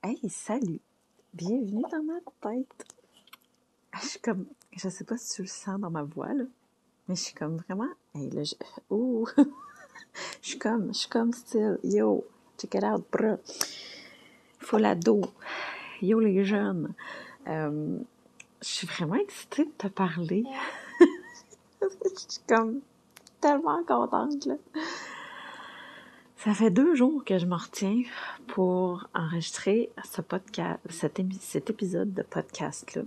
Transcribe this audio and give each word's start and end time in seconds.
Hey, 0.00 0.30
salut! 0.30 0.80
Bienvenue 1.34 1.82
dans 1.90 2.04
ma 2.04 2.20
tête! 2.40 2.86
Je 4.00 4.06
suis 4.06 4.20
comme, 4.20 4.46
je 4.76 4.88
sais 4.88 5.02
pas 5.02 5.18
si 5.18 5.34
tu 5.34 5.42
le 5.42 5.48
sens 5.48 5.80
dans 5.80 5.90
ma 5.90 6.04
voix, 6.04 6.32
là, 6.32 6.44
mais 7.08 7.16
je 7.16 7.20
suis 7.20 7.34
comme 7.34 7.56
vraiment, 7.56 7.88
hey, 8.14 8.30
là, 8.30 8.44
je, 8.44 8.54
ouh! 8.94 9.26
je 10.40 10.50
suis 10.50 10.58
comme, 10.60 10.94
je 10.94 10.98
suis 11.00 11.08
comme 11.08 11.32
style, 11.32 11.80
yo, 11.82 12.24
check 12.56 12.76
it 12.76 12.84
out, 12.84 13.04
bro! 13.10 13.38
Faut 14.60 14.78
l'ado! 14.78 15.20
Yo, 16.00 16.20
les 16.20 16.44
jeunes! 16.44 16.94
Euh, 17.48 17.98
je 18.62 18.68
suis 18.68 18.86
vraiment 18.86 19.16
excitée 19.16 19.64
de 19.64 19.72
te 19.76 19.88
parler. 19.88 20.44
je 21.82 21.88
suis 22.14 22.40
comme 22.48 22.82
tellement 23.40 23.82
contente, 23.82 24.46
là. 24.46 24.54
Ça 26.38 26.54
fait 26.54 26.70
deux 26.70 26.94
jours 26.94 27.24
que 27.24 27.36
je 27.36 27.46
me 27.46 27.56
retiens 27.56 28.02
pour 28.46 29.08
enregistrer 29.12 29.90
ce 30.04 30.20
podcast, 30.20 30.78
cet, 30.88 31.18
épisode 31.68 32.14
de 32.14 32.22
podcast-là. 32.22 33.02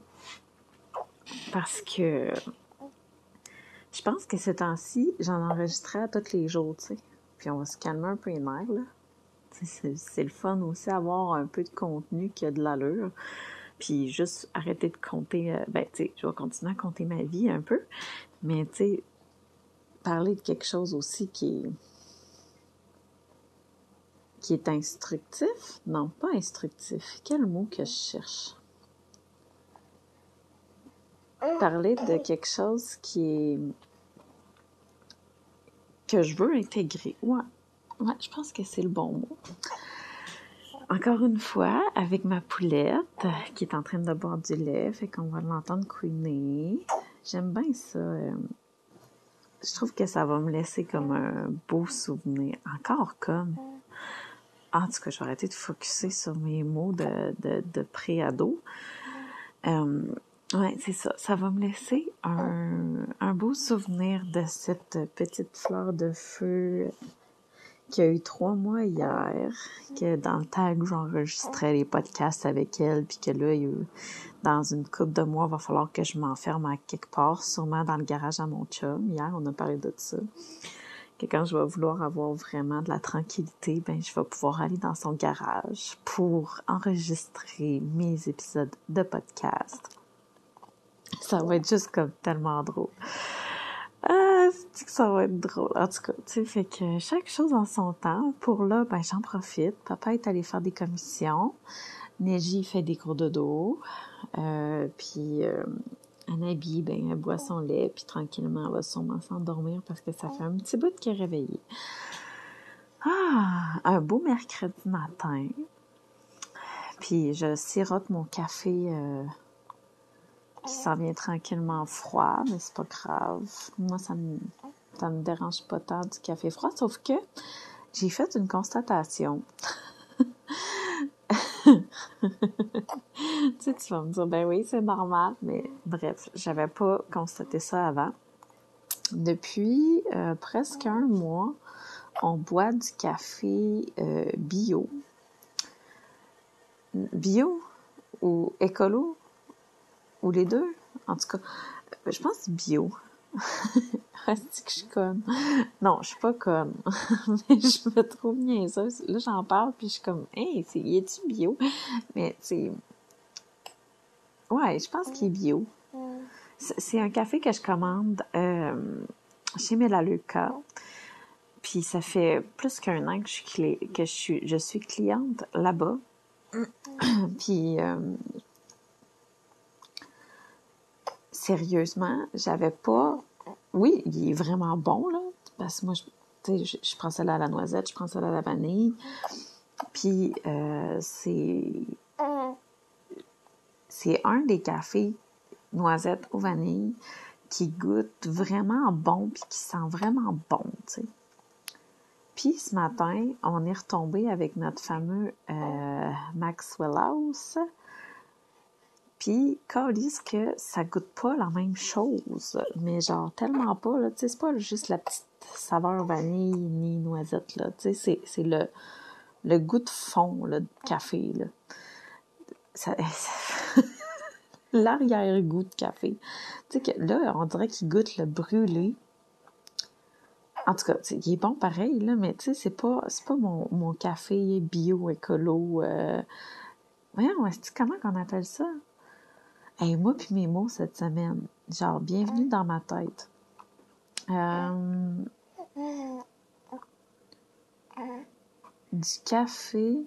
Parce 1.54 1.82
que 1.82 2.30
je 3.94 4.02
pense 4.02 4.26
que 4.26 4.36
ces 4.36 4.56
temps-ci, 4.56 5.14
j'en 5.22 5.50
enregistrais 5.50 6.10
tous 6.10 6.34
les 6.34 6.50
jours, 6.50 6.76
tu 6.78 6.88
sais. 6.88 6.98
Puis 7.38 7.50
on 7.50 7.60
va 7.60 7.66
se 7.66 7.78
calmer 7.78 8.10
un 8.10 8.18
peu 8.18 8.32
les 8.32 8.40
nerfs, 8.40 8.70
là. 8.70 8.82
C'est 9.64 10.24
le 10.24 10.30
fun 10.30 10.60
aussi 10.64 10.90
avoir 10.90 11.34
un 11.34 11.46
peu 11.46 11.64
de 11.64 11.70
contenu 11.70 12.32
qui 12.36 12.46
a 12.46 12.52
de 12.52 12.62
l'allure. 12.62 13.12
Puis 13.80 14.10
juste 14.10 14.50
arrêter 14.54 14.90
de 14.90 14.98
compter, 14.98 15.56
euh, 15.56 15.64
ben, 15.70 15.86
tu 15.94 16.04
sais, 16.04 16.14
je 16.18 16.28
vais 16.28 16.34
continuer 16.34 16.74
à 16.74 16.76
compter 16.76 17.06
ma 17.06 17.24
vie 17.24 17.50
un 17.50 17.62
peu. 17.62 17.80
Mais, 18.44 18.66
tu 18.66 18.76
sais, 18.76 19.04
parler 20.04 20.36
de 20.36 20.42
quelque 20.42 20.66
chose 20.66 20.94
aussi 20.94 21.30
qui 21.30 21.60
est 21.60 21.72
qui 24.42 24.54
est 24.54 24.68
instructif? 24.68 25.80
Non, 25.86 26.10
pas 26.20 26.30
instructif. 26.34 27.22
Quel 27.24 27.46
mot 27.46 27.68
que 27.72 27.86
je 27.86 27.92
cherche? 27.92 28.56
Parler 31.60 31.96
de 31.96 32.18
quelque 32.18 32.48
chose 32.48 32.98
qui 32.98 33.26
est 33.26 33.60
que 36.08 36.22
je 36.24 36.36
veux 36.36 36.54
intégrer. 36.54 37.16
Ouais, 37.22 37.40
ouais 38.00 38.14
je 38.20 38.30
pense 38.30 38.52
que 38.52 38.64
c'est 38.64 38.82
le 38.82 38.90
bon 38.90 39.14
mot. 39.14 39.38
Encore 40.90 41.24
une 41.24 41.40
fois, 41.40 41.82
avec 41.96 42.26
ma 42.26 42.42
poulette 42.42 43.26
qui 43.56 43.64
est 43.64 43.74
en 43.74 43.82
train 43.82 44.00
de 44.00 44.14
boire 44.14 44.38
du 44.38 44.56
lait, 44.56 44.92
fait 44.92 45.08
qu'on 45.08 45.30
va 45.30 45.40
l'entendre 45.40 45.88
couiner. 45.88 46.86
J'aime 47.24 47.54
bien 47.54 47.72
ça. 47.74 48.00
Euh, 48.00 48.32
je 49.64 49.74
trouve 49.74 49.94
que 49.94 50.06
ça 50.06 50.26
va 50.26 50.40
me 50.40 50.52
laisser 50.52 50.84
comme 50.84 51.12
un 51.12 51.54
beau 51.70 51.86
souvenir. 51.86 52.58
Encore 52.76 53.16
comme. 53.20 53.56
En 54.74 54.88
tout 54.88 55.02
cas, 55.04 55.10
je 55.10 55.20
vais 55.20 55.26
arrêter 55.26 55.48
de 55.48 55.54
focuser 55.54 56.10
sur 56.10 56.36
mes 56.36 56.64
mots 56.64 56.94
de, 56.94 57.36
de, 57.40 57.64
de 57.74 57.82
pré-ado. 57.84 58.62
Euh, 59.68 60.04
ouais, 60.54 60.78
c'est 60.80 60.94
ça. 60.94 61.14
Ça 61.18 61.36
va 61.36 61.50
me 61.50 61.60
laisser 61.60 62.12
un, 62.24 63.06
un 63.20 63.34
beau 63.34 63.54
souvenir 63.54 64.24
de 64.34 64.44
cette 64.48 64.98
petite 65.16 65.58
fleur 65.58 65.94
de 65.94 66.12
feu 66.14 66.90
qui 67.90 68.02
a 68.02 68.08
eu 68.08 68.22
trois 68.22 68.54
mois 68.54 68.84
hier, 68.86 69.52
que 70.00 70.16
dans 70.16 70.38
le 70.38 70.46
temps 70.46 70.72
où 70.72 70.86
j'enregistrais 70.86 71.74
les 71.74 71.84
podcasts 71.84 72.46
avec 72.46 72.80
elle, 72.80 73.04
puis 73.04 73.18
que 73.18 73.32
là, 73.32 73.54
dans 74.44 74.64
une 74.64 74.88
couple 74.88 75.12
de 75.12 75.24
mois, 75.24 75.48
il 75.48 75.52
va 75.52 75.58
falloir 75.60 75.92
que 75.92 76.02
je 76.04 76.18
m'enferme 76.18 76.66
à 76.68 76.78
quelque 76.88 77.10
part, 77.12 77.44
sûrement 77.44 77.84
dans 77.84 77.98
le 77.98 78.06
garage 78.06 78.40
à 78.40 78.48
mon 78.48 78.66
chum. 78.66 79.12
Hier, 79.12 79.30
on 79.36 79.46
a 79.46 79.52
parlé 79.52 79.76
de 79.76 79.94
ça 79.98 80.18
que 81.22 81.26
quand 81.28 81.46
je 81.46 81.56
vais 81.56 81.66
vouloir 81.66 82.02
avoir 82.02 82.34
vraiment 82.34 82.82
de 82.82 82.90
la 82.90 83.00
tranquillité, 83.00 83.82
ben 83.86 84.02
je 84.02 84.14
vais 84.14 84.24
pouvoir 84.24 84.62
aller 84.62 84.78
dans 84.78 84.96
son 84.96 85.14
garage 85.14 85.98
pour 86.04 86.62
enregistrer 86.68 87.82
mes 87.94 88.28
épisodes 88.28 88.74
de 88.90 89.04
podcast. 89.04 90.00
Ça 91.22 91.44
va 91.44 91.58
être 91.58 91.68
juste 91.68 91.92
comme 91.92 92.12
tellement 92.24 92.64
drôle. 92.64 92.90
Ah, 94.04 94.48
c'est 94.72 94.86
que 94.86 94.92
ça 94.92 95.12
va 95.12 95.26
être 95.26 95.40
drôle? 95.40 95.72
En 95.76 95.88
tout 95.88 96.02
cas, 96.02 96.14
tu 96.14 96.22
sais, 96.26 96.46
fait 96.46 96.66
que 96.66 96.98
chaque 96.98 97.30
chose 97.30 97.54
en 97.54 97.66
son 97.66 97.94
temps. 97.94 98.34
Pour 98.40 98.64
là, 98.64 98.86
ben 98.90 99.02
j'en 99.04 99.22
profite. 99.22 99.76
Papa 99.86 100.14
est 100.14 100.26
allé 100.28 100.42
faire 100.42 100.62
des 100.62 100.72
commissions. 100.72 101.54
Neji 102.20 102.64
fait 102.64 102.82
des 102.82 102.96
cours 102.96 103.16
de 103.16 103.30
dos. 103.30 103.80
Euh, 104.38 104.88
puis 104.98 105.44
euh, 105.46 105.64
Anabi, 106.28 106.82
ben, 106.82 107.10
elle 107.10 107.18
boit 107.18 107.38
son 107.38 107.60
lait, 107.60 107.92
puis 107.94 108.06
tranquillement, 108.06 108.68
elle 108.68 108.74
va 108.74 108.82
sûrement 108.82 109.22
s'endormir 109.22 109.82
parce 109.86 110.02
que 110.02 110.12
ça 110.12 110.30
fait 110.30 110.44
un 110.44 110.58
petit 110.58 110.78
bout 110.78 110.94
qu'elle 111.00 111.16
est 111.16 111.20
réveillée. 111.20 111.60
Ah, 113.04 113.80
un 113.84 114.02
beau 114.02 114.22
mercredi 114.24 114.74
matin. 114.86 115.48
Puis 117.00 117.34
je 117.34 117.56
sirote 117.56 118.10
mon 118.12 118.26
café 118.26 118.72
euh, 118.72 119.24
qui 120.66 120.74
s'en 120.74 120.96
vient 120.96 121.14
tranquillement 121.14 121.86
froid, 121.88 122.44
mais 122.50 122.60
c'est 122.60 122.76
pas 122.76 122.84
grave. 122.84 123.50
Moi, 123.80 123.98
ça 123.98 124.14
me, 124.14 124.38
ça 125.00 125.10
me 125.10 125.24
dérange 125.24 125.64
pas 125.68 125.80
tant 125.80 126.02
du 126.02 126.20
café 126.20 126.52
froid, 126.52 126.70
sauf 126.76 127.00
que 127.00 127.14
j'ai 127.94 128.10
fait 128.10 128.36
une 128.36 128.48
constatation. 128.48 129.42
tu 131.66 131.80
sais, 133.60 133.74
tu 133.74 133.94
vas 133.94 134.02
me 134.02 134.12
dire, 134.12 134.28
ben 134.28 134.46
oui, 134.46 134.66
c'est 134.68 134.82
normal, 134.82 135.34
mais 135.42 135.70
bref, 135.86 136.30
j'avais 136.36 136.68
pas 136.68 137.02
constaté 137.12 137.60
ça 137.60 137.88
avant. 137.88 138.12
Depuis 139.12 140.04
euh, 140.16 140.36
presque 140.36 140.86
un 140.86 141.08
mois, 141.08 141.54
on 142.22 142.38
boit 142.38 142.72
du 142.72 142.92
café 142.98 143.86
euh, 144.00 144.26
bio. 144.38 144.88
Bio 146.94 147.62
ou 148.22 148.54
écolo? 148.60 149.18
Ou 150.22 150.32
les 150.32 150.46
deux? 150.46 150.76
En 151.08 151.16
tout 151.16 151.28
cas, 151.28 151.40
je 152.06 152.22
pense 152.22 152.50
bio. 152.50 152.92
Est-ce 154.28 154.62
que 154.62 154.70
je 154.70 154.80
suis 154.80 154.88
conne? 154.88 155.22
Non, 155.82 156.00
je 156.02 156.10
suis 156.10 156.20
pas 156.20 156.34
conne. 156.34 156.74
mais 157.50 157.60
je 157.60 157.90
me 157.90 158.02
trouve 158.02 158.38
niaiseuse. 158.38 159.04
Là, 159.08 159.20
j'en 159.20 159.44
parle, 159.44 159.74
puis 159.78 159.88
je 159.88 159.94
suis 159.94 160.02
comme, 160.02 160.26
hey, 160.34 160.66
y 160.76 160.98
est-tu 160.98 161.28
bio? 161.28 161.58
Mais, 162.16 162.36
c'est. 162.40 162.72
Ouais, 164.50 164.78
je 164.80 164.90
pense 164.90 165.10
qu'il 165.12 165.28
est 165.28 165.32
bio. 165.32 165.66
C'est 166.58 167.00
un 167.00 167.10
café 167.10 167.40
que 167.40 167.52
je 167.52 167.62
commande 167.62 168.22
euh, 168.36 169.04
chez 169.58 169.76
Melaleuca. 169.76 170.54
Puis 171.62 171.82
ça 171.82 172.02
fait 172.02 172.44
plus 172.58 172.80
qu'un 172.80 173.08
an 173.08 173.20
que 173.20 173.28
je 173.28 173.34
suis, 173.34 173.78
que 173.94 174.06
je 174.06 174.12
suis, 174.12 174.48
je 174.48 174.58
suis 174.58 174.80
cliente 174.80 175.44
là-bas. 175.54 175.98
puis 177.40 177.80
euh, 177.80 177.96
sérieusement, 181.42 182.20
j'avais 182.34 182.72
pas. 182.72 183.20
Oui, 183.74 184.04
il 184.06 184.30
est 184.30 184.34
vraiment 184.34 184.78
bon, 184.78 185.10
là. 185.10 185.20
Parce 185.58 185.82
que 185.82 185.86
moi, 185.88 185.96
je, 185.96 186.64
je, 186.64 186.78
je 186.82 186.96
prends 186.98 187.10
celle-là 187.10 187.36
à 187.36 187.38
la 187.40 187.48
noisette, 187.48 187.90
je 187.90 187.96
prends 187.96 188.08
celle-là 188.08 188.28
à 188.28 188.32
la 188.32 188.42
vanille. 188.42 188.94
Puis, 189.94 190.34
euh, 190.46 190.98
c'est. 191.02 191.64
C'est 193.90 194.22
un 194.24 194.40
des 194.42 194.62
cafés 194.62 195.14
noisette 195.74 196.28
aux 196.32 196.40
vanille 196.40 196.94
qui 197.50 197.68
goûte 197.68 198.28
vraiment 198.28 198.92
bon 198.92 199.30
puis 199.34 199.44
qui 199.50 199.58
sent 199.58 199.88
vraiment 199.88 200.38
bon, 200.50 200.64
tu 200.88 201.02
sais. 201.02 201.06
Puis 202.36 202.54
ce 202.54 202.74
matin, 202.74 203.28
on 203.44 203.66
est 203.66 203.78
retombé 203.78 204.30
avec 204.30 204.56
notre 204.56 204.82
fameux 204.82 205.34
euh, 205.50 206.12
Maxwell 206.36 206.96
House 206.96 207.58
puis, 209.22 209.60
dit 209.94 210.12
que 210.26 210.52
ça 210.58 210.84
goûte 210.84 211.12
pas 211.22 211.36
la 211.36 211.52
même 211.52 211.76
chose, 211.76 212.60
mais 212.78 213.02
genre 213.02 213.32
tellement 213.36 213.76
pas, 213.76 214.00
là, 214.00 214.10
tu 214.10 214.18
sais, 214.18 214.30
c'est 214.30 214.40
pas 214.40 214.58
juste 214.58 214.90
la 214.90 214.98
petite 214.98 215.28
saveur 215.54 216.04
vanille 216.06 216.58
ni 216.58 216.98
noisette, 216.98 217.56
là, 217.56 217.70
tu 217.78 217.94
sais, 217.94 218.20
c'est 218.26 218.42
le, 218.42 218.68
le 219.44 219.60
goût 219.60 219.78
de 219.78 219.92
fond, 219.92 220.46
là, 220.46 220.60
de 220.60 220.66
café, 220.88 221.34
là. 221.36 221.46
L'arrière-goût 224.74 225.66
de 225.66 225.76
café. 225.76 226.18
Tu 226.72 226.80
sais 226.80 226.82
que 226.82 227.00
là, 227.00 227.34
on 227.36 227.46
dirait 227.46 227.68
qu'il 227.68 227.90
goûte 227.90 228.18
le 228.18 228.26
brûlé. 228.26 228.96
En 230.66 230.74
tout 230.74 230.86
cas, 230.86 230.96
il 231.12 231.34
est 231.34 231.38
bon 231.38 231.54
pareil, 231.54 232.00
là, 232.00 232.16
mais 232.16 232.34
tu 232.34 232.46
sais, 232.46 232.54
c'est 232.56 232.76
pas, 232.76 233.06
pas 233.28 233.36
mon, 233.36 233.68
mon 233.70 233.94
café 233.94 234.60
bio, 234.62 235.12
écolo, 235.12 235.84
euh... 235.84 236.24
Voyons, 237.14 237.36
comment 237.76 238.00
qu'on 238.02 238.16
appelle 238.16 238.46
ça? 238.46 238.66
Et 239.84 239.96
moi 239.96 240.14
puis 240.14 240.36
mes 240.36 240.46
mots 240.46 240.70
cette 240.70 240.96
semaine. 240.96 241.48
Genre, 241.70 242.00
bienvenue 242.00 242.48
dans 242.48 242.64
ma 242.64 242.82
tête. 242.82 243.30
Euh, 244.30 245.24
du 248.94 249.10
café. 249.26 250.06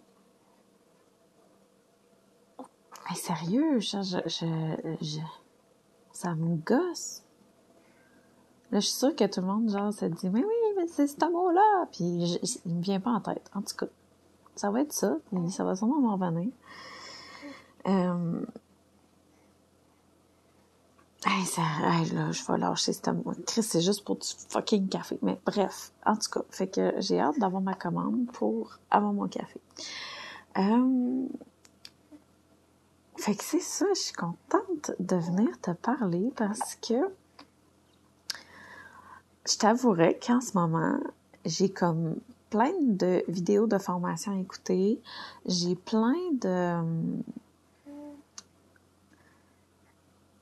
Hey, 3.10 3.16
sérieux, 3.16 3.80
je, 3.80 4.00
je, 4.02 4.96
je, 5.02 5.20
ça 6.12 6.34
me 6.36 6.56
gosse. 6.56 7.24
Là, 8.70 8.78
je 8.78 8.86
suis 8.86 8.94
sûre 8.94 9.16
que 9.16 9.24
tout 9.24 9.40
le 9.40 9.46
monde, 9.48 9.68
genre, 9.70 9.92
se 9.92 10.04
dit, 10.06 10.30
mais 10.30 10.44
oui, 10.44 10.54
mais 10.76 10.86
c'est 10.86 11.08
ce 11.08 11.16
mot-là. 11.30 11.86
Puis, 11.90 12.38
il 12.64 12.74
me 12.76 12.80
vient 12.80 13.00
pas 13.00 13.10
en 13.10 13.20
tête. 13.20 13.50
En 13.54 13.62
tout 13.62 13.76
cas, 13.76 13.86
ça 14.54 14.70
va 14.70 14.82
être 14.82 14.92
ça. 14.92 15.16
Ça 15.50 15.64
va 15.64 15.74
sûrement 15.74 16.00
m'en 16.00 16.16
revenir. 16.16 16.52
Euh... 17.86 18.40
Hey, 21.26 21.46
ça, 21.46 21.62
hey, 21.82 22.10
là, 22.10 22.32
je 22.32 22.44
vais 22.44 22.58
lâcher 22.58 22.92
ce 22.92 23.10
mot. 23.10 23.32
Chris, 23.46 23.62
c'est 23.62 23.80
juste 23.80 24.04
pour 24.04 24.16
du 24.16 24.28
fucking 24.50 24.88
café. 24.88 25.18
Mais 25.22 25.40
bref, 25.46 25.90
en 26.04 26.16
tout 26.16 26.28
cas, 26.30 26.42
fait 26.50 26.68
que 26.68 26.92
j'ai 26.98 27.18
hâte 27.18 27.38
d'avoir 27.38 27.62
ma 27.62 27.72
commande 27.72 28.26
pour 28.30 28.78
avoir 28.90 29.14
mon 29.14 29.26
café. 29.26 29.58
Euh... 30.58 31.26
Fait 33.16 33.34
que 33.34 33.42
c'est 33.42 33.60
ça, 33.60 33.86
je 33.94 34.00
suis 34.00 34.12
contente 34.12 34.90
de 34.98 35.16
venir 35.16 35.48
te 35.62 35.70
parler 35.70 36.30
parce 36.36 36.74
que 36.74 36.94
je 39.48 39.56
t'avouerais 39.56 40.18
qu'en 40.18 40.42
ce 40.42 40.58
moment, 40.58 40.98
j'ai 41.46 41.70
comme 41.70 42.16
plein 42.50 42.74
de 42.82 43.24
vidéos 43.28 43.66
de 43.66 43.78
formation 43.78 44.32
à 44.32 44.36
écouter. 44.36 45.00
J'ai 45.46 45.74
plein 45.74 46.14
de, 46.32 46.82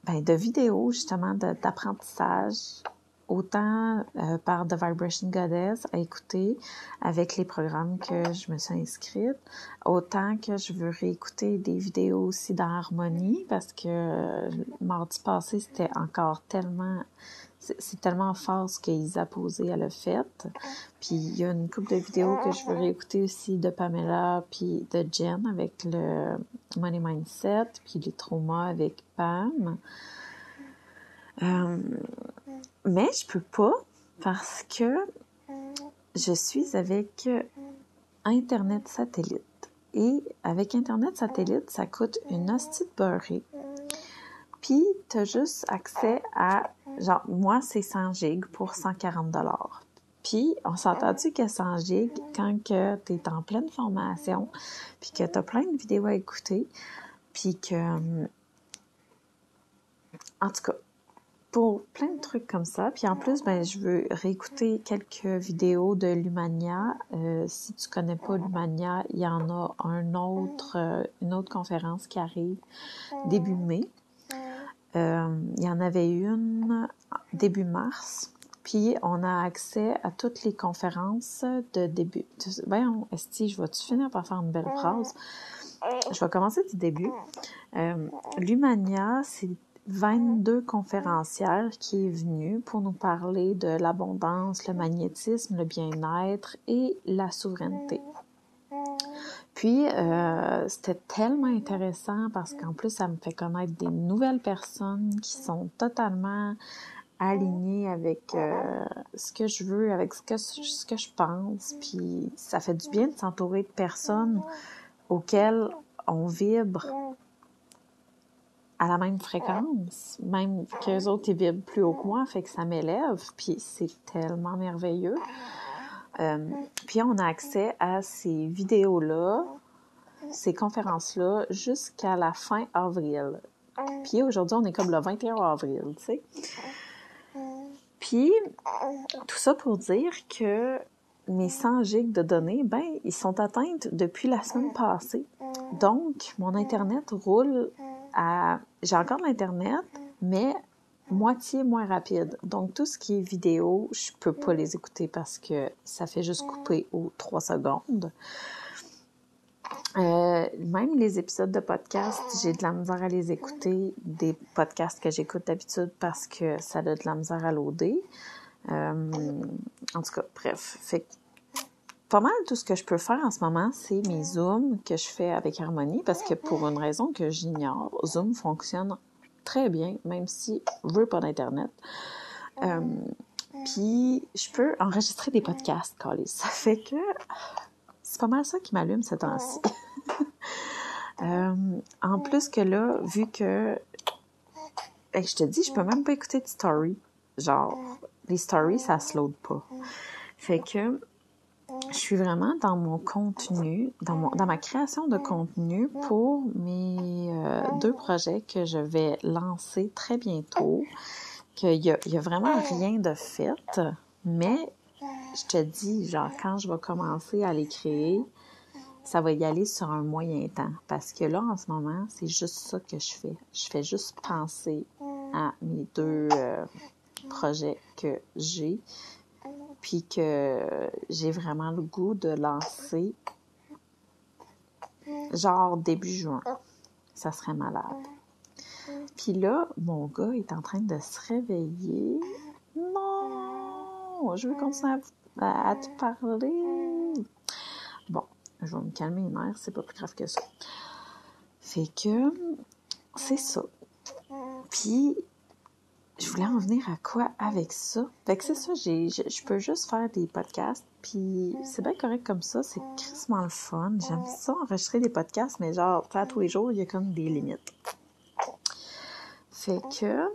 ben, 0.05 0.23
de 0.23 0.33
vidéos 0.33 0.91
justement 0.91 1.35
d'apprentissage, 1.35 2.83
autant 3.29 4.05
euh, 4.17 4.37
par 4.45 4.67
The 4.67 4.75
Vibration 4.75 5.31
Goddess 5.31 5.87
à 5.93 5.99
écouter 5.99 6.59
avec 7.01 7.37
les 7.37 7.45
programmes 7.45 7.99
que 7.99 8.33
je 8.33 8.51
me 8.51 8.59
suis 8.59 8.75
inscrite, 8.75 9.39
autant 9.87 10.37
que 10.37 10.57
je 10.57 10.73
veux 10.73 10.91
réécouter 10.91 11.57
des 11.59 11.79
vidéos 11.79 12.27
aussi 12.27 12.53
d'harmonie 12.53 13.47
parce 13.49 13.73
que 13.73 13.87
euh, 13.87 14.51
mardi 14.81 15.21
passé, 15.25 15.61
c'était 15.61 15.91
encore 15.95 16.43
tellement 16.43 17.03
c'est 17.79 18.01
tellement 18.01 18.35
fort 18.35 18.69
ce 18.69 18.81
qu'Isa 18.81 19.25
Posé 19.25 19.67
elle 19.67 19.85
a 19.85 19.91
fait. 19.91 20.49
Puis 21.01 21.15
il 21.15 21.37
y 21.37 21.45
a 21.45 21.53
une 21.53 21.69
couple 21.69 21.93
de 21.93 21.97
vidéos 21.97 22.37
que 22.45 22.51
je 22.51 22.67
veux 22.67 22.77
réécouter 22.77 23.23
aussi 23.23 23.57
de 23.59 23.71
Pamela 23.71 24.45
puis 24.51 24.87
de 24.91 25.07
Jen 25.11 25.47
avec 25.47 25.85
le 25.85 26.37
Money 26.77 26.99
Mindset, 26.99 27.69
puis 27.85 28.01
les 28.01 28.13
traumas 28.13 28.69
avec 28.69 29.05
Pam. 29.17 29.77
Euh, 31.43 31.79
mais 32.85 33.09
je 33.13 33.27
peux 33.27 33.41
pas 33.41 33.73
parce 34.21 34.65
que 34.65 34.95
je 36.15 36.33
suis 36.33 36.77
avec 36.77 37.29
Internet 38.25 38.89
satellite. 38.89 39.43
Et 39.95 40.23
avec 40.43 40.75
Internet 40.75 41.17
satellite, 41.17 41.71
ça 41.71 41.87
coûte 41.87 42.19
une 42.31 42.51
hostie 42.51 42.85
de 42.85 42.91
beurrée. 42.97 43.43
Puis, 44.63 44.85
tu 45.09 45.19
as 45.19 45.25
juste 45.25 45.65
accès 45.69 46.23
à, 46.35 46.71
genre, 46.99 47.23
moi, 47.29 47.61
c'est 47.63 47.83
100 47.83 48.15
gigs 48.15 48.47
pour 48.47 48.75
140 48.75 49.31
dollars. 49.31 49.83
Puis, 50.23 50.55
on 50.65 50.77
s'entend-tu 50.77 51.33
que 51.33 51.49
100 51.49 51.79
gigs, 51.79 52.13
quand 52.35 52.63
que 52.63 52.97
tu 53.05 53.15
es 53.15 53.29
en 53.29 53.43
pleine 53.43 53.69
formation, 53.69 54.49
puis 55.01 55.11
que 55.11 55.25
tu 55.25 55.39
as 55.39 55.43
plein 55.43 55.63
de 55.63 55.77
vidéos 55.77 56.07
à 56.07 56.15
écouter, 56.15 56.69
puis 57.33 57.57
que... 57.57 57.99
En 60.41 60.51
tout 60.51 60.63
cas, 60.63 60.75
pour 61.53 61.83
plein 61.93 62.15
de 62.15 62.21
trucs 62.21 62.47
comme 62.47 62.65
ça. 62.65 62.91
Puis 62.91 63.07
en 63.07 63.15
plus, 63.15 63.45
ben, 63.45 63.63
je 63.63 63.79
veux 63.79 64.07
réécouter 64.11 64.81
quelques 64.85 65.27
vidéos 65.27 65.95
de 65.95 66.09
Lumania. 66.09 66.97
Euh, 67.13 67.45
si 67.47 67.75
tu 67.75 67.89
connais 67.89 68.17
pas 68.17 68.39
Lumania, 68.39 69.05
il 69.11 69.21
y 69.21 69.27
en 69.27 69.49
a 69.51 69.75
un 69.85 70.15
autre, 70.15 70.77
euh, 70.77 71.05
une 71.21 71.35
autre 71.35 71.53
conférence 71.53 72.07
qui 72.07 72.19
arrive 72.19 72.57
début 73.27 73.55
mai. 73.55 73.83
Euh, 74.97 75.39
il 75.57 75.65
y 75.65 75.69
en 75.71 75.81
avait 75.81 76.11
une 76.11 76.89
début 77.33 77.65
mars. 77.65 78.33
Puis 78.63 78.95
on 79.03 79.23
a 79.25 79.45
accès 79.45 79.97
à 80.05 80.11
toutes 80.11 80.45
les 80.45 80.53
conférences 80.53 81.45
de 81.73 81.87
début. 81.87 82.25
Voyons, 82.67 83.09
Esti, 83.11 83.49
je 83.49 83.61
vais-tu 83.61 83.83
finir 83.83 84.11
par 84.11 84.27
faire 84.27 84.39
une 84.39 84.53
belle 84.53 84.71
phrase? 84.77 85.15
Je 86.13 86.25
vais 86.25 86.31
commencer 86.31 86.63
du 86.71 86.77
début. 86.77 87.11
Euh, 87.77 88.09
L'Humania, 88.39 89.23
c'est 89.25 89.51
22 89.89 90.61
conférencières 90.63 91.71
qui 91.71 92.07
est 92.07 92.11
venue 92.11 92.61
pour 92.61 92.81
nous 92.81 92.93
parler 92.93 93.55
de 93.55 93.69
l'abondance, 93.69 94.69
le 94.69 94.75
magnétisme, 94.75 95.57
le 95.57 95.65
bien-être 95.65 96.57
et 96.69 96.97
la 97.05 97.33
souveraineté. 97.33 98.01
Puis, 99.63 99.87
euh, 99.87 100.67
c'était 100.67 100.99
tellement 101.07 101.47
intéressant 101.47 102.27
parce 102.35 102.53
qu'en 102.53 102.73
plus, 102.73 102.91
ça 102.91 103.07
me 103.07 103.15
fait 103.15 103.33
connaître 103.33 103.73
des 103.75 103.87
nouvelles 103.87 104.41
personnes 104.41 105.15
qui 105.21 105.31
sont 105.31 105.69
totalement 105.79 106.57
alignées 107.21 107.89
avec 107.89 108.35
euh, 108.35 108.85
ce 109.15 109.33
que 109.33 109.47
je 109.47 109.63
veux, 109.63 109.93
avec 109.93 110.15
ce 110.15 110.23
que, 110.23 110.89
que 110.89 110.97
je 110.97 111.09
pense. 111.15 111.77
Puis, 111.81 112.33
ça 112.35 112.59
fait 112.59 112.75
du 112.75 112.91
bien 112.91 113.07
de 113.07 113.13
s'entourer 113.13 113.63
de 113.63 113.69
personnes 113.69 114.43
auxquelles 115.09 115.69
on 116.09 116.27
vibre 116.27 117.15
à 118.81 118.89
la 118.89 118.99
même 118.99 119.21
fréquence, 119.21 120.19
même 120.25 120.67
qu'eux 120.85 121.07
autres, 121.07 121.29
ils 121.29 121.37
vibrent 121.37 121.65
plus 121.65 121.85
haut 121.85 121.93
que 121.93 122.05
moi, 122.05 122.27
fait 122.27 122.43
que 122.43 122.51
ça 122.51 122.65
m'élève, 122.65 123.23
puis 123.37 123.55
c'est 123.61 124.05
tellement 124.07 124.57
merveilleux. 124.57 125.15
Euh, 126.21 126.51
puis 126.87 127.03
on 127.03 127.17
a 127.19 127.27
accès 127.27 127.75
à 127.81 128.03
ces 128.03 128.49
vidéos-là, 128.49 129.45
ces 130.31 130.55
conférences-là, 130.55 131.47
jusqu'à 131.51 132.17
la 132.17 132.33
fin 132.33 132.67
avril. 132.75 133.41
Puis 134.05 134.23
aujourd'hui, 134.23 134.57
on 134.61 134.65
est 134.65 134.73
comme 134.73 134.91
le 134.91 135.01
21 135.01 135.37
avril, 135.37 135.83
tu 135.97 136.05
sais. 136.05 136.23
Puis, 137.99 138.33
tout 139.27 139.39
ça 139.39 139.55
pour 139.55 139.79
dire 139.79 140.11
que 140.29 140.79
mes 141.29 141.49
100 141.49 141.85
gigs 141.85 142.13
de 142.13 142.23
données, 142.23 142.63
ben, 142.65 142.83
ils 143.05 143.15
sont 143.15 143.39
atteintes 143.39 143.89
depuis 143.93 144.29
la 144.29 144.43
semaine 144.43 144.73
passée. 144.73 145.25
Donc, 145.79 146.35
mon 146.39 146.55
Internet 146.55 147.11
roule 147.13 147.71
à... 148.13 148.59
J'ai 148.83 148.97
encore 148.97 149.21
l'Internet, 149.21 149.81
mais 150.21 150.53
moitié 151.13 151.65
moins 151.65 151.87
rapide. 151.87 152.39
Donc, 152.43 152.75
tout 152.75 152.87
ce 152.87 152.99
qui 152.99 153.19
est 153.19 153.21
vidéo, 153.21 153.89
je 153.93 154.11
peux 154.21 154.33
pas 154.33 154.55
les 154.55 154.75
écouter 154.75 155.09
parce 155.09 155.39
que 155.39 155.71
ça 155.85 156.07
fait 156.07 156.23
juste 156.23 156.47
couper 156.47 156.87
aux 156.93 157.13
trois 157.19 157.41
secondes. 157.41 158.11
Euh, 159.97 160.47
même 160.59 160.99
les 160.99 161.19
épisodes 161.19 161.53
de 161.53 161.61
podcast, 161.61 162.23
j'ai 162.43 162.53
de 162.53 162.63
la 162.63 162.73
misère 162.73 163.03
à 163.03 163.09
les 163.09 163.31
écouter, 163.31 163.95
des 163.99 164.35
podcasts 164.55 165.03
que 165.03 165.11
j'écoute 165.11 165.47
d'habitude 165.47 165.91
parce 165.99 166.27
que 166.27 166.61
ça 166.61 166.81
a 166.81 166.83
de 166.83 166.97
la 167.05 167.15
misère 167.15 167.45
à 167.45 167.53
loader. 167.53 168.03
Euh, 168.71 169.43
en 169.95 170.03
tout 170.03 170.13
cas, 170.13 170.25
bref. 170.35 170.79
Fait 170.81 171.07
pas 172.09 172.21
mal 172.21 172.33
tout 172.47 172.57
ce 172.57 172.65
que 172.65 172.75
je 172.75 172.85
peux 172.85 172.99
faire 172.99 173.21
en 173.25 173.31
ce 173.31 173.41
moment, 173.41 173.71
c'est 173.73 174.07
mes 174.07 174.23
Zooms 174.23 174.79
que 174.85 174.99
je 174.99 175.09
fais 175.09 175.31
avec 175.31 175.59
Harmonie 175.61 176.03
parce 176.05 176.23
que 176.23 176.35
pour 176.35 176.69
une 176.69 176.77
raison 176.77 177.11
que 177.11 177.31
j'ignore, 177.31 177.99
Zoom 178.05 178.35
fonctionne 178.35 178.99
très 179.45 179.69
bien, 179.69 179.97
même 180.05 180.27
si 180.27 180.63
je 180.85 180.95
veux 180.95 181.07
pas 181.07 181.21
d'Internet. 181.21 181.71
Euh, 182.63 182.81
puis, 183.65 184.25
je 184.35 184.51
peux 184.51 184.75
enregistrer 184.81 185.31
des 185.31 185.41
podcasts, 185.41 185.97
Carly. 185.99 186.27
Ça 186.27 186.49
fait 186.49 186.79
que 186.79 186.97
c'est 188.03 188.21
pas 188.21 188.27
mal 188.27 188.45
ça 188.45 188.59
qui 188.61 188.75
m'allume 188.75 189.03
ces 189.03 189.19
temps-ci. 189.19 189.59
Euh, 191.21 191.55
en 192.01 192.19
plus 192.19 192.49
que 192.49 192.61
là, 192.61 192.99
vu 193.03 193.29
que 193.29 193.79
je 195.15 195.37
te 195.37 195.45
dis, 195.45 195.63
je 195.63 195.73
peux 195.73 195.85
même 195.85 196.03
pas 196.03 196.13
écouter 196.13 196.41
de 196.41 196.49
story. 196.49 196.99
Genre, 197.39 197.79
les 198.27 198.39
stories, 198.39 198.81
ça 198.81 198.99
se 198.99 199.17
load 199.17 199.33
pas. 199.47 199.65
Fait 200.37 200.59
que 200.59 201.01
je 201.91 201.97
suis 201.97 202.17
vraiment 202.17 202.55
dans 202.61 202.77
mon 202.77 202.99
contenu, 202.99 203.93
dans, 204.03 204.17
mon, 204.17 204.31
dans 204.31 204.47
ma 204.47 204.59
création 204.59 205.09
de 205.09 205.19
contenu 205.19 205.89
pour 206.07 206.43
mes 206.55 207.31
euh, 207.33 207.63
deux 207.81 207.93
projets 207.93 208.43
que 208.43 208.65
je 208.65 208.79
vais 208.79 209.19
lancer 209.23 209.91
très 209.95 210.19
bientôt. 210.19 210.85
Qu'il 211.55 211.85
y 211.85 211.91
a, 211.91 211.95
a 211.95 212.21
vraiment 212.21 212.55
rien 212.71 212.93
de 212.93 213.13
fait, 213.13 213.81
mais 214.25 214.73
je 215.37 215.47
te 215.47 215.63
dis, 215.63 216.09
genre, 216.09 216.31
quand 216.43 216.57
je 216.57 216.71
vais 216.71 216.79
commencer 216.79 217.45
à 217.45 217.53
les 217.53 217.67
créer, 217.67 218.25
ça 219.05 219.21
va 219.21 219.33
y 219.33 219.45
aller 219.45 219.67
sur 219.67 219.91
un 219.91 220.03
moyen 220.03 220.49
temps. 220.49 220.73
Parce 220.89 221.13
que 221.13 221.25
là, 221.25 221.43
en 221.43 221.57
ce 221.57 221.71
moment, 221.71 222.07
c'est 222.09 222.27
juste 222.27 222.59
ça 222.59 222.81
que 222.81 222.99
je 222.99 223.13
fais. 223.13 223.37
Je 223.53 223.67
fais 223.69 223.83
juste 223.83 224.17
penser 224.27 224.87
à 225.35 225.53
mes 225.61 225.87
deux 225.95 226.29
euh, 226.33 226.65
projets 227.29 227.79
que 227.97 228.21
j'ai 228.37 228.81
puis 229.83 230.05
que 230.05 230.91
j'ai 231.11 231.33
vraiment 231.33 231.73
le 231.73 231.83
goût 231.83 232.15
de 232.15 232.31
lancer 232.31 233.15
genre 235.35 235.77
début 235.77 236.09
juin. 236.09 236.41
Ça 237.15 237.33
serait 237.33 237.53
malade. 237.53 238.07
Puis 239.17 239.33
là, 239.33 239.69
mon 239.77 240.07
gars 240.07 240.33
est 240.33 240.53
en 240.53 240.63
train 240.63 240.81
de 240.81 240.99
se 240.99 241.21
réveiller. 241.29 242.21
Non! 242.77 244.37
Je 244.37 244.49
veux 244.49 244.55
continuer 244.55 245.01
à, 245.41 245.75
te 245.75 245.89
parler. 245.99 247.25
Bon, 248.09 248.25
je 248.63 248.77
vais 248.77 248.83
me 248.83 248.91
calmer 248.91 249.23
les 249.23 249.29
nerfs, 249.29 249.59
c'est 249.59 249.73
pas 249.73 249.83
plus 249.83 249.97
grave 249.97 250.15
que 250.15 250.27
ça. 250.27 250.41
Fait 251.61 251.89
que 252.01 252.33
c'est 253.17 253.37
ça. 253.37 253.65
Puis 254.71 255.17
je 256.19 256.29
voulais 256.29 256.47
en 256.47 256.59
venir 256.59 256.89
à 256.89 256.97
quoi 257.03 257.31
avec 257.39 257.73
ça? 257.73 258.07
Fait 258.27 258.37
que 258.37 258.45
c'est 258.45 258.55
ça, 258.55 258.75
j'ai, 258.75 259.09
je, 259.09 259.45
peux 259.45 259.59
juste 259.59 259.91
faire 259.91 260.09
des 260.11 260.27
podcasts 260.27 260.85
Puis 261.01 261.57
c'est 261.65 261.83
bien 261.83 261.95
correct 261.95 262.25
comme 262.25 262.43
ça, 262.43 262.63
c'est 262.63 262.81
crissement 262.97 263.43
le 263.43 263.49
fun. 263.49 263.93
J'aime 264.09 264.25
ça 264.27 264.55
enregistrer 264.63 265.01
des 265.01 265.09
podcasts, 265.09 265.59
mais 265.59 265.73
genre, 265.73 266.07
à 266.15 266.27
tous 266.27 266.41
les 266.41 266.49
jours, 266.49 266.71
il 266.71 266.79
y 266.79 266.83
a 266.83 266.87
comme 266.87 267.13
des 267.13 267.29
limites. 267.29 267.73
Fait 269.51 269.81
que 269.99 270.29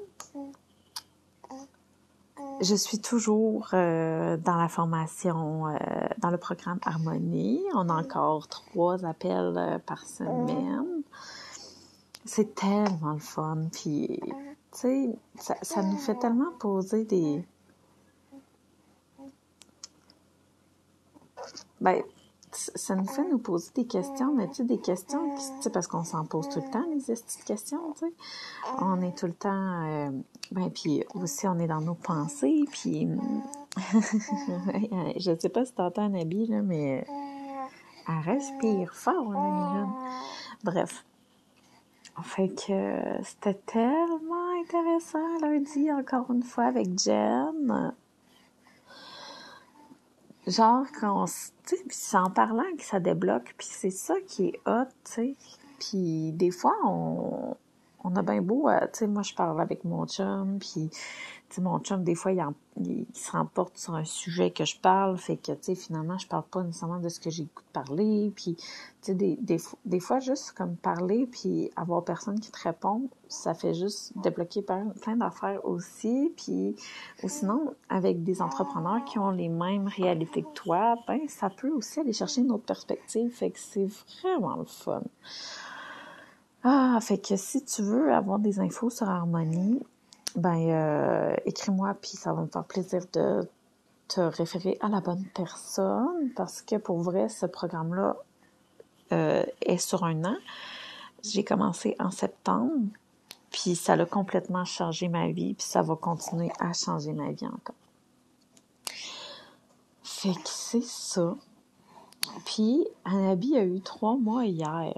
je 2.61 2.75
suis 2.75 2.99
toujours 2.99 3.69
euh, 3.73 4.37
dans 4.37 4.55
la 4.55 4.67
formation, 4.67 5.67
euh, 5.67 5.77
dans 6.17 6.31
le 6.31 6.37
programme 6.37 6.79
Harmonie. 6.83 7.61
On 7.75 7.89
a 7.89 7.93
encore 7.93 8.47
trois 8.47 9.05
appels 9.05 9.53
euh, 9.57 9.77
par 9.79 10.05
semaine. 10.05 11.03
C'est 12.25 12.55
tellement 12.55 13.13
le 13.13 13.19
fun. 13.19 13.67
Puis, 13.71 14.19
tu 14.71 14.79
sais, 14.79 15.19
ça, 15.35 15.55
ça 15.61 15.83
nous 15.83 15.97
fait 15.97 16.15
tellement 16.15 16.51
poser 16.59 17.05
des... 17.05 17.43
Ben, 21.79 22.01
ça 22.51 22.95
nous 22.95 23.05
fait 23.05 23.27
nous 23.29 23.37
poser 23.37 23.71
des 23.75 23.85
questions, 23.85 24.33
mais 24.33 24.47
tu 24.47 24.55
sais, 24.55 24.63
des 24.63 24.79
questions, 24.79 25.35
tu 25.35 25.61
sais, 25.61 25.69
parce 25.69 25.87
qu'on 25.87 26.03
s'en 26.03 26.25
pose 26.25 26.49
tout 26.49 26.61
le 26.61 26.71
temps, 26.71 26.85
les 26.89 27.13
petites 27.13 27.43
questions, 27.43 27.93
tu 27.93 28.05
sais. 28.05 28.13
On 28.79 29.01
est 29.01 29.17
tout 29.17 29.27
le 29.27 29.33
temps, 29.33 29.85
euh, 29.85 30.09
ben, 30.51 30.69
puis 30.71 31.03
aussi, 31.13 31.47
on 31.47 31.59
est 31.59 31.67
dans 31.67 31.81
nos 31.81 31.93
pensées, 31.93 32.65
puis, 32.71 33.07
je 35.17 35.37
sais 35.39 35.49
pas 35.49 35.65
si 35.65 35.73
t'entends 35.73 36.03
un 36.03 36.15
habit, 36.15 36.47
là, 36.47 36.61
mais 36.61 37.05
elle 38.07 38.33
respire 38.33 38.93
fort, 38.93 39.31
là, 39.31 39.87
Bref. 40.63 41.05
Fait 42.23 42.49
que 42.49 42.99
c'était 43.23 43.53
tellement 43.53 44.46
intéressant 44.61 45.39
lundi, 45.41 45.91
encore 45.91 46.31
une 46.31 46.43
fois, 46.43 46.65
avec 46.65 46.99
Jen. 46.99 47.93
Genre 50.47 50.85
quand 50.97 51.23
on 51.23 51.25
tu 51.25 51.31
sais 51.65 51.83
c'est 51.89 52.17
en 52.17 52.29
parlant 52.29 52.63
que 52.77 52.83
ça 52.83 53.01
débloque 53.01 53.53
puis 53.57 53.67
c'est 53.69 53.89
ça 53.89 54.15
qui 54.25 54.45
est 54.45 54.59
hot 54.65 54.85
tu 55.03 55.11
sais. 55.11 55.35
Puis 55.77 56.31
des 56.31 56.51
fois 56.51 56.73
on 56.85 57.57
on 58.05 58.15
a 58.15 58.21
bien 58.21 58.41
beau 58.41 58.69
euh, 58.69 58.79
tu 58.93 58.99
sais 58.99 59.07
moi 59.07 59.23
je 59.23 59.33
parle 59.33 59.59
avec 59.59 59.83
mon 59.83 60.07
chum 60.07 60.57
puis 60.59 60.89
sais, 61.55 61.61
mon 61.61 61.79
chum, 61.79 62.03
des 62.03 62.15
fois, 62.15 62.31
il, 62.31 63.05
se 63.13 63.31
remporte 63.31 63.77
sur 63.77 63.95
un 63.95 64.03
sujet 64.03 64.51
que 64.51 64.65
je 64.65 64.79
parle, 64.79 65.17
fait 65.17 65.37
que, 65.37 65.51
tu 65.51 65.57
sais, 65.61 65.75
finalement, 65.75 66.17
je 66.17 66.27
parle 66.27 66.43
pas 66.43 66.63
nécessairement 66.63 66.99
de 66.99 67.09
ce 67.09 67.19
que 67.19 67.29
j'ai 67.29 67.43
goût 67.43 67.61
de 67.61 67.71
parler, 67.73 68.31
puis, 68.35 68.55
tu 68.55 68.65
sais, 69.01 69.15
des, 69.15 69.37
des, 69.37 69.57
des, 69.85 69.99
fois, 69.99 70.19
juste 70.19 70.51
comme 70.51 70.75
parler, 70.75 71.25
puis 71.25 71.71
avoir 71.75 72.03
personne 72.03 72.39
qui 72.39 72.51
te 72.51 72.59
répond, 72.61 73.09
ça 73.27 73.53
fait 73.53 73.73
juste 73.73 74.13
débloquer 74.17 74.61
plein 74.61 75.15
d'affaires 75.15 75.65
aussi, 75.65 76.31
puis, 76.35 76.75
ou 77.23 77.29
sinon, 77.29 77.73
avec 77.89 78.23
des 78.23 78.41
entrepreneurs 78.41 79.03
qui 79.05 79.17
ont 79.19 79.31
les 79.31 79.49
mêmes 79.49 79.87
réalités 79.87 80.43
que 80.43 80.53
toi, 80.53 80.95
ben, 81.07 81.21
ça 81.27 81.49
peut 81.49 81.71
aussi 81.71 81.99
aller 81.99 82.13
chercher 82.13 82.41
une 82.41 82.51
autre 82.51 82.65
perspective, 82.65 83.31
fait 83.31 83.51
que 83.51 83.59
c'est 83.59 83.87
vraiment 84.21 84.57
le 84.57 84.65
fun. 84.65 85.01
Ah, 86.63 86.99
fait 87.01 87.17
que 87.17 87.35
si 87.37 87.63
tu 87.63 87.81
veux 87.81 88.13
avoir 88.13 88.39
des 88.39 88.59
infos 88.59 88.89
sur 88.89 89.07
Harmonie, 89.07 89.79
ben 90.37 90.69
euh, 90.69 91.35
écris-moi, 91.45 91.95
puis 91.99 92.11
ça 92.11 92.31
va 92.31 92.43
me 92.43 92.47
faire 92.47 92.63
plaisir 92.63 93.01
de 93.13 93.49
te 94.07 94.21
référer 94.21 94.77
à 94.79 94.87
la 94.87 95.01
bonne 95.01 95.25
personne 95.33 96.31
parce 96.35 96.61
que 96.61 96.75
pour 96.75 97.01
vrai, 97.01 97.27
ce 97.27 97.45
programme-là 97.45 98.15
euh, 99.11 99.43
est 99.61 99.79
sur 99.79 100.03
un 100.03 100.23
an. 100.23 100.37
J'ai 101.23 101.43
commencé 101.43 101.95
en 101.99 102.11
septembre, 102.11 102.85
puis 103.51 103.75
ça 103.75 103.93
a 103.93 104.05
complètement 104.05 104.63
changé 104.63 105.07
ma 105.09 105.29
vie, 105.31 105.55
puis 105.55 105.65
ça 105.65 105.81
va 105.81 105.95
continuer 105.95 106.51
à 106.59 106.71
changer 106.71 107.13
ma 107.13 107.31
vie 107.31 107.47
encore. 107.47 107.75
Fait 110.03 110.33
que 110.33 110.49
c'est 110.49 110.83
ça. 110.83 111.35
Puis, 112.45 112.87
Anabi 113.05 113.57
a 113.57 113.63
eu 113.63 113.81
trois 113.81 114.17
mois 114.17 114.45
hier 114.45 114.93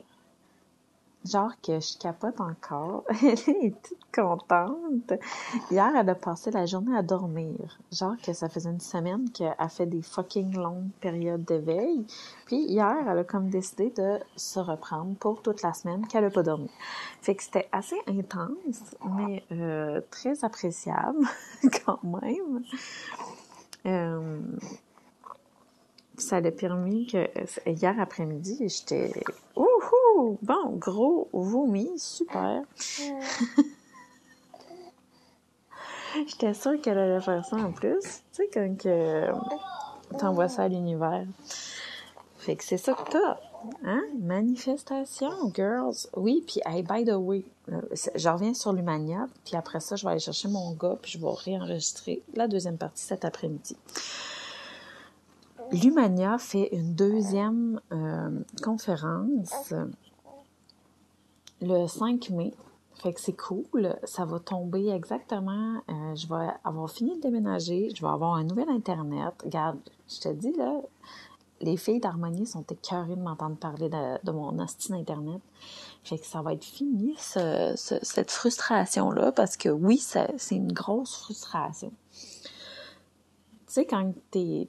genre 1.26 1.52
que 1.62 1.80
je 1.80 1.98
capote 1.98 2.40
encore. 2.40 3.04
elle 3.22 3.66
est 3.66 3.82
toute 3.82 3.98
contente. 4.14 5.14
Hier, 5.72 5.92
elle 5.96 6.10
a 6.10 6.16
passé 6.16 6.52
la 6.52 6.66
journée 6.66 6.96
à 6.96 7.02
dormir. 7.02 7.80
Genre 7.92 8.16
que 8.24 8.34
ça 8.34 8.50
faisait 8.50 8.70
une 8.70 8.80
semaine 8.80 9.30
qu'elle 9.32 9.56
a 9.58 9.70
fait 9.70 9.86
des 9.86 10.02
fucking 10.02 10.56
longues 10.56 10.90
périodes 11.02 11.44
d'éveil. 11.44 12.06
Puis 12.46 12.58
hier, 12.58 12.96
elle 13.08 13.20
a 13.20 13.24
comme 13.24 13.50
décidé 13.50 13.92
de 13.92 14.20
se 14.36 14.60
reprendre 14.60 15.16
pour 15.16 15.42
toute 15.42 15.62
la 15.62 15.74
semaine 15.74 16.08
qu'elle 16.08 16.26
a 16.26 16.30
pas 16.30 16.44
dormi. 16.44 16.70
Fait 17.22 17.36
que 17.36 17.44
c'était 17.44 17.70
assez 17.72 17.98
intense, 18.08 18.96
mais 19.18 19.44
euh, 19.52 20.02
très 20.10 20.44
appréciable 20.44 21.26
quand 21.86 22.04
même. 22.04 22.64
Euh, 23.86 24.40
ça 26.22 26.38
a 26.38 26.52
permis 26.52 27.08
que 27.08 27.28
hier 27.68 28.00
après-midi, 28.00 28.58
j'étais 28.68 29.12
ouhou, 29.56 30.38
bon, 30.42 30.78
gros 30.78 31.30
vomi, 31.34 31.90
super. 31.98 32.62
j'étais 36.28 36.54
sûre 36.54 36.80
qu'elle 36.82 36.98
allait 36.98 37.22
faire 37.22 37.46
ça 37.46 37.58
en 37.58 37.72
plus. 37.72 38.02
Tu 38.02 38.10
sais, 38.32 38.50
quand 38.54 38.78
que 38.78 39.28
t'envoies 40.18 40.50
ça 40.50 40.64
à 40.64 40.68
l'univers. 40.68 41.26
Fait 42.38 42.56
que 42.56 42.64
c'est 42.64 42.78
ça 42.78 42.94
que 42.94 43.12
t'as. 43.12 43.38
Hein? 43.84 44.02
Manifestation, 44.18 45.52
girls. 45.54 46.08
Oui, 46.16 46.44
puis 46.48 46.62
hey, 46.66 46.84
by 46.84 47.04
the 47.04 47.16
way, 47.16 47.44
euh, 47.72 47.82
je 48.16 48.30
reviens 48.30 48.54
sur 48.54 48.72
l'Humania, 48.72 49.28
puis 49.44 49.58
après 49.58 49.82
ça, 49.82 49.98
je 49.98 50.06
vais 50.06 50.12
aller 50.12 50.22
chercher 50.22 50.48
mon 50.48 50.72
gars, 50.72 50.96
puis 51.02 51.12
je 51.12 51.20
vais 51.20 51.30
réenregistrer 51.30 52.24
la 52.34 52.48
deuxième 52.48 52.78
partie 52.78 53.04
cet 53.04 53.26
après-midi. 53.26 53.76
L'Humania 55.72 56.38
fait 56.38 56.70
une 56.72 56.96
deuxième 56.96 57.80
euh, 57.92 58.40
conférence 58.64 59.74
le 61.62 61.88
5 61.88 62.30
mai. 62.32 62.54
Fait 62.96 63.14
que 63.14 63.22
c'est 63.22 63.38
cool. 63.38 63.96
Ça 64.04 64.26
va 64.26 64.40
tomber 64.40 64.90
exactement. 64.90 65.82
Euh, 65.90 66.16
je 66.16 66.28
vais 66.28 66.50
avoir 66.64 66.90
fini 66.90 67.16
de 67.16 67.22
déménager. 67.22 67.90
Je 67.96 68.02
vais 68.02 68.12
avoir 68.12 68.36
un 68.36 68.44
nouvel 68.44 68.70
Internet. 68.70 69.34
Regarde, 69.44 69.80
je 70.08 70.20
te 70.20 70.30
dis, 70.30 70.52
là, 70.54 70.82
les 71.62 71.78
filles 71.78 72.00
d'Harmonie 72.00 72.46
sont 72.46 72.64
écœurées 72.64 73.16
de 73.16 73.22
m'entendre 73.22 73.56
parler 73.56 73.90
de, 73.90 74.32
mon 74.32 74.58
hostile 74.60 74.96
Internet. 74.96 75.42
Fait 76.04 76.18
que 76.18 76.26
ça 76.26 76.42
va 76.42 76.54
être 76.54 76.64
fini, 76.64 77.16
cette 77.18 78.32
frustration-là, 78.32 79.32
parce 79.34 79.58
que 79.58 79.70
oui, 79.70 79.98
c'est 79.98 80.38
une 80.52 80.72
grosse 80.72 81.16
frustration. 81.16 81.92
Tu 82.12 83.76
sais, 83.76 83.86
quand 83.86 84.14
t'es 84.32 84.68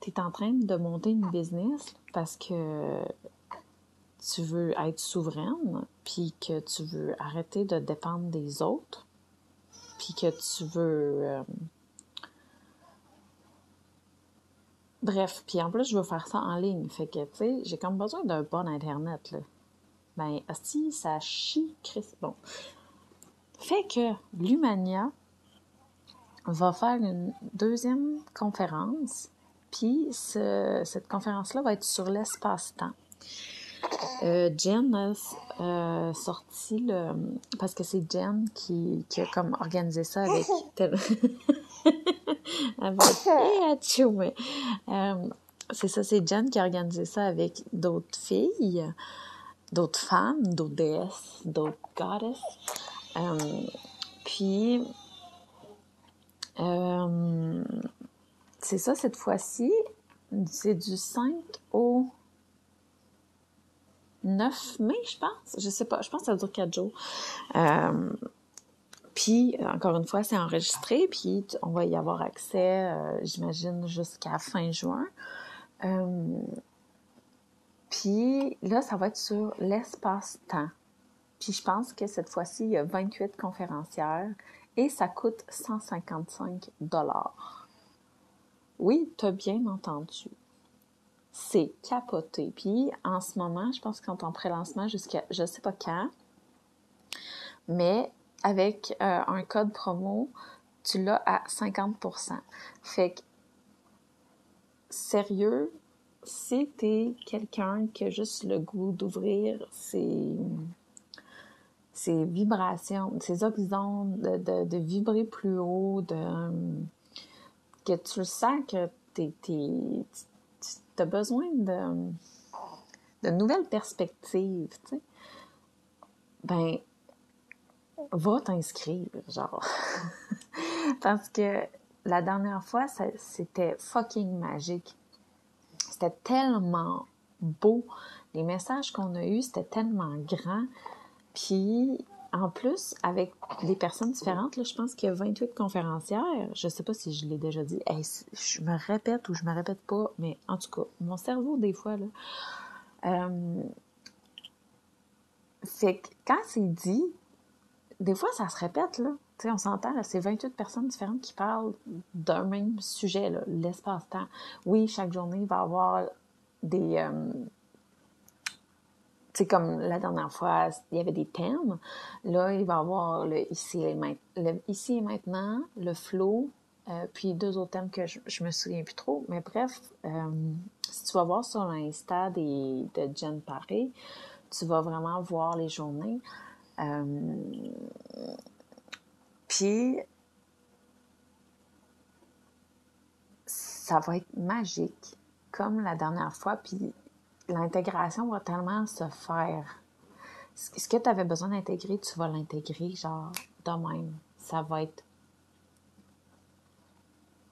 tu 0.00 0.10
es 0.10 0.20
en 0.20 0.30
train 0.30 0.52
de 0.52 0.76
monter 0.76 1.10
une 1.10 1.30
business 1.30 1.94
parce 2.12 2.36
que 2.36 3.02
tu 4.20 4.42
veux 4.42 4.72
être 4.78 4.98
souveraine, 4.98 5.84
puis 6.04 6.34
que 6.40 6.60
tu 6.60 6.84
veux 6.84 7.14
arrêter 7.20 7.64
de 7.64 7.78
dépendre 7.78 8.28
des 8.30 8.62
autres, 8.62 9.06
puis 9.98 10.14
que 10.14 10.30
tu 10.30 10.64
veux... 10.64 11.22
Euh, 11.24 11.42
bref, 15.02 15.42
puis 15.46 15.60
en 15.62 15.70
plus, 15.70 15.88
je 15.88 15.96
veux 15.96 16.02
faire 16.02 16.26
ça 16.26 16.38
en 16.38 16.56
ligne. 16.56 16.88
Fait 16.88 17.06
que, 17.06 17.24
tu 17.24 17.36
sais, 17.36 17.60
j'ai 17.64 17.78
comme 17.78 17.96
besoin 17.96 18.24
d'un 18.24 18.42
bon 18.42 18.68
Internet, 18.68 19.30
là. 19.32 19.40
Ben, 20.16 20.40
si 20.62 20.92
ça 20.92 21.18
chie, 21.20 21.74
Chris. 21.82 22.04
Bon. 22.20 22.34
Fait 23.58 23.86
que 23.86 24.12
l'Humania 24.36 25.10
va 26.44 26.72
faire 26.72 26.96
une 26.96 27.32
deuxième 27.54 28.18
conférence 28.34 29.30
puis 29.70 30.08
cette 30.12 31.08
conférence-là 31.08 31.62
va 31.62 31.72
être 31.72 31.84
sur 31.84 32.04
l'espace-temps. 32.04 32.92
Euh, 34.22 34.50
Jen 34.56 34.94
a 34.94 35.12
euh, 35.60 36.12
sorti 36.14 36.78
le... 36.78 37.12
Parce 37.58 37.74
que 37.74 37.82
c'est 37.82 38.10
Jen 38.10 38.48
qui, 38.54 39.04
qui, 39.08 39.20
a 39.22 39.26
comme 39.26 39.56
organisé 39.60 40.04
ça 40.04 40.22
avec... 40.22 40.46
avec... 42.80 43.00
euh, 44.88 45.28
c'est 45.72 45.88
ça, 45.88 46.02
c'est 46.02 46.26
Jen 46.26 46.50
qui 46.50 46.58
a 46.58 46.64
organisé 46.64 47.04
ça 47.04 47.24
avec 47.24 47.62
d'autres 47.72 48.18
filles, 48.18 48.84
d'autres 49.72 50.00
femmes, 50.00 50.54
d'autres 50.54 50.74
déesses, 50.74 51.40
d'autres 51.44 51.78
goddesses. 51.96 52.38
Puis... 54.24 54.82
C'est 58.62 58.78
ça, 58.78 58.94
cette 58.94 59.16
fois-ci, 59.16 59.72
c'est 60.46 60.74
du 60.74 60.96
5 60.96 61.34
au 61.72 62.06
9 64.22 64.78
mai, 64.80 64.94
je 65.08 65.18
pense. 65.18 65.56
Je 65.58 65.70
sais 65.70 65.84
pas, 65.86 66.02
je 66.02 66.10
pense 66.10 66.20
que 66.20 66.26
ça 66.26 66.36
dure 66.36 66.52
4 66.52 66.72
jours. 66.72 66.92
Euh, 67.56 68.10
puis, 69.14 69.56
encore 69.66 69.96
une 69.96 70.06
fois, 70.06 70.22
c'est 70.22 70.38
enregistré, 70.38 71.08
puis 71.10 71.44
on 71.62 71.70
va 71.70 71.84
y 71.84 71.96
avoir 71.96 72.22
accès, 72.22 72.90
euh, 72.90 73.18
j'imagine, 73.22 73.86
jusqu'à 73.86 74.38
fin 74.38 74.70
juin. 74.72 75.06
Euh, 75.84 76.38
puis 77.90 78.56
là, 78.62 78.82
ça 78.82 78.96
va 78.96 79.08
être 79.08 79.16
sur 79.16 79.52
l'espace-temps. 79.58 80.68
Puis 81.40 81.52
je 81.52 81.62
pense 81.62 81.92
que 81.92 82.06
cette 82.06 82.28
fois-ci, 82.28 82.64
il 82.64 82.70
y 82.70 82.76
a 82.76 82.84
28 82.84 83.36
conférencières 83.36 84.30
et 84.76 84.88
ça 84.88 85.08
coûte 85.08 85.44
155 85.48 86.70
dollars. 86.80 87.59
Oui, 88.80 89.12
t'as 89.18 89.30
bien 89.30 89.66
entendu. 89.66 90.30
C'est 91.32 91.70
capoté. 91.82 92.50
Puis 92.56 92.90
en 93.04 93.20
ce 93.20 93.38
moment, 93.38 93.70
je 93.72 93.80
pense 93.80 94.00
qu'en 94.00 94.16
pré-lancement 94.32 94.88
jusqu'à 94.88 95.22
je 95.30 95.44
sais 95.44 95.60
pas 95.60 95.72
quand, 95.72 96.08
mais 97.68 98.10
avec 98.42 98.96
euh, 99.02 99.20
un 99.26 99.42
code 99.42 99.72
promo, 99.74 100.30
tu 100.82 101.02
l'as 101.02 101.22
à 101.26 101.44
50%. 101.46 102.38
Fait 102.82 103.10
que, 103.10 103.20
sérieux, 104.88 105.70
si 106.24 106.66
t'es 106.78 107.14
quelqu'un 107.26 107.86
qui 107.92 108.04
a 108.04 108.10
juste 108.10 108.44
le 108.44 108.58
goût 108.58 108.92
d'ouvrir 108.92 109.62
ses, 109.72 110.38
vibrations, 112.06 113.12
ses 113.20 113.40
de, 113.40 114.64
de, 114.64 114.76
vibrer 114.78 115.24
plus 115.24 115.58
haut, 115.58 116.00
de, 116.00 116.16
que 117.96 118.02
tu 118.02 118.24
sens 118.24 118.60
que 118.68 118.88
tu 119.14 120.04
as 120.98 121.04
besoin 121.04 121.46
de, 121.54 122.12
de 123.22 123.30
nouvelles 123.30 123.66
perspectives, 123.66 124.68
tu 124.88 124.96
sais, 124.96 125.00
ben, 126.44 126.78
va 128.12 128.40
t'inscrire, 128.40 129.08
genre. 129.28 129.64
Parce 131.02 131.28
que 131.28 131.60
la 132.04 132.22
dernière 132.22 132.64
fois, 132.64 132.86
c'était 133.16 133.76
fucking 133.78 134.38
magique. 134.38 134.96
C'était 135.90 136.14
tellement 136.24 137.06
beau. 137.40 137.84
Les 138.34 138.42
messages 138.42 138.92
qu'on 138.92 139.14
a 139.16 139.24
eus, 139.24 139.42
c'était 139.42 139.64
tellement 139.64 140.16
grand. 140.18 140.64
Puis, 141.34 142.04
en 142.32 142.48
plus, 142.48 142.94
avec 143.02 143.32
des 143.64 143.74
personnes 143.74 144.12
différentes, 144.12 144.56
là, 144.56 144.62
je 144.62 144.74
pense 144.74 144.94
qu'il 144.94 145.08
y 145.08 145.10
a 145.10 145.14
28 145.14 145.54
conférencières. 145.54 146.48
Je 146.54 146.68
sais 146.68 146.82
pas 146.82 146.94
si 146.94 147.12
je 147.12 147.26
l'ai 147.26 147.38
déjà 147.38 147.64
dit. 147.64 147.80
je 148.32 148.60
me 148.62 148.76
répète 148.86 149.28
ou 149.28 149.34
je 149.34 149.44
me 149.44 149.52
répète 149.52 149.80
pas, 149.80 150.12
mais 150.18 150.38
en 150.46 150.56
tout 150.56 150.70
cas, 150.70 150.88
mon 151.00 151.16
cerveau, 151.16 151.56
des 151.56 151.72
fois, 151.72 151.96
là. 151.96 152.06
Euh, 153.06 153.62
fait 155.64 155.98
que 155.98 156.08
quand 156.26 156.38
c'est 156.44 156.72
dit, 156.72 157.04
des 157.98 158.14
fois, 158.14 158.28
ça 158.32 158.48
se 158.48 158.56
répète, 158.58 158.98
là. 158.98 159.10
Tu 159.38 159.48
sais, 159.48 159.52
on 159.52 159.58
s'entend, 159.58 159.94
c'est 160.02 160.20
28 160.20 160.54
personnes 160.54 160.88
différentes 160.88 161.22
qui 161.22 161.32
parlent 161.32 161.72
d'un 162.14 162.44
même 162.44 162.78
sujet, 162.80 163.32
l'espace-temps. 163.46 164.26
Oui, 164.66 164.86
chaque 164.86 165.12
journée, 165.12 165.38
il 165.38 165.46
va 165.46 165.56
y 165.56 165.60
avoir 165.60 166.04
des... 166.62 166.96
Euh, 166.98 167.32
sais, 169.40 169.46
comme 169.46 169.80
la 169.80 169.98
dernière 169.98 170.32
fois, 170.32 170.68
il 170.90 170.98
y 170.98 171.00
avait 171.00 171.12
des 171.12 171.26
thèmes. 171.26 171.78
Là, 172.24 172.52
il 172.52 172.64
va 172.64 172.74
y 172.74 172.78
avoir 172.78 173.26
le 173.26 173.50
ici 173.52 173.82
et, 173.82 173.96
ici 174.68 174.98
et 174.98 175.00
maintenant, 175.00 175.60
le 175.76 175.94
flow, 175.94 176.50
euh, 176.88 177.06
puis 177.12 177.34
deux 177.34 177.56
autres 177.56 177.70
thèmes 177.70 177.90
que 177.90 178.06
je, 178.06 178.20
je, 178.26 178.44
me 178.44 178.50
souviens 178.50 178.82
plus 178.82 178.94
trop. 178.94 179.24
Mais 179.28 179.40
bref, 179.40 179.80
euh, 180.04 180.30
si 180.90 181.04
tu 181.04 181.12
vas 181.12 181.24
voir 181.24 181.44
sur 181.44 181.64
l'Insta 181.64 182.30
de 182.30 182.86
Jen 183.14 183.40
Paré, 183.40 183.90
tu 184.50 184.64
vas 184.66 184.80
vraiment 184.80 185.20
voir 185.22 185.56
les 185.56 185.68
journées. 185.68 186.20
Euh, 186.78 187.04
puis, 189.48 189.98
ça 193.46 194.00
va 194.00 194.16
être 194.16 194.36
magique, 194.36 195.16
comme 195.50 195.80
la 195.80 195.94
dernière 195.96 196.32
fois, 196.32 196.56
puis 196.56 196.92
l'intégration 197.52 198.28
va 198.30 198.40
tellement 198.40 198.86
se 198.86 199.08
faire. 199.08 199.82
Ce 200.54 200.88
que 200.88 200.96
tu 200.96 201.08
avais 201.08 201.24
besoin 201.24 201.48
d'intégrer, 201.48 201.98
tu 201.98 202.18
vas 202.18 202.28
l'intégrer, 202.28 202.90
genre, 202.90 203.32
de 203.64 203.70
même. 203.70 204.14
Ça 204.38 204.62
va 204.62 204.82
être. 204.82 205.04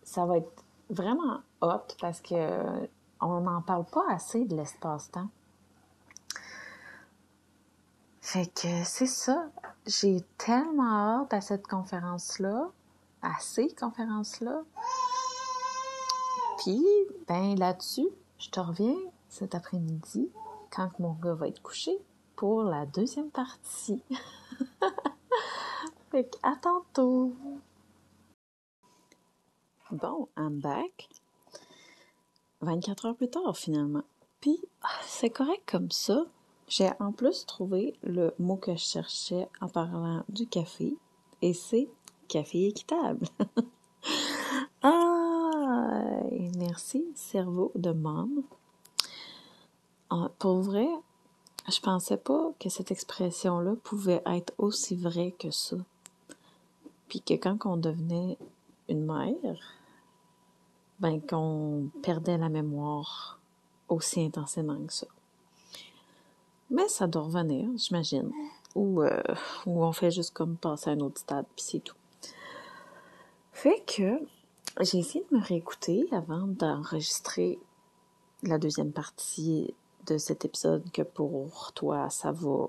Ça 0.02 0.24
va 0.26 0.38
être 0.38 0.64
vraiment 0.90 1.40
hot 1.60 1.94
parce 2.00 2.20
que 2.20 2.88
on 3.20 3.40
n'en 3.40 3.62
parle 3.62 3.84
pas 3.84 4.04
assez 4.08 4.44
de 4.44 4.56
l'espace-temps. 4.56 5.28
Fait 8.20 8.46
que 8.46 8.84
c'est 8.84 9.06
ça. 9.06 9.48
J'ai 9.86 10.20
tellement 10.36 11.22
hâte 11.22 11.32
à 11.32 11.40
cette 11.40 11.66
conférence-là, 11.66 12.68
à 13.22 13.32
ces 13.40 13.74
conférences-là. 13.74 14.62
Puis, 16.58 16.84
ben 17.26 17.58
là-dessus, 17.58 18.08
je 18.38 18.50
te 18.50 18.60
reviens 18.60 18.96
cet 19.38 19.54
après-midi 19.54 20.30
quand 20.70 20.98
mon 20.98 21.12
gars 21.12 21.34
va 21.34 21.48
être 21.48 21.62
couché 21.62 21.96
pour 22.34 22.64
la 22.64 22.86
deuxième 22.86 23.30
partie. 23.30 24.02
fait 26.10 26.38
à 26.42 26.56
tantôt. 26.56 27.34
Bon, 29.90 30.28
I'm 30.36 30.60
back. 30.60 31.08
24 32.62 33.06
heures 33.06 33.16
plus 33.16 33.30
tard, 33.30 33.56
finalement. 33.56 34.02
Puis, 34.40 34.58
c'est 35.02 35.30
correct 35.30 35.62
comme 35.66 35.90
ça. 35.90 36.24
J'ai 36.66 36.90
en 36.98 37.12
plus 37.12 37.46
trouvé 37.46 37.94
le 38.02 38.34
mot 38.38 38.56
que 38.56 38.72
je 38.72 38.84
cherchais 38.84 39.48
en 39.60 39.68
parlant 39.68 40.24
du 40.28 40.46
café, 40.46 40.96
et 41.40 41.54
c'est 41.54 41.88
café 42.26 42.66
équitable. 42.66 43.26
ah, 44.82 46.22
merci, 46.56 47.06
cerveau 47.14 47.72
de 47.74 47.92
mom. 47.92 48.42
Pour 50.38 50.60
vrai, 50.60 50.88
je 51.68 51.80
pensais 51.80 52.16
pas 52.16 52.50
que 52.58 52.68
cette 52.68 52.90
expression-là 52.90 53.74
pouvait 53.82 54.22
être 54.26 54.54
aussi 54.58 54.96
vraie 54.96 55.32
que 55.38 55.50
ça. 55.50 55.76
Puis 57.08 57.20
que 57.20 57.34
quand 57.34 57.66
on 57.66 57.76
devenait 57.76 58.38
une 58.88 59.04
mère, 59.04 59.56
ben 61.00 61.20
qu'on 61.20 61.90
perdait 62.02 62.38
la 62.38 62.48
mémoire 62.48 63.38
aussi 63.88 64.22
intensément 64.24 64.78
que 64.86 64.92
ça. 64.92 65.06
Mais 66.70 66.88
ça 66.88 67.06
doit 67.06 67.22
revenir, 67.22 67.68
j'imagine. 67.76 68.30
Ou, 68.74 69.02
euh, 69.02 69.22
ou 69.66 69.84
on 69.84 69.92
fait 69.92 70.10
juste 70.10 70.34
comme 70.34 70.56
passer 70.56 70.90
à 70.90 70.92
un 70.94 71.00
autre 71.00 71.20
stade, 71.20 71.46
puis 71.56 71.64
c'est 71.64 71.80
tout. 71.80 71.96
Fait 73.52 73.82
que 73.86 74.20
j'ai 74.80 74.98
essayé 74.98 75.24
de 75.30 75.36
me 75.36 75.42
réécouter 75.42 76.06
avant 76.12 76.46
d'enregistrer 76.46 77.58
la 78.42 78.58
deuxième 78.58 78.92
partie 78.92 79.74
cet 80.16 80.44
épisode, 80.44 80.90
que 80.92 81.02
pour 81.02 81.72
toi, 81.74 82.08
ça 82.08 82.32
va 82.32 82.68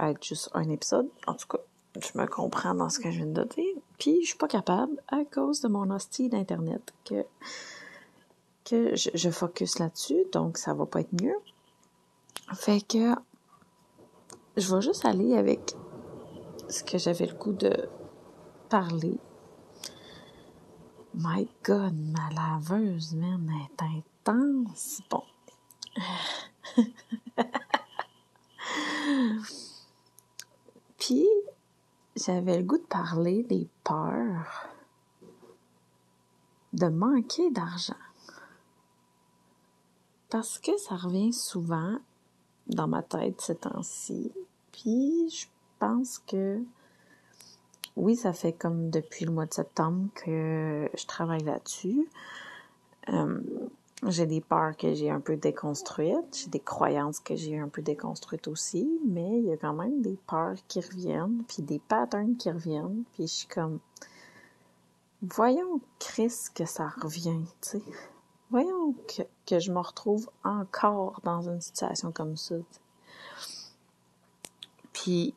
être 0.00 0.22
juste 0.22 0.50
un 0.52 0.68
épisode. 0.68 1.08
En 1.26 1.34
tout 1.34 1.46
cas, 1.48 1.58
je 1.98 2.18
me 2.18 2.26
comprends 2.26 2.74
dans 2.74 2.88
ce 2.88 2.98
que 2.98 3.10
je 3.10 3.18
viens 3.18 3.26
de 3.26 3.44
dire. 3.44 3.76
Puis 3.98 4.22
je 4.22 4.28
suis 4.28 4.38
pas 4.38 4.48
capable, 4.48 5.02
à 5.08 5.24
cause 5.24 5.60
de 5.60 5.68
mon 5.68 5.90
hostie 5.90 6.28
d'Internet, 6.28 6.92
que, 7.04 7.24
que 8.64 8.94
je, 8.96 9.10
je 9.14 9.30
focus 9.30 9.78
là-dessus, 9.78 10.24
donc 10.32 10.58
ça 10.58 10.74
va 10.74 10.86
pas 10.86 11.00
être 11.00 11.22
mieux. 11.22 11.36
Fait 12.52 12.80
que 12.80 13.14
je 14.56 14.74
vais 14.74 14.82
juste 14.82 15.04
aller 15.04 15.36
avec 15.36 15.74
ce 16.68 16.82
que 16.82 16.98
j'avais 16.98 17.26
le 17.26 17.34
goût 17.34 17.52
de 17.52 17.88
parler. 18.68 19.18
My 21.14 21.48
God, 21.64 21.94
ma 21.94 22.30
laveuse, 22.30 23.14
man, 23.14 23.50
est 23.64 23.82
intense. 23.82 25.00
Bon. 25.10 25.22
Puis, 30.98 31.26
j'avais 32.16 32.58
le 32.58 32.64
goût 32.64 32.78
de 32.78 32.82
parler 32.82 33.42
des 33.44 33.68
peurs 33.84 34.68
de 36.72 36.86
manquer 36.86 37.50
d'argent. 37.50 37.94
Parce 40.28 40.58
que 40.58 40.76
ça 40.78 40.96
revient 40.96 41.32
souvent 41.32 41.98
dans 42.68 42.86
ma 42.86 43.02
tête 43.02 43.40
ces 43.40 43.56
temps-ci. 43.56 44.32
Puis 44.72 45.28
je 45.30 45.46
pense 45.78 46.18
que 46.20 46.62
oui, 47.96 48.14
ça 48.14 48.32
fait 48.32 48.52
comme 48.52 48.90
depuis 48.90 49.24
le 49.24 49.32
mois 49.32 49.46
de 49.46 49.52
septembre 49.52 50.08
que 50.14 50.88
je 50.96 51.06
travaille 51.06 51.42
là-dessus. 51.42 52.08
Euh, 53.08 53.40
j'ai 54.06 54.26
des 54.26 54.40
peurs 54.40 54.76
que 54.76 54.94
j'ai 54.94 55.10
un 55.10 55.20
peu 55.20 55.36
déconstruites, 55.36 56.42
j'ai 56.44 56.50
des 56.50 56.60
croyances 56.60 57.20
que 57.20 57.36
j'ai 57.36 57.58
un 57.58 57.68
peu 57.68 57.82
déconstruites 57.82 58.48
aussi, 58.48 58.88
mais 59.06 59.38
il 59.38 59.44
y 59.44 59.52
a 59.52 59.56
quand 59.56 59.74
même 59.74 60.00
des 60.00 60.18
peurs 60.26 60.56
qui 60.68 60.80
reviennent, 60.80 61.42
puis 61.46 61.62
des 61.62 61.78
patterns 61.78 62.36
qui 62.36 62.50
reviennent, 62.50 63.04
puis 63.12 63.26
je 63.26 63.32
suis 63.32 63.48
comme, 63.48 63.78
voyons, 65.22 65.80
Chris, 65.98 66.34
que 66.54 66.64
ça 66.64 66.88
revient, 66.88 67.44
tu 67.60 67.78
sais 67.78 67.82
voyons 68.50 68.94
que, 69.06 69.22
que, 69.46 69.58
je 69.58 69.72
me 69.72 69.78
retrouve 69.78 70.28
encore 70.44 71.20
dans 71.24 71.48
une 71.48 71.60
situation 71.60 72.12
comme 72.12 72.36
ça. 72.36 72.56
Puis, 74.92 75.34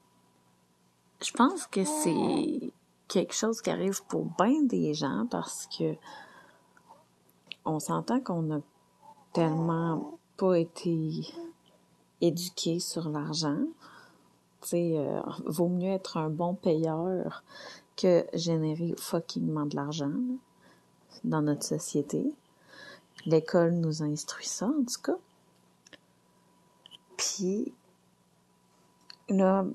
je 1.22 1.32
pense 1.32 1.68
que 1.68 1.86
c'est 1.86 2.74
quelque 3.08 3.34
chose 3.34 3.62
qui 3.62 3.70
arrive 3.70 4.04
pour 4.06 4.26
bien 4.38 4.64
des 4.64 4.94
gens 4.94 5.28
parce 5.30 5.68
que 5.78 5.96
on 7.66 7.80
s'entend 7.80 8.20
qu'on 8.20 8.44
n'a 8.44 8.62
tellement 9.34 10.18
pas 10.38 10.60
été 10.60 11.28
éduqué 12.22 12.80
sur 12.80 13.10
l'argent. 13.10 13.60
Tu 14.62 14.76
euh, 14.76 15.22
vaut 15.46 15.68
mieux 15.68 15.92
être 15.92 16.18
un 16.18 16.30
bon 16.30 16.54
payeur 16.54 17.44
que 17.98 18.26
générer 18.34 18.96
fuckingement 18.98 19.66
de 19.66 19.76
l'argent. 19.76 20.14
dans 21.24 21.42
notre 21.42 21.64
société. 21.64 22.34
L'école 23.26 23.74
nous 23.74 24.04
a 24.04 24.06
instruit 24.06 24.48
ça, 24.48 24.68
en 24.68 24.84
tout 24.84 25.02
cas. 25.02 25.18
Puis, 27.16 27.74
là, 29.30 29.66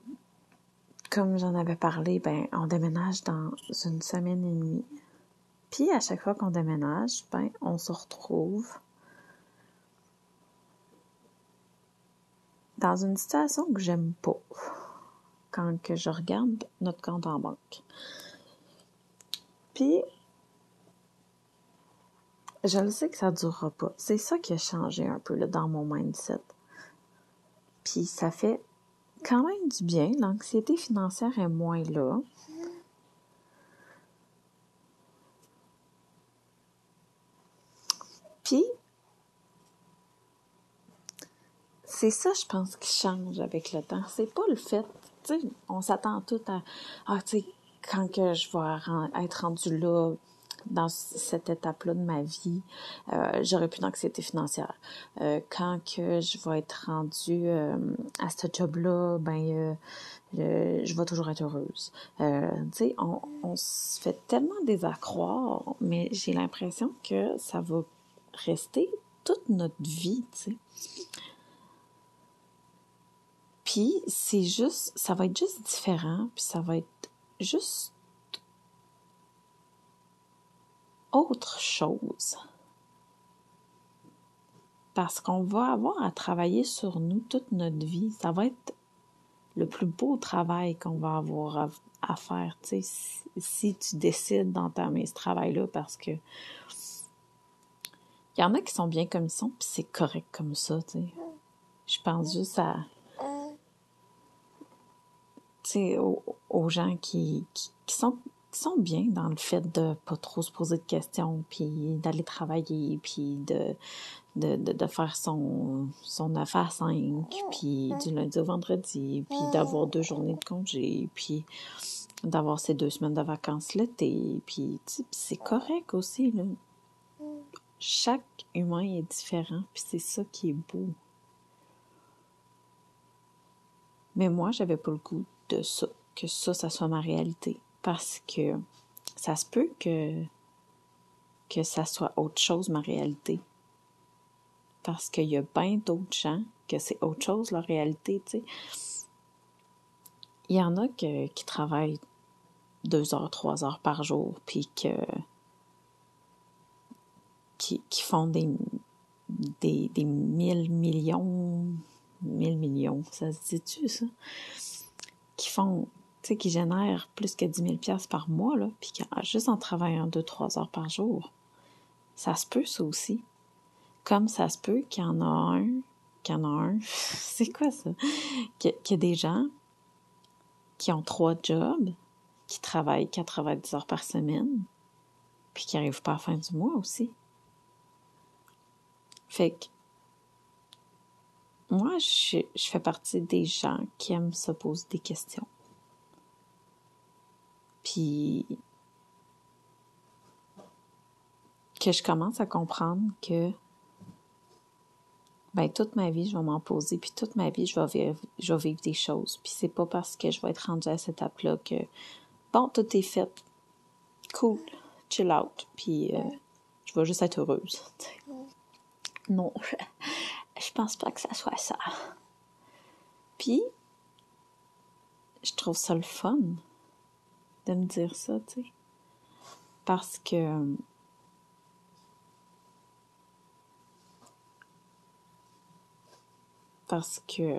comme 1.10 1.38
j'en 1.38 1.54
avais 1.54 1.76
parlé, 1.76 2.18
ben, 2.18 2.46
on 2.52 2.66
déménage 2.66 3.22
dans 3.24 3.52
une 3.84 4.02
semaine 4.02 4.44
et 4.44 4.50
demie. 4.50 4.84
Puis, 5.70 5.90
à 5.90 6.00
chaque 6.00 6.22
fois 6.22 6.34
qu'on 6.34 6.50
déménage, 6.50 7.24
ben, 7.30 7.50
on 7.60 7.78
se 7.78 7.92
retrouve 7.92 8.78
dans 12.78 12.96
une 12.96 13.16
situation 13.16 13.66
que 13.72 13.80
j'aime 13.80 14.12
pas 14.22 14.38
quand 15.50 15.80
que 15.82 15.96
je 15.96 16.10
regarde 16.10 16.64
notre 16.80 17.02
compte 17.02 17.26
en 17.26 17.38
banque. 17.38 17.82
Puis, 19.74 20.02
je 22.64 22.78
le 22.78 22.90
sais 22.90 23.08
que 23.08 23.16
ça 23.16 23.30
durera 23.30 23.70
pas. 23.70 23.92
C'est 23.96 24.18
ça 24.18 24.38
qui 24.38 24.52
a 24.52 24.58
changé 24.58 25.06
un 25.06 25.18
peu 25.18 25.34
là, 25.34 25.46
dans 25.46 25.68
mon 25.68 25.84
mindset. 25.84 26.40
Puis 27.84 28.04
ça 28.04 28.30
fait 28.30 28.60
quand 29.24 29.44
même 29.44 29.68
du 29.68 29.84
bien. 29.84 30.10
L'anxiété 30.18 30.76
financière 30.76 31.36
est 31.38 31.48
moins 31.48 31.82
là. 31.84 32.18
Puis, 38.48 38.64
c'est 41.84 42.10
ça, 42.10 42.30
je 42.32 42.46
pense, 42.46 42.76
qui 42.76 42.90
change 42.90 43.40
avec 43.40 43.74
le 43.74 43.82
temps. 43.82 44.00
C'est 44.08 44.32
pas 44.32 44.40
le 44.48 44.56
fait, 44.56 44.86
tu 45.22 45.38
sais, 45.38 45.40
on 45.68 45.82
s'attend 45.82 46.22
tout 46.22 46.40
à, 46.46 46.62
ah, 47.08 47.18
tu 47.26 47.40
sais, 47.40 47.44
quand 47.82 48.10
que 48.10 48.32
je 48.32 48.48
vais 48.50 49.22
être 49.22 49.42
rendu 49.42 49.76
là, 49.76 50.14
dans 50.64 50.88
cette 50.88 51.50
étape-là 51.50 51.92
de 51.92 52.00
ma 52.00 52.22
vie, 52.22 52.62
euh, 53.12 53.68
plus 53.68 53.80
d'anxiété 53.80 54.22
financière. 54.22 54.74
Euh, 55.20 55.40
quand 55.50 55.80
que 55.84 56.22
je 56.22 56.38
vais 56.48 56.60
être 56.60 56.84
rendue 56.86 57.48
euh, 57.48 57.76
à 58.18 58.30
ce 58.30 58.46
job-là, 58.50 59.18
ben 59.18 59.76
je 60.32 60.96
vais 60.96 61.04
toujours 61.04 61.28
être 61.28 61.42
heureuse. 61.42 61.92
tu 62.18 62.24
sais, 62.72 62.94
on, 62.96 63.20
on 63.42 63.56
se 63.56 64.00
fait 64.00 64.18
tellement 64.26 64.60
désaccroire, 64.64 65.74
mais 65.82 66.08
j'ai 66.12 66.32
l'impression 66.32 66.92
que 67.02 67.36
ça 67.36 67.60
va 67.60 67.82
rester 68.38 68.90
toute 69.24 69.48
notre 69.48 69.74
vie, 69.80 70.24
tu. 70.32 70.58
Puis 73.64 74.02
c'est 74.06 74.44
juste, 74.44 74.92
ça 74.96 75.14
va 75.14 75.26
être 75.26 75.36
juste 75.36 75.62
différent, 75.62 76.30
puis 76.34 76.42
ça 76.42 76.60
va 76.60 76.78
être 76.78 77.10
juste 77.40 77.92
autre 81.12 81.60
chose. 81.60 82.38
Parce 84.94 85.20
qu'on 85.20 85.42
va 85.42 85.72
avoir 85.72 86.02
à 86.02 86.10
travailler 86.10 86.64
sur 86.64 86.98
nous 86.98 87.20
toute 87.20 87.52
notre 87.52 87.84
vie. 87.84 88.10
Ça 88.12 88.32
va 88.32 88.46
être 88.46 88.74
le 89.56 89.66
plus 89.66 89.86
beau 89.86 90.16
travail 90.16 90.76
qu'on 90.76 90.96
va 90.96 91.16
avoir 91.16 91.68
à, 92.00 92.16
faire, 92.16 92.56
sais, 92.62 92.80
si, 93.36 93.74
tu 93.74 93.96
décides 93.96 94.52
d'entamer 94.52 95.04
ce 95.06 95.14
travail-là, 95.14 95.66
parce 95.66 95.96
que 95.96 96.12
il 98.38 98.42
y 98.42 98.44
en 98.44 98.54
a 98.54 98.60
qui 98.60 98.72
sont 98.72 98.86
bien 98.86 99.06
comme 99.06 99.24
ils 99.24 99.30
sont, 99.30 99.48
puis 99.48 99.68
c'est 99.68 99.82
correct 99.82 100.26
comme 100.30 100.54
ça, 100.54 100.80
tu 100.82 101.00
sais. 101.00 101.04
Je 101.86 101.98
pense 102.04 102.34
juste 102.34 102.58
à, 102.58 102.76
tu 105.64 105.70
sais, 105.72 105.98
aux, 105.98 106.68
gens 106.68 106.96
qui, 106.98 107.46
qui 107.86 107.94
sont 107.94 108.18
sont 108.50 108.76
bien 108.78 109.04
dans 109.08 109.28
le 109.28 109.36
fait 109.36 109.60
de 109.72 109.94
pas 110.06 110.16
trop 110.16 110.42
se 110.42 110.50
poser 110.50 110.78
de 110.78 110.82
questions, 110.82 111.44
puis 111.50 111.68
d'aller 112.02 112.22
travailler, 112.22 112.98
puis 113.02 113.36
de, 113.36 113.76
de, 114.36 114.56
de, 114.56 114.86
faire 114.86 115.16
son, 115.16 115.88
son 116.02 116.30
9 116.30 116.56
à 116.56 116.70
5, 116.70 116.94
puis 117.50 117.92
du 118.02 118.14
lundi 118.14 118.38
au 118.38 118.44
vendredi, 118.44 119.24
puis 119.28 119.38
d'avoir 119.52 119.86
deux 119.86 120.02
journées 120.02 120.34
de 120.34 120.44
congé, 120.44 121.08
puis 121.14 121.44
d'avoir 122.24 122.58
ces 122.58 122.74
deux 122.74 122.90
semaines 122.90 123.14
de 123.14 123.22
vacances 123.22 123.74
l'été, 123.74 124.40
puis 124.46 124.80
c'est 125.10 125.36
correct 125.36 125.92
aussi. 125.94 126.30
Là. 126.32 126.44
Chaque 127.80 128.44
humain 128.54 128.82
est 128.82 129.08
différent, 129.08 129.62
puis 129.72 129.82
c'est 129.86 129.98
ça 129.98 130.22
qui 130.32 130.50
est 130.50 130.56
beau. 130.72 130.88
Mais 134.16 134.28
moi, 134.28 134.50
j'avais 134.50 134.76
pas 134.76 134.90
le 134.90 134.96
goût 134.96 135.24
de 135.48 135.62
ça, 135.62 135.86
que 136.16 136.26
ça, 136.26 136.54
ça 136.54 136.70
soit 136.70 136.88
ma 136.88 137.00
réalité 137.00 137.60
parce 137.82 138.20
que 138.26 138.58
ça 139.14 139.36
se 139.36 139.46
peut 139.46 139.70
que, 139.78 140.24
que 141.48 141.62
ça 141.62 141.84
soit 141.84 142.12
autre 142.16 142.40
chose, 142.40 142.68
ma 142.68 142.80
réalité. 142.80 143.40
Parce 144.82 145.08
qu'il 145.08 145.28
y 145.28 145.36
a 145.36 145.42
bien 145.54 145.76
d'autres 145.76 146.16
gens 146.16 146.42
que 146.68 146.78
c'est 146.78 147.02
autre 147.02 147.24
chose, 147.24 147.50
leur 147.50 147.64
réalité, 147.64 148.20
tu 148.26 148.38
sais. 148.38 148.44
Il 150.48 150.56
y 150.56 150.62
en 150.62 150.76
a 150.78 150.88
qui 150.88 151.44
travaillent 151.46 152.00
deux 152.84 153.14
heures, 153.14 153.30
trois 153.30 153.64
heures 153.64 153.80
par 153.80 154.02
jour, 154.02 154.34
puis 154.46 154.68
que 154.74 154.88
qui, 157.58 157.82
font 158.02 158.26
des, 158.26 158.48
des, 159.60 159.90
des 159.94 160.04
mille 160.04 160.70
millions, 160.70 161.66
mille 162.22 162.56
millions, 162.56 163.02
ça 163.10 163.32
se 163.32 163.56
dit-tu, 163.56 163.88
ça? 163.88 164.06
Qui 165.36 165.48
font 165.50 165.88
tu 166.22 166.28
sais, 166.28 166.36
qui 166.36 166.50
génère 166.50 167.08
plus 167.14 167.36
que 167.36 167.44
10 167.44 167.78
000 167.84 167.98
par 168.10 168.28
mois, 168.28 168.56
là, 168.56 168.68
puis 168.80 168.92
juste 169.22 169.48
en 169.48 169.56
travaillant 169.56 170.08
2-3 170.08 170.58
heures 170.58 170.68
par 170.68 170.88
jour. 170.88 171.32
Ça 172.16 172.34
se 172.34 172.46
peut, 172.46 172.64
ça 172.64 172.82
aussi. 172.82 173.22
Comme 174.02 174.26
ça 174.26 174.48
se 174.48 174.58
peut 174.58 174.82
qu'il 174.90 175.04
y 175.04 175.06
en 175.06 175.20
a 175.20 175.24
un, 175.24 175.68
qu'il 176.22 176.34
y 176.34 176.38
en 176.38 176.44
a 176.44 176.48
un, 176.48 176.78
c'est 176.82 177.52
quoi 177.52 177.70
ça? 177.70 177.90
Qu'il 178.58 178.74
y 178.90 178.94
a 178.94 178.96
des 178.96 179.14
gens 179.14 179.46
qui 180.76 180.92
ont 180.92 181.02
trois 181.02 181.34
jobs, 181.40 181.92
qui 182.46 182.60
travaillent 182.60 183.08
90 183.08 183.74
heures 183.74 183.86
par 183.86 184.02
semaine, 184.02 184.64
puis 185.54 185.66
qui 185.66 185.76
n'arrivent 185.76 186.02
pas 186.02 186.12
à 186.12 186.14
la 186.14 186.18
fin 186.18 186.36
du 186.36 186.56
mois 186.56 186.74
aussi. 186.76 187.12
Fait 189.28 189.50
que 189.50 189.66
moi, 191.70 191.98
je, 191.98 192.38
je 192.54 192.70
fais 192.70 192.80
partie 192.80 193.20
des 193.20 193.44
gens 193.44 193.80
qui 193.98 194.12
aiment 194.14 194.32
se 194.32 194.52
poser 194.52 194.86
des 194.90 194.98
questions. 194.98 195.46
Puis 197.84 198.46
que 201.78 201.92
je 201.92 202.02
commence 202.02 202.40
à 202.40 202.46
comprendre 202.46 203.02
que 203.22 203.52
ben 205.54 205.68
toute 205.70 205.96
ma 205.96 206.10
vie, 206.10 206.28
je 206.28 206.36
vais 206.36 206.42
m'en 206.42 206.60
poser, 206.60 206.98
puis 206.98 207.10
toute 207.14 207.34
ma 207.36 207.50
vie, 207.50 207.66
je 207.66 207.78
vais 207.80 207.86
vivre, 207.86 208.20
je 208.38 208.52
vais 208.52 208.60
vivre 208.60 208.80
des 208.80 208.92
choses. 208.92 209.38
Puis 209.42 209.52
c'est 209.54 209.68
pas 209.68 209.86
parce 209.86 210.16
que 210.16 210.30
je 210.30 210.40
vais 210.40 210.50
être 210.50 210.66
rendue 210.66 210.88
à 210.88 210.98
cette 210.98 211.16
étape-là 211.16 211.56
que 211.64 211.76
bon, 212.52 212.68
tout 212.68 212.86
est 212.96 213.02
fait. 213.02 213.30
Cool, 214.34 214.58
chill 215.08 215.32
out, 215.32 215.66
puis 215.74 216.14
euh, 216.14 216.20
je 216.84 216.94
vais 216.94 217.04
juste 217.06 217.22
être 217.22 217.40
heureuse. 217.40 217.82
Non, 219.28 219.52
je 220.58 220.72
pense 220.72 220.96
pas 220.96 221.10
que 221.10 221.20
ça 221.20 221.32
soit 221.34 221.56
ça. 221.56 221.76
Puis, 223.38 223.62
je 225.42 225.54
trouve 225.54 225.76
ça 225.76 225.94
le 225.94 226.02
fun 226.02 226.38
de 227.66 227.74
me 227.74 227.84
dire 227.84 228.14
ça, 228.16 228.40
tu 228.40 228.62
sais. 228.62 228.72
Parce 229.84 230.18
que 230.18 230.76
parce 236.88 237.22
que 237.26 237.58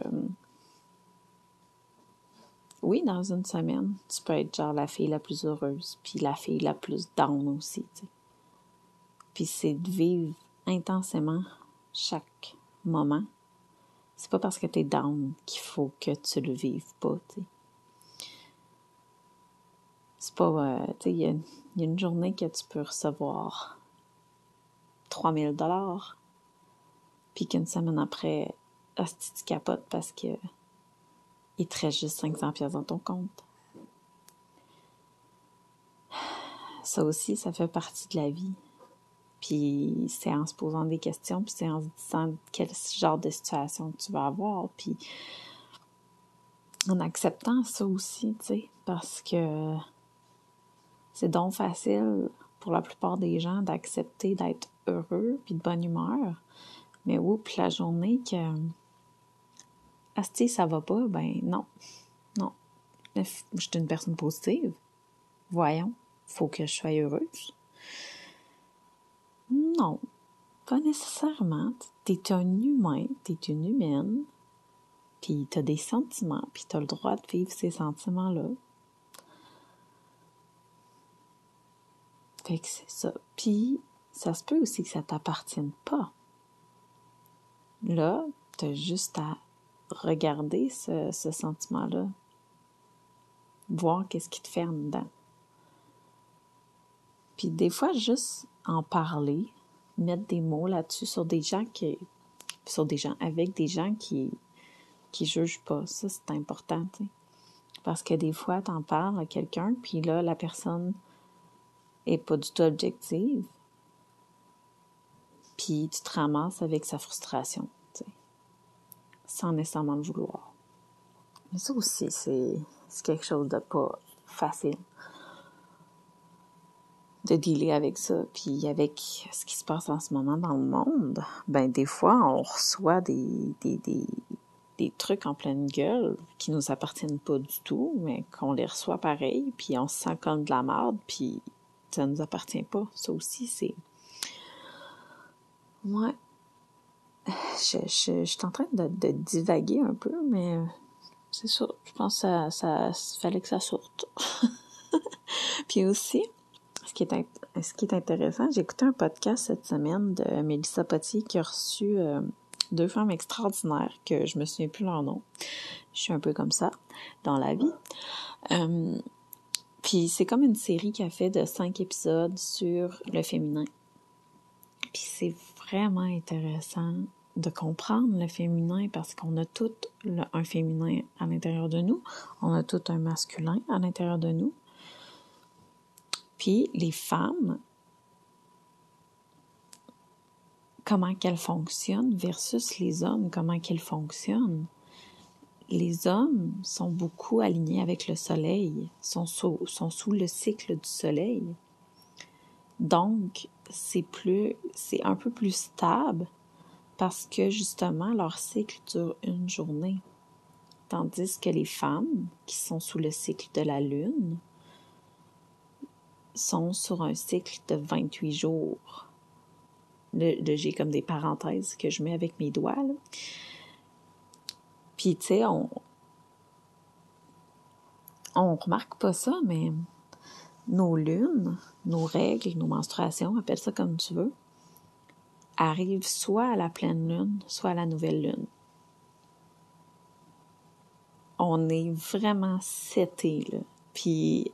oui, 2.81 3.03
dans 3.03 3.23
une 3.23 3.45
semaine, 3.45 3.95
tu 4.07 4.21
peux 4.21 4.33
être 4.33 4.55
genre 4.55 4.73
la 4.73 4.87
fille 4.87 5.07
la 5.07 5.19
plus 5.19 5.45
heureuse, 5.45 5.97
puis 6.03 6.19
la 6.19 6.33
fille 6.33 6.59
la 6.59 6.73
plus 6.73 7.09
down 7.15 7.47
aussi, 7.57 7.83
tu 7.95 8.01
sais. 8.01 8.07
Puis 9.33 9.45
c'est 9.45 9.73
de 9.73 9.89
vivre 9.89 10.33
intensément 10.65 11.43
chaque 11.99 12.55
moment. 12.85 13.23
C'est 14.15 14.31
pas 14.31 14.39
parce 14.39 14.57
que 14.57 14.67
t'es 14.67 14.83
down 14.83 15.33
qu'il 15.45 15.61
faut 15.61 15.91
que 15.99 16.11
tu 16.15 16.41
le 16.41 16.53
vives 16.53 16.93
pas, 16.99 17.17
tu. 17.33 17.43
C'est 20.17 20.35
pas, 20.35 20.49
euh, 20.49 20.87
tu 20.99 21.09
il 21.09 21.17
y, 21.17 21.25
a 21.25 21.83
une 21.83 21.99
journée 21.99 22.33
que 22.33 22.45
tu 22.45 22.63
peux 22.69 22.81
recevoir 22.81 23.77
3000 25.09 25.55
dollars, 25.55 26.17
puis 27.35 27.47
qu'une 27.47 27.65
semaine 27.65 27.99
après, 27.99 28.53
tu 28.95 29.43
capotes 29.45 29.85
parce 29.89 30.11
que 30.11 30.27
il 31.57 31.67
te 31.67 31.79
reste 31.79 31.99
juste 31.99 32.19
500 32.19 32.53
pièces 32.53 32.71
dans 32.73 32.83
ton 32.83 32.97
compte. 32.97 33.43
Ça 36.83 37.03
aussi, 37.03 37.35
ça 37.35 37.51
fait 37.51 37.67
partie 37.67 38.07
de 38.07 38.15
la 38.21 38.29
vie. 38.29 38.53
Puis 39.41 40.05
c'est 40.09 40.33
en 40.33 40.45
se 40.45 40.53
posant 40.53 40.85
des 40.85 40.99
questions, 40.99 41.41
puis 41.41 41.53
c'est 41.55 41.69
en 41.69 41.81
se 41.81 41.87
disant 41.97 42.33
quel 42.51 42.69
genre 42.97 43.17
de 43.17 43.29
situation 43.29 43.93
tu 43.97 44.11
vas 44.11 44.25
avoir, 44.27 44.69
puis 44.69 44.97
en 46.89 46.99
acceptant 46.99 47.63
ça 47.63 47.85
aussi, 47.85 48.35
tu 48.39 48.45
sais, 48.45 48.69
parce 48.85 49.21
que 49.21 49.75
c'est 51.13 51.29
donc 51.29 51.53
facile 51.53 52.29
pour 52.59 52.71
la 52.71 52.81
plupart 52.81 53.17
des 53.17 53.39
gens 53.39 53.61
d'accepter 53.61 54.35
d'être 54.35 54.69
heureux 54.87 55.39
puis 55.45 55.55
de 55.55 55.61
bonne 55.61 55.83
humeur. 55.83 56.35
Mais 57.05 57.17
oups, 57.17 57.55
la 57.57 57.69
journée 57.69 58.19
que 58.29 58.55
Asti, 60.15 60.49
ça 60.49 60.65
va 60.65 60.81
pas, 60.81 61.07
ben 61.07 61.39
non. 61.43 61.65
Non. 62.37 62.51
Je 63.15 63.23
suis 63.23 63.71
une 63.75 63.87
personne 63.87 64.15
positive. 64.15 64.73
Voyons, 65.51 65.93
faut 66.25 66.47
que 66.47 66.65
je 66.65 66.73
sois 66.73 66.91
heureuse. 66.91 67.53
Non, 69.77 69.99
pas 70.65 70.79
nécessairement. 70.79 71.73
T'es 72.05 72.31
un 72.31 72.61
humain, 72.61 73.05
t'es 73.23 73.37
une 73.47 73.65
humaine, 73.65 74.23
puis 75.21 75.47
t'as 75.49 75.61
des 75.61 75.77
sentiments, 75.77 76.47
puis 76.53 76.65
t'as 76.67 76.79
le 76.79 76.85
droit 76.85 77.15
de 77.15 77.27
vivre 77.29 77.51
ces 77.51 77.71
sentiments-là. 77.71 78.49
Fait 82.45 82.59
que 82.59 82.67
c'est 82.67 82.89
ça. 82.89 83.13
Puis, 83.35 83.79
ça 84.11 84.33
se 84.33 84.43
peut 84.43 84.59
aussi 84.59 84.83
que 84.83 84.89
ça 84.89 85.03
t'appartienne 85.03 85.71
pas. 85.85 86.11
Là, 87.83 88.25
t'as 88.57 88.73
juste 88.73 89.19
à 89.19 89.37
regarder 89.91 90.69
ce, 90.69 91.11
ce 91.11 91.31
sentiment-là. 91.31 92.07
Voir 93.69 94.07
qu'est-ce 94.07 94.29
qui 94.29 94.41
te 94.41 94.47
fait 94.47 94.65
en 94.65 94.71
dedans. 94.71 95.07
Puis 97.37 97.49
des 97.49 97.69
fois, 97.69 97.93
juste 97.93 98.47
en 98.65 98.83
parler, 98.83 99.51
mettre 99.99 100.25
des 100.27 100.41
mots 100.41 100.67
là-dessus 100.67 101.05
sur 101.05 101.25
des 101.25 101.41
gens 101.41 101.65
qui. 101.65 101.97
sur 102.65 102.85
des 102.85 102.97
gens, 102.97 103.15
avec 103.19 103.55
des 103.55 103.67
gens 103.67 103.93
qui 103.95 104.31
qui 105.11 105.25
jugent 105.25 105.61
pas. 105.61 105.85
Ça, 105.85 106.07
c'est 106.09 106.31
important. 106.31 106.85
Parce 107.83 108.03
que 108.03 108.13
des 108.13 108.33
fois, 108.33 108.61
t'en 108.61 108.81
parles 108.81 109.19
à 109.19 109.25
quelqu'un, 109.25 109.73
puis 109.81 110.01
là, 110.01 110.21
la 110.21 110.35
personne 110.35 110.93
est 112.05 112.17
pas 112.17 112.37
du 112.37 112.51
tout 112.51 112.61
objective. 112.63 113.45
Puis 115.57 115.89
tu 115.91 116.01
te 116.01 116.09
ramasses 116.11 116.61
avec 116.61 116.85
sa 116.85 116.99
frustration. 116.99 117.67
Sans 119.25 119.51
nécessairement 119.51 119.95
le 119.95 120.01
vouloir. 120.01 120.53
Mais 121.51 121.59
ça 121.59 121.73
aussi, 121.73 122.07
c'est 122.09 122.57
quelque 123.03 123.25
chose 123.25 123.47
de 123.47 123.59
pas 123.59 123.99
facile 124.25 124.77
de 127.25 127.35
dealer 127.35 127.71
avec 127.71 127.97
ça. 127.97 128.23
Puis 128.33 128.67
avec 128.67 129.27
ce 129.31 129.45
qui 129.45 129.57
se 129.57 129.63
passe 129.63 129.89
en 129.89 129.99
ce 129.99 130.13
moment 130.13 130.37
dans 130.37 130.53
le 130.53 130.63
monde, 130.63 131.23
ben 131.47 131.71
des 131.71 131.85
fois, 131.85 132.15
on 132.23 132.41
reçoit 132.41 133.01
des, 133.01 133.53
des, 133.61 133.77
des, 133.77 134.05
des 134.77 134.91
trucs 134.97 135.25
en 135.25 135.33
pleine 135.33 135.67
gueule 135.67 136.17
qui 136.37 136.51
nous 136.51 136.71
appartiennent 136.71 137.19
pas 137.19 137.37
du 137.37 137.59
tout, 137.63 137.93
mais 137.97 138.23
qu'on 138.37 138.53
les 138.53 138.65
reçoit 138.65 138.97
pareil, 138.97 139.53
puis 139.57 139.77
on 139.77 139.87
se 139.87 139.99
sent 140.03 140.17
comme 140.21 140.45
de 140.45 140.49
la 140.49 140.63
merde, 140.63 140.97
puis 141.05 141.41
ça 141.91 142.05
nous 142.05 142.21
appartient 142.21 142.63
pas. 142.63 142.87
Ça 142.93 143.11
aussi, 143.11 143.47
c'est... 143.47 143.75
Ouais. 145.85 146.15
Je, 147.27 147.77
je, 147.85 148.21
je, 148.21 148.25
suis 148.25 148.45
en 148.45 148.51
train 148.51 148.67
de, 148.73 148.87
de 148.87 149.11
divaguer 149.11 149.81
un 149.81 149.93
peu, 149.93 150.13
mais 150.25 150.59
c'est 151.31 151.47
ça. 151.47 151.67
Je 151.83 151.91
pense 151.93 152.15
que 152.15 152.21
ça, 152.21 152.49
ça 152.51 152.91
fallait 153.19 153.41
que 153.41 153.47
ça 153.47 153.59
sorte. 153.59 154.05
puis 155.67 155.85
aussi, 155.85 156.23
ce 156.89 156.93
qui 156.95 157.03
est, 157.03 157.61
ce 157.61 157.73
qui 157.75 157.85
est 157.85 157.93
intéressant, 157.93 158.49
j'ai 158.51 158.61
écouté 158.61 158.83
un 158.83 158.93
podcast 158.93 159.45
cette 159.45 159.65
semaine 159.65 160.15
de 160.15 160.41
Mélissa 160.41 160.83
Potier 160.83 161.21
qui 161.21 161.37
a 161.37 161.43
reçu 161.43 161.99
euh, 161.99 162.19
deux 162.71 162.87
femmes 162.87 163.11
extraordinaires 163.11 163.93
que 164.05 164.25
je 164.25 164.39
me 164.39 164.45
souviens 164.45 164.69
plus 164.69 164.85
leur 164.85 165.03
nom. 165.03 165.21
Je 165.93 166.01
suis 166.01 166.13
un 166.13 166.19
peu 166.19 166.33
comme 166.33 166.51
ça 166.51 166.71
dans 167.23 167.37
la 167.37 167.53
vie. 167.53 167.71
Euh, 168.51 168.97
puis 169.83 170.07
c'est 170.07 170.25
comme 170.25 170.41
une 170.41 170.55
série 170.55 170.91
qui 170.91 171.03
a 171.03 171.11
fait 171.11 171.29
de 171.29 171.45
cinq 171.45 171.79
épisodes 171.79 172.37
sur 172.39 172.99
le 173.13 173.21
féminin. 173.21 173.65
Puis 174.91 175.03
c'est 175.05 175.35
vraiment 175.67 176.01
intéressant 176.01 176.95
de 177.37 177.51
comprendre 177.51 178.17
le 178.19 178.27
féminin 178.27 178.87
parce 178.91 179.13
qu'on 179.13 179.37
a 179.37 179.45
tout 179.45 179.71
un 180.33 180.43
féminin 180.43 181.01
à 181.19 181.27
l'intérieur 181.27 181.69
de 181.69 181.81
nous, 181.81 182.01
on 182.41 182.51
a 182.51 182.63
tout 182.63 182.81
un 182.87 182.97
masculin 182.97 183.61
à 183.69 183.77
l'intérieur 183.77 184.17
de 184.17 184.31
nous. 184.31 184.53
Puis 186.39 186.71
les 186.73 186.91
femmes, 186.91 187.59
comment 190.85 191.13
qu'elles 191.13 191.37
fonctionnent 191.37 192.15
versus 192.15 192.79
les 192.79 193.03
hommes, 193.03 193.29
comment 193.29 193.59
qu'elles 193.59 193.77
fonctionnent. 193.77 194.65
Les 195.69 196.07
hommes 196.07 196.53
sont 196.63 196.89
beaucoup 196.89 197.41
alignés 197.41 197.81
avec 197.81 198.07
le 198.07 198.15
soleil, 198.15 198.89
sont 199.01 199.27
sous, 199.27 199.59
sont 199.67 199.91
sous 199.91 200.11
le 200.11 200.25
cycle 200.25 200.73
du 200.73 200.89
soleil. 200.89 201.43
Donc, 202.79 203.49
c'est 203.69 204.01
plus, 204.01 204.55
c'est 204.73 205.03
un 205.03 205.15
peu 205.15 205.29
plus 205.29 205.53
stable 205.53 206.25
parce 206.97 207.27
que 207.29 207.49
justement, 207.49 208.13
leur 208.13 208.39
cycle 208.39 208.81
dure 208.87 209.15
une 209.23 209.47
journée. 209.47 210.01
Tandis 210.87 211.37
que 211.39 211.51
les 211.51 211.65
femmes 211.65 212.27
qui 212.47 212.55
sont 212.55 212.79
sous 212.79 212.97
le 212.97 213.11
cycle 213.11 213.49
de 213.53 213.61
la 213.61 213.79
lune, 213.79 214.39
sont 216.39 216.73
sur 216.73 217.03
un 217.03 217.13
cycle 217.13 217.59
de 217.67 217.75
28 217.75 218.31
jours. 218.31 219.07
j'ai 220.13 220.73
comme 220.73 220.89
des 220.89 221.01
parenthèses 221.01 221.75
que 221.75 221.89
je 221.89 222.01
mets 222.03 222.13
avec 222.13 222.39
mes 222.39 222.51
doigts. 222.51 222.75
Puis, 224.97 225.15
tu 225.15 225.27
sais, 225.27 225.45
on, 225.45 225.69
on 228.35 228.55
remarque 228.55 228.95
pas 228.99 229.13
ça, 229.13 229.33
mais 229.45 229.71
nos 230.67 230.95
lunes, 230.95 231.57
nos 231.85 232.05
règles, 232.05 232.57
nos 232.57 232.67
menstruations, 232.67 233.37
appelle 233.37 233.57
ça 233.57 233.71
comme 233.71 233.97
tu 233.97 234.13
veux, 234.13 234.33
arrivent 235.57 236.07
soit 236.07 236.51
à 236.51 236.55
la 236.55 236.69
pleine 236.69 237.07
lune, 237.07 237.39
soit 237.47 237.71
à 237.71 237.73
la 237.73 237.85
nouvelle 237.85 238.21
lune. 238.21 238.45
On 241.37 241.69
est 241.69 241.91
vraiment 241.91 242.59
seté, 242.61 243.45
là. 243.51 243.59
Puis 243.93 244.51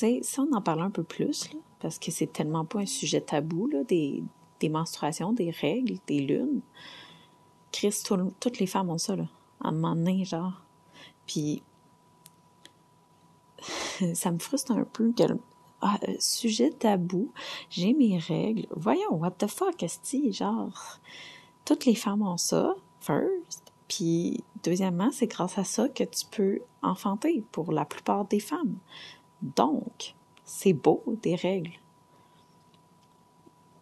sais, 0.00 0.20
si 0.22 0.40
on 0.40 0.52
en 0.52 0.60
parle 0.60 0.82
un 0.82 0.90
peu 0.90 1.02
plus, 1.02 1.50
parce 1.80 1.98
que 1.98 2.10
c'est 2.10 2.32
tellement 2.32 2.64
pas 2.64 2.80
un 2.80 2.86
sujet 2.86 3.20
tabou, 3.20 3.66
là, 3.66 3.84
des, 3.84 4.22
menstruations, 4.68 5.32
des 5.32 5.50
règles, 5.50 5.98
des 6.06 6.20
lunes. 6.20 6.60
Chris, 7.72 8.02
toutes 8.40 8.58
les 8.58 8.66
femmes 8.66 8.90
ont 8.90 8.98
ça, 8.98 9.16
là, 9.16 9.26
à 9.62 9.68
un 9.68 9.72
moment 9.72 9.94
donné, 9.94 10.24
genre. 10.24 10.62
Puis, 11.26 11.62
ça 14.14 14.30
me 14.30 14.38
frustre 14.38 14.72
un 14.72 14.84
peu 14.84 15.12
que 15.12 15.24
ah, 15.82 15.98
euh, 16.08 16.14
sujet 16.18 16.70
tabou, 16.70 17.32
j'ai 17.70 17.94
mes 17.94 18.18
règles. 18.18 18.66
Voyons, 18.70 19.14
what 19.14 19.30
the 19.32 19.46
fuck, 19.46 19.82
est 19.82 20.32
genre, 20.32 21.00
toutes 21.64 21.86
les 21.86 21.94
femmes 21.94 22.22
ont 22.22 22.36
ça, 22.36 22.74
first. 23.00 23.72
Puis, 23.88 24.44
deuxièmement, 24.62 25.10
c'est 25.10 25.26
grâce 25.26 25.58
à 25.58 25.64
ça 25.64 25.88
que 25.88 26.04
tu 26.04 26.26
peux 26.30 26.60
enfanter 26.82 27.42
pour 27.50 27.72
la 27.72 27.84
plupart 27.84 28.26
des 28.26 28.40
femmes. 28.40 28.76
Donc, 29.42 30.14
c'est 30.44 30.72
beau, 30.72 31.02
des 31.22 31.34
règles. 31.34 31.78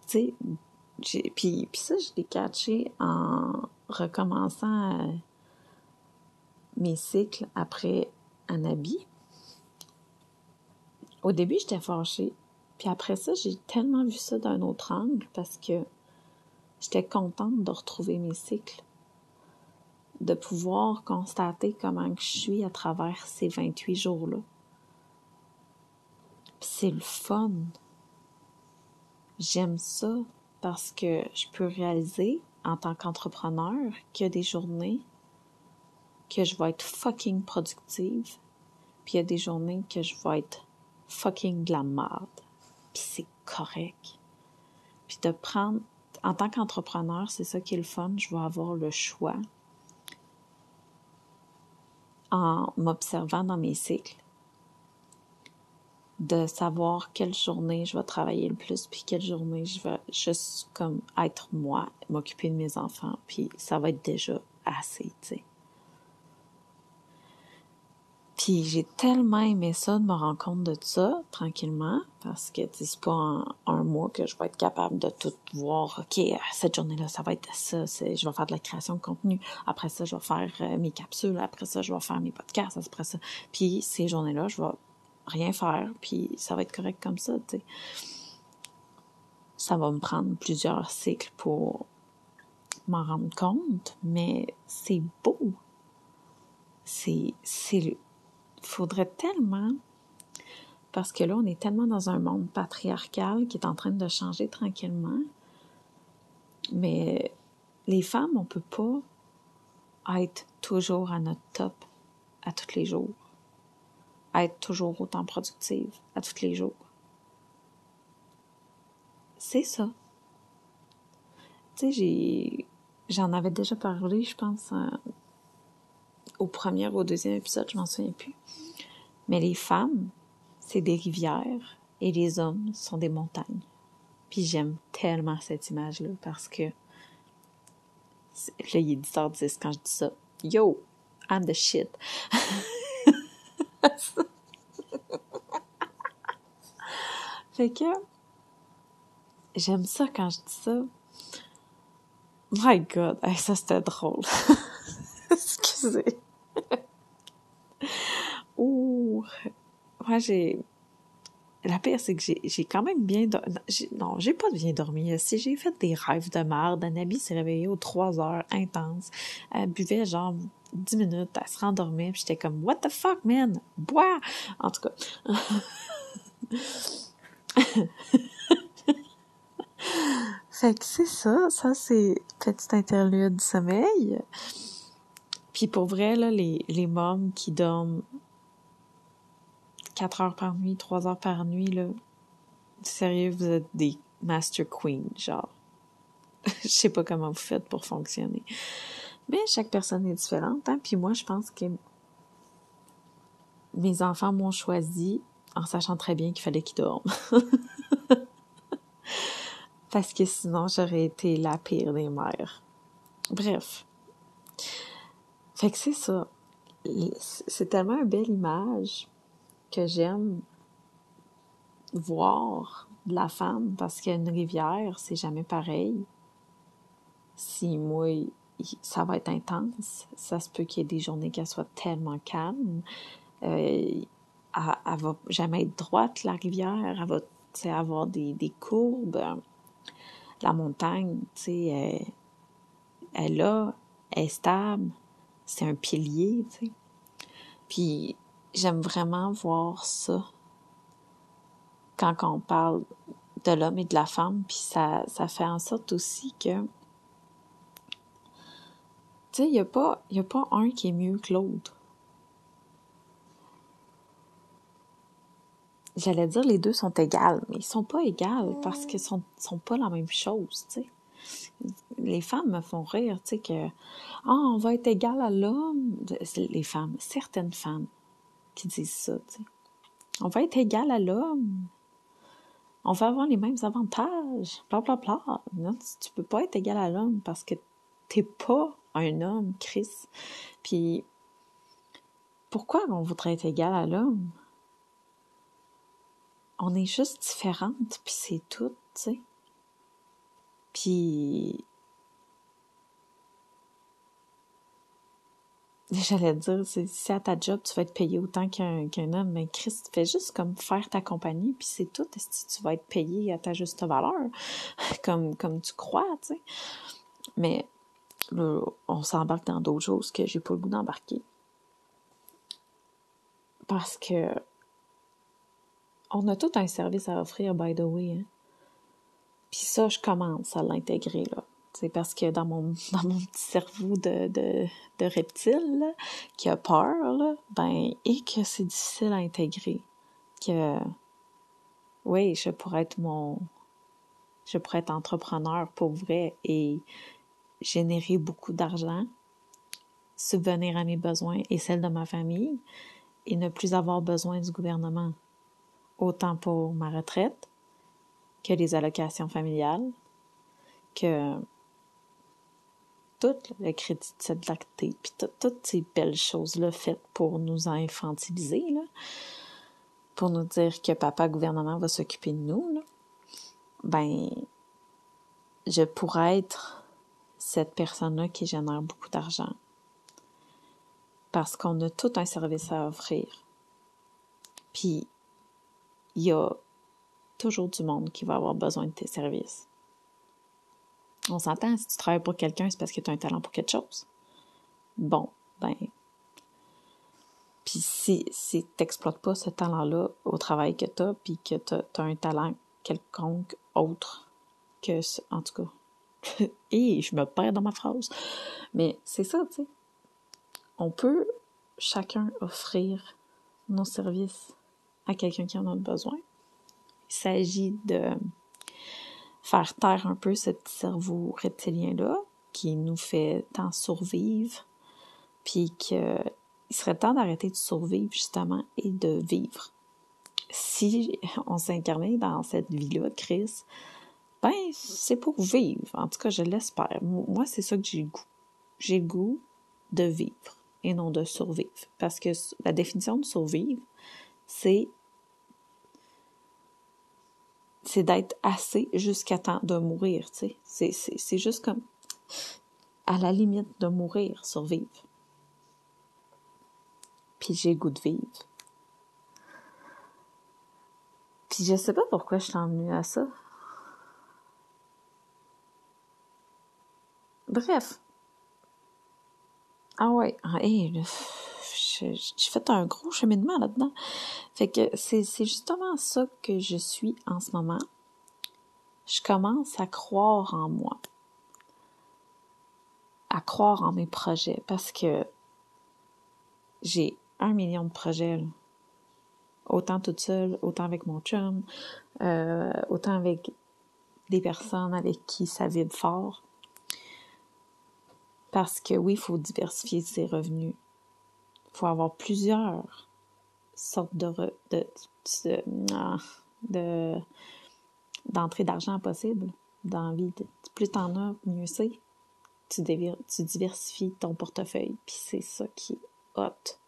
Tu 0.06 0.34
sais, 1.00 1.30
puis, 1.34 1.68
ça, 1.72 1.94
je 1.98 2.10
l'ai 2.16 2.24
catché 2.24 2.90
en 2.98 3.52
recommençant 3.88 5.00
euh, 5.00 5.12
mes 6.76 6.96
cycles 6.96 7.46
après 7.54 8.08
un 8.48 8.64
habit. 8.64 9.06
Au 11.22 11.32
début, 11.32 11.56
j'étais 11.58 11.80
fâchée. 11.80 12.32
Puis 12.78 12.88
après 12.88 13.16
ça, 13.16 13.34
j'ai 13.34 13.56
tellement 13.66 14.04
vu 14.04 14.12
ça 14.12 14.38
d'un 14.38 14.62
autre 14.62 14.92
angle 14.92 15.26
parce 15.32 15.56
que 15.56 15.82
j'étais 16.80 17.04
contente 17.04 17.64
de 17.64 17.70
retrouver 17.70 18.18
mes 18.18 18.34
cycles. 18.34 18.82
De 20.20 20.34
pouvoir 20.34 21.04
constater 21.04 21.76
comment 21.80 22.12
je 22.18 22.38
suis 22.38 22.64
à 22.64 22.70
travers 22.70 23.26
ces 23.26 23.48
28 23.48 23.94
jours-là 23.94 24.38
c'est 26.60 26.90
le 26.90 27.00
fun. 27.00 27.52
J'aime 29.38 29.78
ça 29.78 30.14
parce 30.60 30.92
que 30.92 31.22
je 31.34 31.46
peux 31.52 31.66
réaliser 31.66 32.40
en 32.64 32.76
tant 32.76 32.94
qu'entrepreneur 32.94 33.92
qu'il 34.12 34.24
y 34.24 34.26
a 34.26 34.30
des 34.30 34.42
journées 34.42 35.00
que 36.28 36.44
je 36.44 36.56
vais 36.56 36.70
être 36.70 36.82
fucking 36.82 37.42
productive, 37.42 38.36
puis 39.04 39.14
il 39.14 39.16
y 39.16 39.20
a 39.20 39.22
des 39.22 39.38
journées 39.38 39.82
que 39.88 40.02
je 40.02 40.14
vais 40.22 40.40
être 40.40 40.66
fucking 41.08 41.64
de 41.64 41.72
la 41.72 41.82
merde. 41.82 42.26
Puis 42.92 43.02
c'est 43.06 43.26
correct. 43.44 44.18
Puis 45.06 45.18
de 45.22 45.30
prendre, 45.30 45.80
en 46.22 46.34
tant 46.34 46.50
qu'entrepreneur, 46.50 47.30
c'est 47.30 47.44
ça 47.44 47.60
qui 47.60 47.74
est 47.74 47.78
le 47.78 47.82
fun, 47.82 48.12
je 48.16 48.28
vais 48.28 48.42
avoir 48.42 48.74
le 48.74 48.90
choix 48.90 49.36
en 52.30 52.74
m'observant 52.76 53.44
dans 53.44 53.56
mes 53.56 53.74
cycles 53.74 54.18
de 56.20 56.46
savoir 56.46 57.12
quelle 57.12 57.34
journée 57.34 57.84
je 57.84 57.96
vais 57.96 58.04
travailler 58.04 58.48
le 58.48 58.54
plus, 58.54 58.86
puis 58.86 59.04
quelle 59.06 59.22
journée 59.22 59.64
je 59.64 59.82
vais 59.82 60.00
juste 60.10 60.68
comme 60.74 61.00
être 61.16 61.48
moi, 61.52 61.88
m'occuper 62.10 62.50
de 62.50 62.54
mes 62.56 62.76
enfants, 62.76 63.18
puis 63.26 63.48
ça 63.56 63.78
va 63.78 63.90
être 63.90 64.04
déjà 64.04 64.40
assez, 64.64 65.12
tu 65.22 65.28
sais. 65.28 65.44
Puis 68.38 68.62
j'ai 68.62 68.84
tellement 68.84 69.40
aimé 69.40 69.72
ça 69.72 69.98
de 69.98 70.04
me 70.04 70.12
rendre 70.12 70.38
compte 70.38 70.62
de 70.62 70.74
ça 70.80 71.22
tranquillement 71.32 72.00
parce 72.22 72.52
que 72.52 72.62
c'est 72.70 73.00
pas 73.00 73.10
en 73.10 73.44
un 73.66 73.82
mois 73.82 74.10
que 74.10 74.28
je 74.28 74.38
vais 74.38 74.46
être 74.46 74.56
capable 74.56 74.96
de 74.96 75.10
tout 75.10 75.32
voir. 75.54 75.98
Ok, 75.98 76.24
cette 76.52 76.76
journée-là, 76.76 77.08
ça 77.08 77.22
va 77.22 77.32
être 77.32 77.52
ça. 77.52 77.84
Je 77.84 78.04
vais 78.04 78.32
faire 78.32 78.46
de 78.46 78.52
la 78.52 78.60
création 78.60 78.94
de 78.94 79.00
contenu. 79.00 79.40
Après 79.66 79.88
ça, 79.88 80.04
je 80.04 80.14
vais 80.14 80.22
faire 80.22 80.52
euh, 80.60 80.78
mes 80.78 80.92
capsules. 80.92 81.36
Après 81.36 81.66
ça, 81.66 81.82
je 81.82 81.92
vais 81.92 82.00
faire 82.00 82.20
mes 82.20 82.30
podcasts. 82.30 82.78
Après 82.78 83.02
ça, 83.02 83.18
puis 83.50 83.82
ces 83.82 84.06
journées-là, 84.06 84.46
je 84.46 84.62
vais 84.62 84.70
rien 85.28 85.52
faire. 85.52 85.90
Puis 86.00 86.30
ça 86.36 86.56
va 86.56 86.62
être 86.62 86.74
correct 86.74 87.02
comme 87.02 87.18
ça. 87.18 87.34
Ça 89.56 89.76
va 89.76 89.90
me 89.90 89.98
prendre 89.98 90.34
plusieurs 90.36 90.90
cycles 90.90 91.32
pour 91.36 91.86
m'en 92.86 93.04
rendre 93.04 93.34
compte, 93.36 93.96
mais 94.02 94.54
c'est 94.66 95.02
beau. 95.22 95.52
C'est 96.84 97.34
faudrait 98.62 99.10
tellement, 99.16 99.72
parce 100.92 101.12
que 101.12 101.24
là, 101.24 101.36
on 101.36 101.46
est 101.46 101.58
tellement 101.58 101.86
dans 101.86 102.10
un 102.10 102.18
monde 102.18 102.48
patriarcal 102.48 103.46
qui 103.46 103.56
est 103.56 103.66
en 103.66 103.74
train 103.74 103.90
de 103.90 104.08
changer 104.08 104.48
tranquillement, 104.48 105.20
mais 106.72 107.32
les 107.86 108.02
femmes, 108.02 108.30
on 108.36 108.44
peut 108.44 108.60
pas 108.60 109.00
être 110.18 110.46
toujours 110.60 111.12
à 111.12 111.20
notre 111.20 111.40
top 111.52 111.84
à 112.42 112.52
tous 112.52 112.74
les 112.74 112.84
jours, 112.84 113.14
être 114.44 114.58
toujours 114.60 115.00
autant 115.00 115.24
productive 115.24 115.90
à 116.14 116.20
tous 116.20 116.40
les 116.42 116.54
jours. 116.54 116.74
C'est 119.38 119.62
ça. 119.62 119.88
Tu 121.76 121.92
sais, 121.92 122.66
j'en 123.08 123.32
avais 123.32 123.50
déjà 123.50 123.76
parlé, 123.76 124.22
je 124.22 124.34
pense, 124.34 124.72
au 126.38 126.46
premier 126.46 126.88
ou 126.88 126.98
au 126.98 127.04
deuxième 127.04 127.34
épisode, 127.34 127.70
je 127.70 127.76
m'en 127.76 127.86
souviens 127.86 128.12
plus. 128.12 128.34
Mais 129.28 129.40
les 129.40 129.54
femmes, 129.54 130.08
c'est 130.60 130.80
des 130.80 130.96
rivières 130.96 131.78
et 132.00 132.12
les 132.12 132.38
hommes 132.38 132.72
sont 132.74 132.98
des 132.98 133.08
montagnes. 133.08 133.60
Puis 134.30 134.44
j'aime 134.44 134.76
tellement 134.92 135.40
cette 135.40 135.70
image-là 135.70 136.10
parce 136.20 136.48
que 136.48 136.64
là, 136.64 136.70
il 138.74 138.92
est 138.92 138.96
10h10 138.96 139.58
quand 139.60 139.72
je 139.72 139.78
dis 139.78 139.90
ça. 139.90 140.10
Yo, 140.44 140.80
I'm 141.30 141.44
the 141.44 141.54
shit. 141.54 141.88
fait 147.52 147.70
que 147.70 147.84
j'aime 149.56 149.84
ça 149.84 150.06
quand 150.14 150.30
je 150.30 150.38
dis 150.38 150.44
ça. 150.46 150.76
My 152.52 152.80
God, 152.80 153.18
ça 153.36 153.54
c'était 153.54 153.80
drôle. 153.80 154.24
Excusez. 155.30 156.18
Ouh, 158.56 159.24
moi 160.06 160.18
j'ai. 160.18 160.58
La 161.68 161.78
pire, 161.78 162.00
c'est 162.00 162.14
que 162.14 162.22
j'ai 162.22 162.64
quand 162.64 162.82
même 162.82 163.04
bien 163.04 163.26
dormi. 163.26 163.54
Non, 163.92 164.18
j'ai 164.18 164.32
pas 164.32 164.50
bien 164.50 164.72
dormi. 164.72 165.18
Si 165.18 165.36
j'ai 165.36 165.54
fait 165.54 165.78
des 165.78 165.92
rêves 165.92 166.30
de 166.30 166.38
merde, 166.38 166.82
Anabi 166.82 167.18
s'est 167.18 167.34
réveillée 167.34 167.68
aux 167.68 167.76
trois 167.76 168.18
heures 168.18 168.42
intenses. 168.50 169.10
Elle 169.52 169.68
buvait 169.68 170.06
genre 170.06 170.34
dix 170.72 170.96
minutes, 170.96 171.28
elle 171.38 171.46
se 171.46 171.58
rendormait, 171.58 172.10
puis 172.12 172.20
j'étais 172.20 172.36
comme 172.36 172.64
What 172.64 172.76
the 172.76 172.88
fuck, 172.88 173.22
man? 173.22 173.60
Bois! 173.76 174.18
En 174.58 174.70
tout 174.70 174.80
cas. 174.80 174.92
fait 180.50 180.78
que 180.78 180.84
c'est 180.86 181.04
ça, 181.04 181.50
ça 181.50 181.74
c'est 181.74 182.14
petite 182.40 182.72
interlude 182.72 183.36
du 183.36 183.44
sommeil. 183.44 184.18
Puis 185.52 185.66
pour 185.66 185.84
vrai, 185.84 186.16
là, 186.16 186.30
les, 186.30 186.64
les 186.68 186.88
qui 187.34 187.52
dorment 187.52 188.00
4 189.98 190.20
heures 190.20 190.34
par 190.36 190.54
nuit, 190.54 190.76
3 190.76 191.08
heures 191.08 191.18
par 191.18 191.44
nuit, 191.44 191.66
là, 191.66 191.86
sérieux, 192.82 193.30
vous 193.30 193.46
êtes 193.46 193.66
des 193.74 193.98
master 194.22 194.64
queens, 194.68 195.02
genre. 195.16 195.48
je 196.62 196.68
sais 196.68 196.88
pas 196.88 197.02
comment 197.02 197.30
vous 197.30 197.34
faites 197.34 197.68
pour 197.68 197.84
fonctionner. 197.84 198.44
Mais 199.28 199.38
chaque 199.48 199.70
personne 199.70 200.06
est 200.06 200.14
différente, 200.14 200.68
hein. 200.68 200.78
Puis 200.80 200.94
moi, 200.94 201.14
je 201.14 201.24
pense 201.24 201.50
que 201.50 201.64
mes 203.74 204.00
enfants 204.00 204.32
m'ont 204.32 204.52
choisi 204.52 205.20
en 205.56 205.66
sachant 205.66 205.96
très 205.96 206.14
bien 206.14 206.32
qu'il 206.32 206.42
fallait 206.42 206.62
qu'ils 206.62 206.76
dorment. 206.76 207.02
Parce 209.90 210.12
que 210.12 210.24
sinon, 210.24 210.68
j'aurais 210.68 211.06
été 211.06 211.36
la 211.36 211.58
pire 211.58 211.92
des 211.92 212.08
mères. 212.08 212.62
Bref. 213.32 213.84
Fait 215.56 215.72
que 215.72 215.76
c'est 215.78 215.92
ça. 215.92 216.28
C'est 217.18 217.68
tellement 217.68 217.98
une 217.98 218.08
belle 218.08 218.28
image 218.28 219.08
que 219.70 219.86
j'aime 219.86 220.40
voir 221.92 222.88
de 223.06 223.14
la 223.14 223.28
femme 223.28 223.74
parce 223.76 224.00
qu'une 224.00 224.28
rivière, 224.28 224.98
c'est 224.98 225.16
jamais 225.16 225.42
pareil. 225.42 226.04
Si 227.36 227.78
moi, 227.78 228.08
ça 228.82 229.04
va 229.04 229.16
être 229.16 229.28
intense, 229.28 230.08
ça 230.16 230.40
se 230.40 230.50
peut 230.50 230.64
qu'il 230.64 230.82
y 230.82 230.84
ait 230.84 230.88
des 230.88 230.98
journées 230.98 231.30
qu'elle 231.30 231.46
soit 231.46 231.68
tellement 231.74 232.18
calme. 232.24 232.82
Euh, 233.42 234.02
elle, 234.54 234.98
va 234.98 235.16
jamais 235.28 235.62
être 235.62 235.78
droite, 235.78 236.24
la 236.24 236.32
rivière. 236.32 236.96
Elle 237.00 237.06
va 237.06 237.20
avoir 237.78 238.06
des, 238.06 238.34
des 238.34 238.50
courbes. 238.50 239.40
La 240.42 240.52
montagne, 240.52 241.18
tu 241.34 241.42
sais, 241.42 241.64
elle, 241.66 242.06
elle, 243.14 243.32
est 243.32 243.36
là, 243.36 243.74
elle 244.12 244.24
est 244.24 244.28
stable 244.28 244.90
c'est 245.48 245.64
un 245.64 245.74
pilier, 245.74 246.44
tu 246.50 246.66
sais. 246.66 246.72
Puis 247.68 248.16
j'aime 248.54 248.80
vraiment 248.80 249.32
voir 249.32 249.84
ça 249.84 250.24
quand 251.96 252.14
on 252.22 252.40
parle 252.40 252.82
de 253.44 253.52
l'homme 253.52 253.78
et 253.78 253.84
de 253.84 253.94
la 253.94 254.06
femme, 254.06 254.42
puis 254.46 254.56
ça, 254.56 255.04
ça 255.06 255.28
fait 255.28 255.44
en 255.44 255.58
sorte 255.58 255.92
aussi 255.92 256.32
que 256.38 256.62
tu 259.32 259.42
sais, 259.42 259.46
il 259.46 259.52
n'y 259.52 259.60
a, 259.60 259.64
pas, 259.64 260.02
a 260.14 260.22
pas 260.22 260.48
un 260.50 260.70
qui 260.70 260.88
est 260.88 260.92
mieux 260.92 261.18
que 261.18 261.32
l'autre. 261.32 261.74
J'allais 265.96 266.26
dire 266.28 266.42
les 266.42 266.58
deux 266.58 266.72
sont 266.72 266.90
égales, 266.90 267.44
mais 267.48 267.56
ils 267.56 267.64
sont 267.64 267.82
pas 267.82 268.02
égales 268.04 268.56
parce 268.62 268.86
qu'ils 268.86 269.00
sont, 269.00 269.22
sont 269.36 269.58
pas 269.58 269.76
la 269.76 269.90
même 269.90 270.08
chose, 270.08 270.66
tu 270.68 270.82
sais 270.82 270.88
les 271.98 272.20
femmes 272.20 272.50
me 272.50 272.60
font 272.60 272.82
rire, 272.82 273.18
tu 273.24 273.36
sais, 273.36 273.38
que, 273.38 273.66
ah, 274.24 274.52
on 274.54 274.56
va 274.56 274.74
être 274.74 274.86
égal 274.86 275.20
à 275.20 275.30
l'homme. 275.30 275.96
Les 276.36 276.62
femmes, 276.62 276.94
certaines 276.98 277.52
femmes 277.52 277.86
disent 278.66 278.92
ça. 278.92 279.18
On 280.20 280.28
va 280.28 280.42
être 280.42 280.56
égal 280.56 280.90
à 280.90 280.98
l'homme. 280.98 281.68
On 282.84 282.92
va 282.92 283.08
avoir 283.08 283.26
les 283.26 283.36
mêmes 283.36 283.58
avantages. 283.62 284.64
Bla, 284.70 284.80
bla, 284.80 284.96
bla. 284.96 285.20
Non, 285.54 285.74
tu, 285.74 286.10
peux 286.12 286.22
pas 286.22 286.42
être 286.42 286.56
égal 286.56 286.76
à 286.76 286.88
l'homme 286.90 287.20
parce 287.20 287.44
que 287.44 287.54
t'es 288.08 288.22
pas 288.22 288.76
un 288.94 289.20
homme, 289.20 289.52
Chris. 289.60 290.08
Puis, 290.62 291.04
pourquoi 292.50 292.82
on 292.88 293.02
voudrait 293.02 293.34
être 293.34 293.44
égal 293.44 293.74
à 293.74 293.86
l'homme? 293.86 294.30
On 296.58 296.74
est 296.74 296.86
juste 296.86 297.22
différentes, 297.22 298.00
puis 298.04 298.14
c'est 298.16 298.42
tout, 298.48 298.70
tu 298.94 299.02
sais. 299.02 299.20
Puis 300.72 301.64
J'allais 305.92 306.34
dire, 306.34 306.66
si 306.66 307.12
à 307.12 307.18
ta 307.18 307.38
job, 307.40 307.60
tu 307.64 307.72
vas 307.74 307.82
être 307.82 307.94
payé 307.94 308.18
autant 308.18 308.46
qu'un 308.48 309.12
homme, 309.14 309.30
mais 309.30 309.46
Christ, 309.46 309.88
fais 309.94 310.04
juste 310.04 310.36
comme 310.36 310.54
faire 310.54 310.86
ta 310.90 311.00
compagnie, 311.00 311.54
puis 311.54 311.66
c'est 311.66 311.90
tout. 311.90 312.06
Si 312.14 312.46
tu 312.46 312.62
vas 312.62 312.74
être 312.74 312.84
payé 312.86 313.32
à 313.32 313.38
ta 313.38 313.54
juste 313.54 313.82
valeur, 313.84 314.12
comme, 315.02 315.34
comme 315.34 315.62
tu 315.62 315.72
crois, 315.72 316.04
tu 316.20 316.34
sais. 316.34 316.40
Mais 317.38 317.66
là, 318.32 318.60
on 318.86 319.02
s'embarque 319.02 319.46
dans 319.46 319.62
d'autres 319.62 319.86
choses 319.86 320.12
que 320.12 320.26
j'ai 320.26 320.40
pas 320.40 320.54
le 320.54 320.60
goût 320.60 320.68
d'embarquer. 320.68 321.22
Parce 323.66 323.96
que 323.96 324.28
on 326.10 326.26
a 326.28 326.36
tout 326.36 326.52
un 326.54 326.66
service 326.66 327.08
à 327.08 327.20
offrir, 327.20 327.54
by 327.54 327.74
the 327.74 327.80
way. 327.80 328.18
Hein. 328.18 328.24
Puis 329.50 329.60
ça, 329.60 329.88
je 329.88 329.98
commence 329.98 330.54
à 330.56 330.62
l'intégrer, 330.62 331.24
là. 331.34 331.44
C'est 331.80 331.88
parce 331.88 332.12
que 332.12 332.28
dans 332.32 332.44
mon, 332.44 332.74
dans 332.92 333.04
mon 333.04 333.20
petit 333.20 333.40
cerveau 333.40 333.94
de, 333.96 334.26
de, 334.26 335.04
reptile 335.04 335.94
qui 336.36 336.48
a 336.48 336.56
peur, 336.56 337.36
ben, 337.54 337.92
et 338.04 338.20
que 338.22 338.42
c'est 338.42 338.64
difficile 338.64 339.12
à 339.12 339.18
intégrer. 339.18 339.80
Que, 340.44 340.76
oui, 342.04 342.34
je 342.34 342.50
pourrais 342.50 342.82
être 342.82 342.98
mon, 342.98 343.38
je 344.44 344.58
pourrais 344.58 344.78
être 344.78 344.90
entrepreneur 344.90 345.68
pour 345.68 345.92
vrai 345.92 346.34
et 346.42 346.80
générer 347.60 348.18
beaucoup 348.18 348.52
d'argent, 348.52 349.04
subvenir 350.16 350.76
à 350.76 350.82
mes 350.82 350.96
besoins 350.96 351.42
et 351.48 351.58
celles 351.58 351.80
de 351.80 351.86
ma 351.86 352.06
famille 352.06 352.58
et 353.24 353.36
ne 353.36 353.48
plus 353.48 353.72
avoir 353.72 354.02
besoin 354.02 354.40
du 354.40 354.50
gouvernement, 354.50 355.12
autant 355.98 356.34
pour 356.34 356.74
ma 356.74 356.90
retraite 356.90 357.48
que 358.42 358.52
les 358.52 358.74
allocations 358.74 359.28
familiales, 359.28 359.92
que 360.96 361.36
tout 363.20 363.36
le 363.60 363.72
crédit 363.72 364.12
de 364.28 364.48
lacté, 364.48 364.94
puis 365.02 365.12
toutes 365.40 365.66
ces 365.66 365.84
belles 365.94 366.16
choses-là 366.16 366.70
faites 366.70 367.02
pour 367.14 367.38
nous 367.38 367.68
infantiliser, 367.68 368.64
pour 370.14 370.30
nous 370.30 370.44
dire 370.44 370.80
que 370.82 370.92
papa 370.92 371.28
gouvernement 371.28 371.78
va 371.78 371.88
s'occuper 371.88 372.32
de 372.32 372.38
nous, 372.38 372.82
ben, 373.84 374.28
je 375.66 375.82
pourrais 375.82 376.38
être 376.38 376.82
cette 377.38 377.74
personne-là 377.74 378.28
qui 378.28 378.46
génère 378.46 378.82
beaucoup 378.82 379.08
d'argent. 379.08 379.52
Parce 381.30 381.56
qu'on 381.56 381.80
a 381.82 381.90
tout 381.90 382.12
un 382.16 382.24
service 382.24 382.72
à 382.72 382.86
offrir. 382.86 383.26
Puis, 384.72 385.06
il 386.16 386.22
y 386.22 386.32
a 386.32 386.50
toujours 387.36 387.68
du 387.68 387.84
monde 387.84 388.10
qui 388.10 388.24
va 388.24 388.36
avoir 388.36 388.54
besoin 388.54 388.86
de 388.86 388.92
tes 388.92 389.06
services. 389.06 389.67
On 391.30 391.38
s'entend, 391.38 391.76
si 391.76 391.86
tu 391.86 391.96
travailles 391.96 392.22
pour 392.22 392.36
quelqu'un, 392.36 392.70
c'est 392.70 392.78
parce 392.78 392.92
que 392.92 393.00
tu 393.00 393.10
as 393.10 393.14
un 393.14 393.18
talent 393.18 393.40
pour 393.40 393.52
quelque 393.52 393.70
chose. 393.70 394.06
Bon, 394.96 395.30
ben. 395.60 395.74
Puis 397.64 397.80
si, 397.80 398.24
si 398.30 398.62
tu 398.62 398.68
n'exploites 398.80 399.18
pas 399.18 399.34
ce 399.34 399.50
talent-là 399.50 400.08
au 400.24 400.38
travail 400.38 400.76
que 400.76 400.86
tu 400.86 401.02
as, 401.02 401.14
puis 401.14 401.38
que 401.38 401.56
tu 401.56 401.74
as, 401.74 402.02
un 402.02 402.16
talent 402.16 402.54
quelconque 402.82 403.56
autre 403.74 404.28
que. 404.82 405.00
En 405.30 405.42
tout 405.42 405.62
cas. 405.62 406.46
Et 406.70 407.02
je 407.02 407.14
me 407.14 407.24
perds 407.24 407.52
dans 407.52 407.60
ma 407.60 407.72
phrase. 407.72 408.08
Mais 408.74 408.98
c'est 409.04 409.24
ça, 409.24 409.44
tu 409.48 409.56
sais. 409.56 409.66
On 410.78 410.90
peut 410.90 411.26
chacun 411.78 412.30
offrir 412.40 413.16
nos 413.68 413.84
services 413.84 414.54
à 415.06 415.14
quelqu'un 415.14 415.46
qui 415.46 415.58
en 415.58 415.66
a 415.66 415.74
besoin. 415.74 416.16
Il 417.10 417.14
s'agit 417.14 417.78
de 417.84 418.12
faire 419.42 419.74
taire 419.74 420.06
un 420.06 420.14
peu 420.14 420.34
ce 420.34 420.50
petit 420.50 420.74
cerveau 420.74 421.34
reptilien-là 421.42 422.16
qui 422.52 422.76
nous 422.76 422.96
fait 422.96 423.46
tant 423.52 423.72
survivre, 423.72 424.66
puis 425.44 425.72
qu'il 425.78 426.22
serait 426.70 426.96
temps 426.96 427.14
d'arrêter 427.14 427.50
de 427.50 427.56
survivre 427.56 428.12
justement 428.12 428.64
et 428.76 428.90
de 428.90 429.20
vivre. 429.22 429.72
Si 430.50 431.18
on 431.46 431.58
s'incarnait 431.58 432.18
dans 432.18 432.42
cette 432.42 432.70
vie-là, 432.70 433.10
Chris, 433.16 433.64
ben 434.42 434.52
c'est 434.72 435.16
pour 435.16 435.40
vivre. 435.40 435.88
En 435.94 436.08
tout 436.08 436.18
cas, 436.18 436.30
je 436.30 436.42
l'espère. 436.42 436.98
Moi, 437.02 437.44
c'est 437.46 437.62
ça 437.62 437.76
que 437.76 437.84
j'ai 437.84 438.02
le 438.02 438.08
goût. 438.08 438.24
J'ai 438.78 438.98
le 439.00 439.06
goût 439.06 439.40
de 439.92 440.04
vivre 440.04 440.56
et 440.84 440.94
non 440.94 441.10
de 441.10 441.24
survivre. 441.24 441.70
Parce 441.98 442.20
que 442.20 442.30
la 442.64 442.72
définition 442.72 443.16
de 443.16 443.24
survivre, 443.24 443.82
c'est 444.46 444.88
c'est 447.88 448.02
d'être 448.02 448.36
assez 448.42 448.90
jusqu'à 448.92 449.38
temps 449.38 449.60
de 449.62 449.78
mourir, 449.78 450.30
tu 450.30 450.54
sais. 450.62 450.92
C'est 450.92 451.38
juste 451.38 451.64
comme 451.64 451.80
à 453.06 453.16
la 453.16 453.32
limite 453.32 453.68
de 453.80 453.86
mourir, 453.86 454.44
survivre. 454.44 455.06
Puis 457.38 457.54
j'ai 457.54 457.74
goût 457.74 457.88
de 457.88 458.00
vivre. 458.00 458.26
Puis 461.48 461.64
je 461.64 461.76
sais 461.76 461.94
pas 461.94 462.04
pourquoi 462.10 462.38
je 462.38 462.44
suis 462.44 462.52
venue 462.52 462.92
à 462.92 463.02
ça. 463.02 463.26
Bref. 467.48 468.00
Ah 469.96 470.10
ouais, 470.10 470.36
ah, 470.42 470.58
j'ai 472.00 472.50
fait 472.50 472.70
un 472.70 472.86
gros 472.86 473.10
cheminement 473.10 473.58
là-dedans. 473.58 473.92
Fait 474.54 474.68
que 474.68 474.88
c'est 474.94 475.24
justement 475.44 475.96
ça 475.96 476.26
que 476.42 476.58
je 476.58 476.76
suis 476.76 477.16
en 477.26 477.40
ce 477.40 477.52
moment. 477.52 477.78
Je 479.06 479.22
commence 479.22 479.78
à 479.80 479.86
croire 479.86 480.54
en 480.54 480.68
moi. 480.68 480.98
À 483.30 483.40
croire 483.40 483.82
en 483.82 483.92
mes 483.92 484.06
projets 484.06 484.62
parce 484.66 484.92
que 484.92 485.26
j'ai 486.82 487.16
un 487.40 487.52
million 487.52 487.84
de 487.84 487.90
projets. 487.90 488.44
Autant 489.66 490.00
toute 490.00 490.20
seule, 490.20 490.58
autant 490.62 490.84
avec 490.84 491.06
mon 491.06 491.20
chum, 491.20 491.62
euh, 492.22 492.72
autant 492.88 493.12
avec 493.12 493.52
des 494.30 494.40
personnes 494.40 494.94
avec 494.94 495.24
qui 495.26 495.46
ça 495.46 495.68
vibre 495.68 495.94
fort. 495.94 496.42
Parce 498.50 498.80
que 498.80 498.94
oui, 498.94 499.12
il 499.14 499.18
faut 499.18 499.36
diversifier 499.36 500.00
ses 500.00 500.26
revenus 500.26 500.74
faut 501.72 501.86
avoir 501.86 502.14
plusieurs 502.14 503.08
sortes 503.74 504.14
de, 504.14 504.52
de, 506.62 507.14
d'entrée 508.28 508.64
d'argent 508.64 508.98
possible 508.98 509.52
dans 509.84 510.10
la. 510.10 510.26
Plus 510.74 510.88
t'en 510.88 511.14
as, 511.16 511.34
mieux 511.46 511.66
c'est. 511.66 511.90
Tu, 512.68 512.82
tu 512.82 513.44
diversifies 513.44 514.12
ton 514.20 514.34
portefeuille, 514.34 514.96
puis 515.06 515.16
c'est 515.18 515.40
ça 515.40 515.66
qui 515.74 515.94
est 515.94 516.40
hot. 516.40 516.78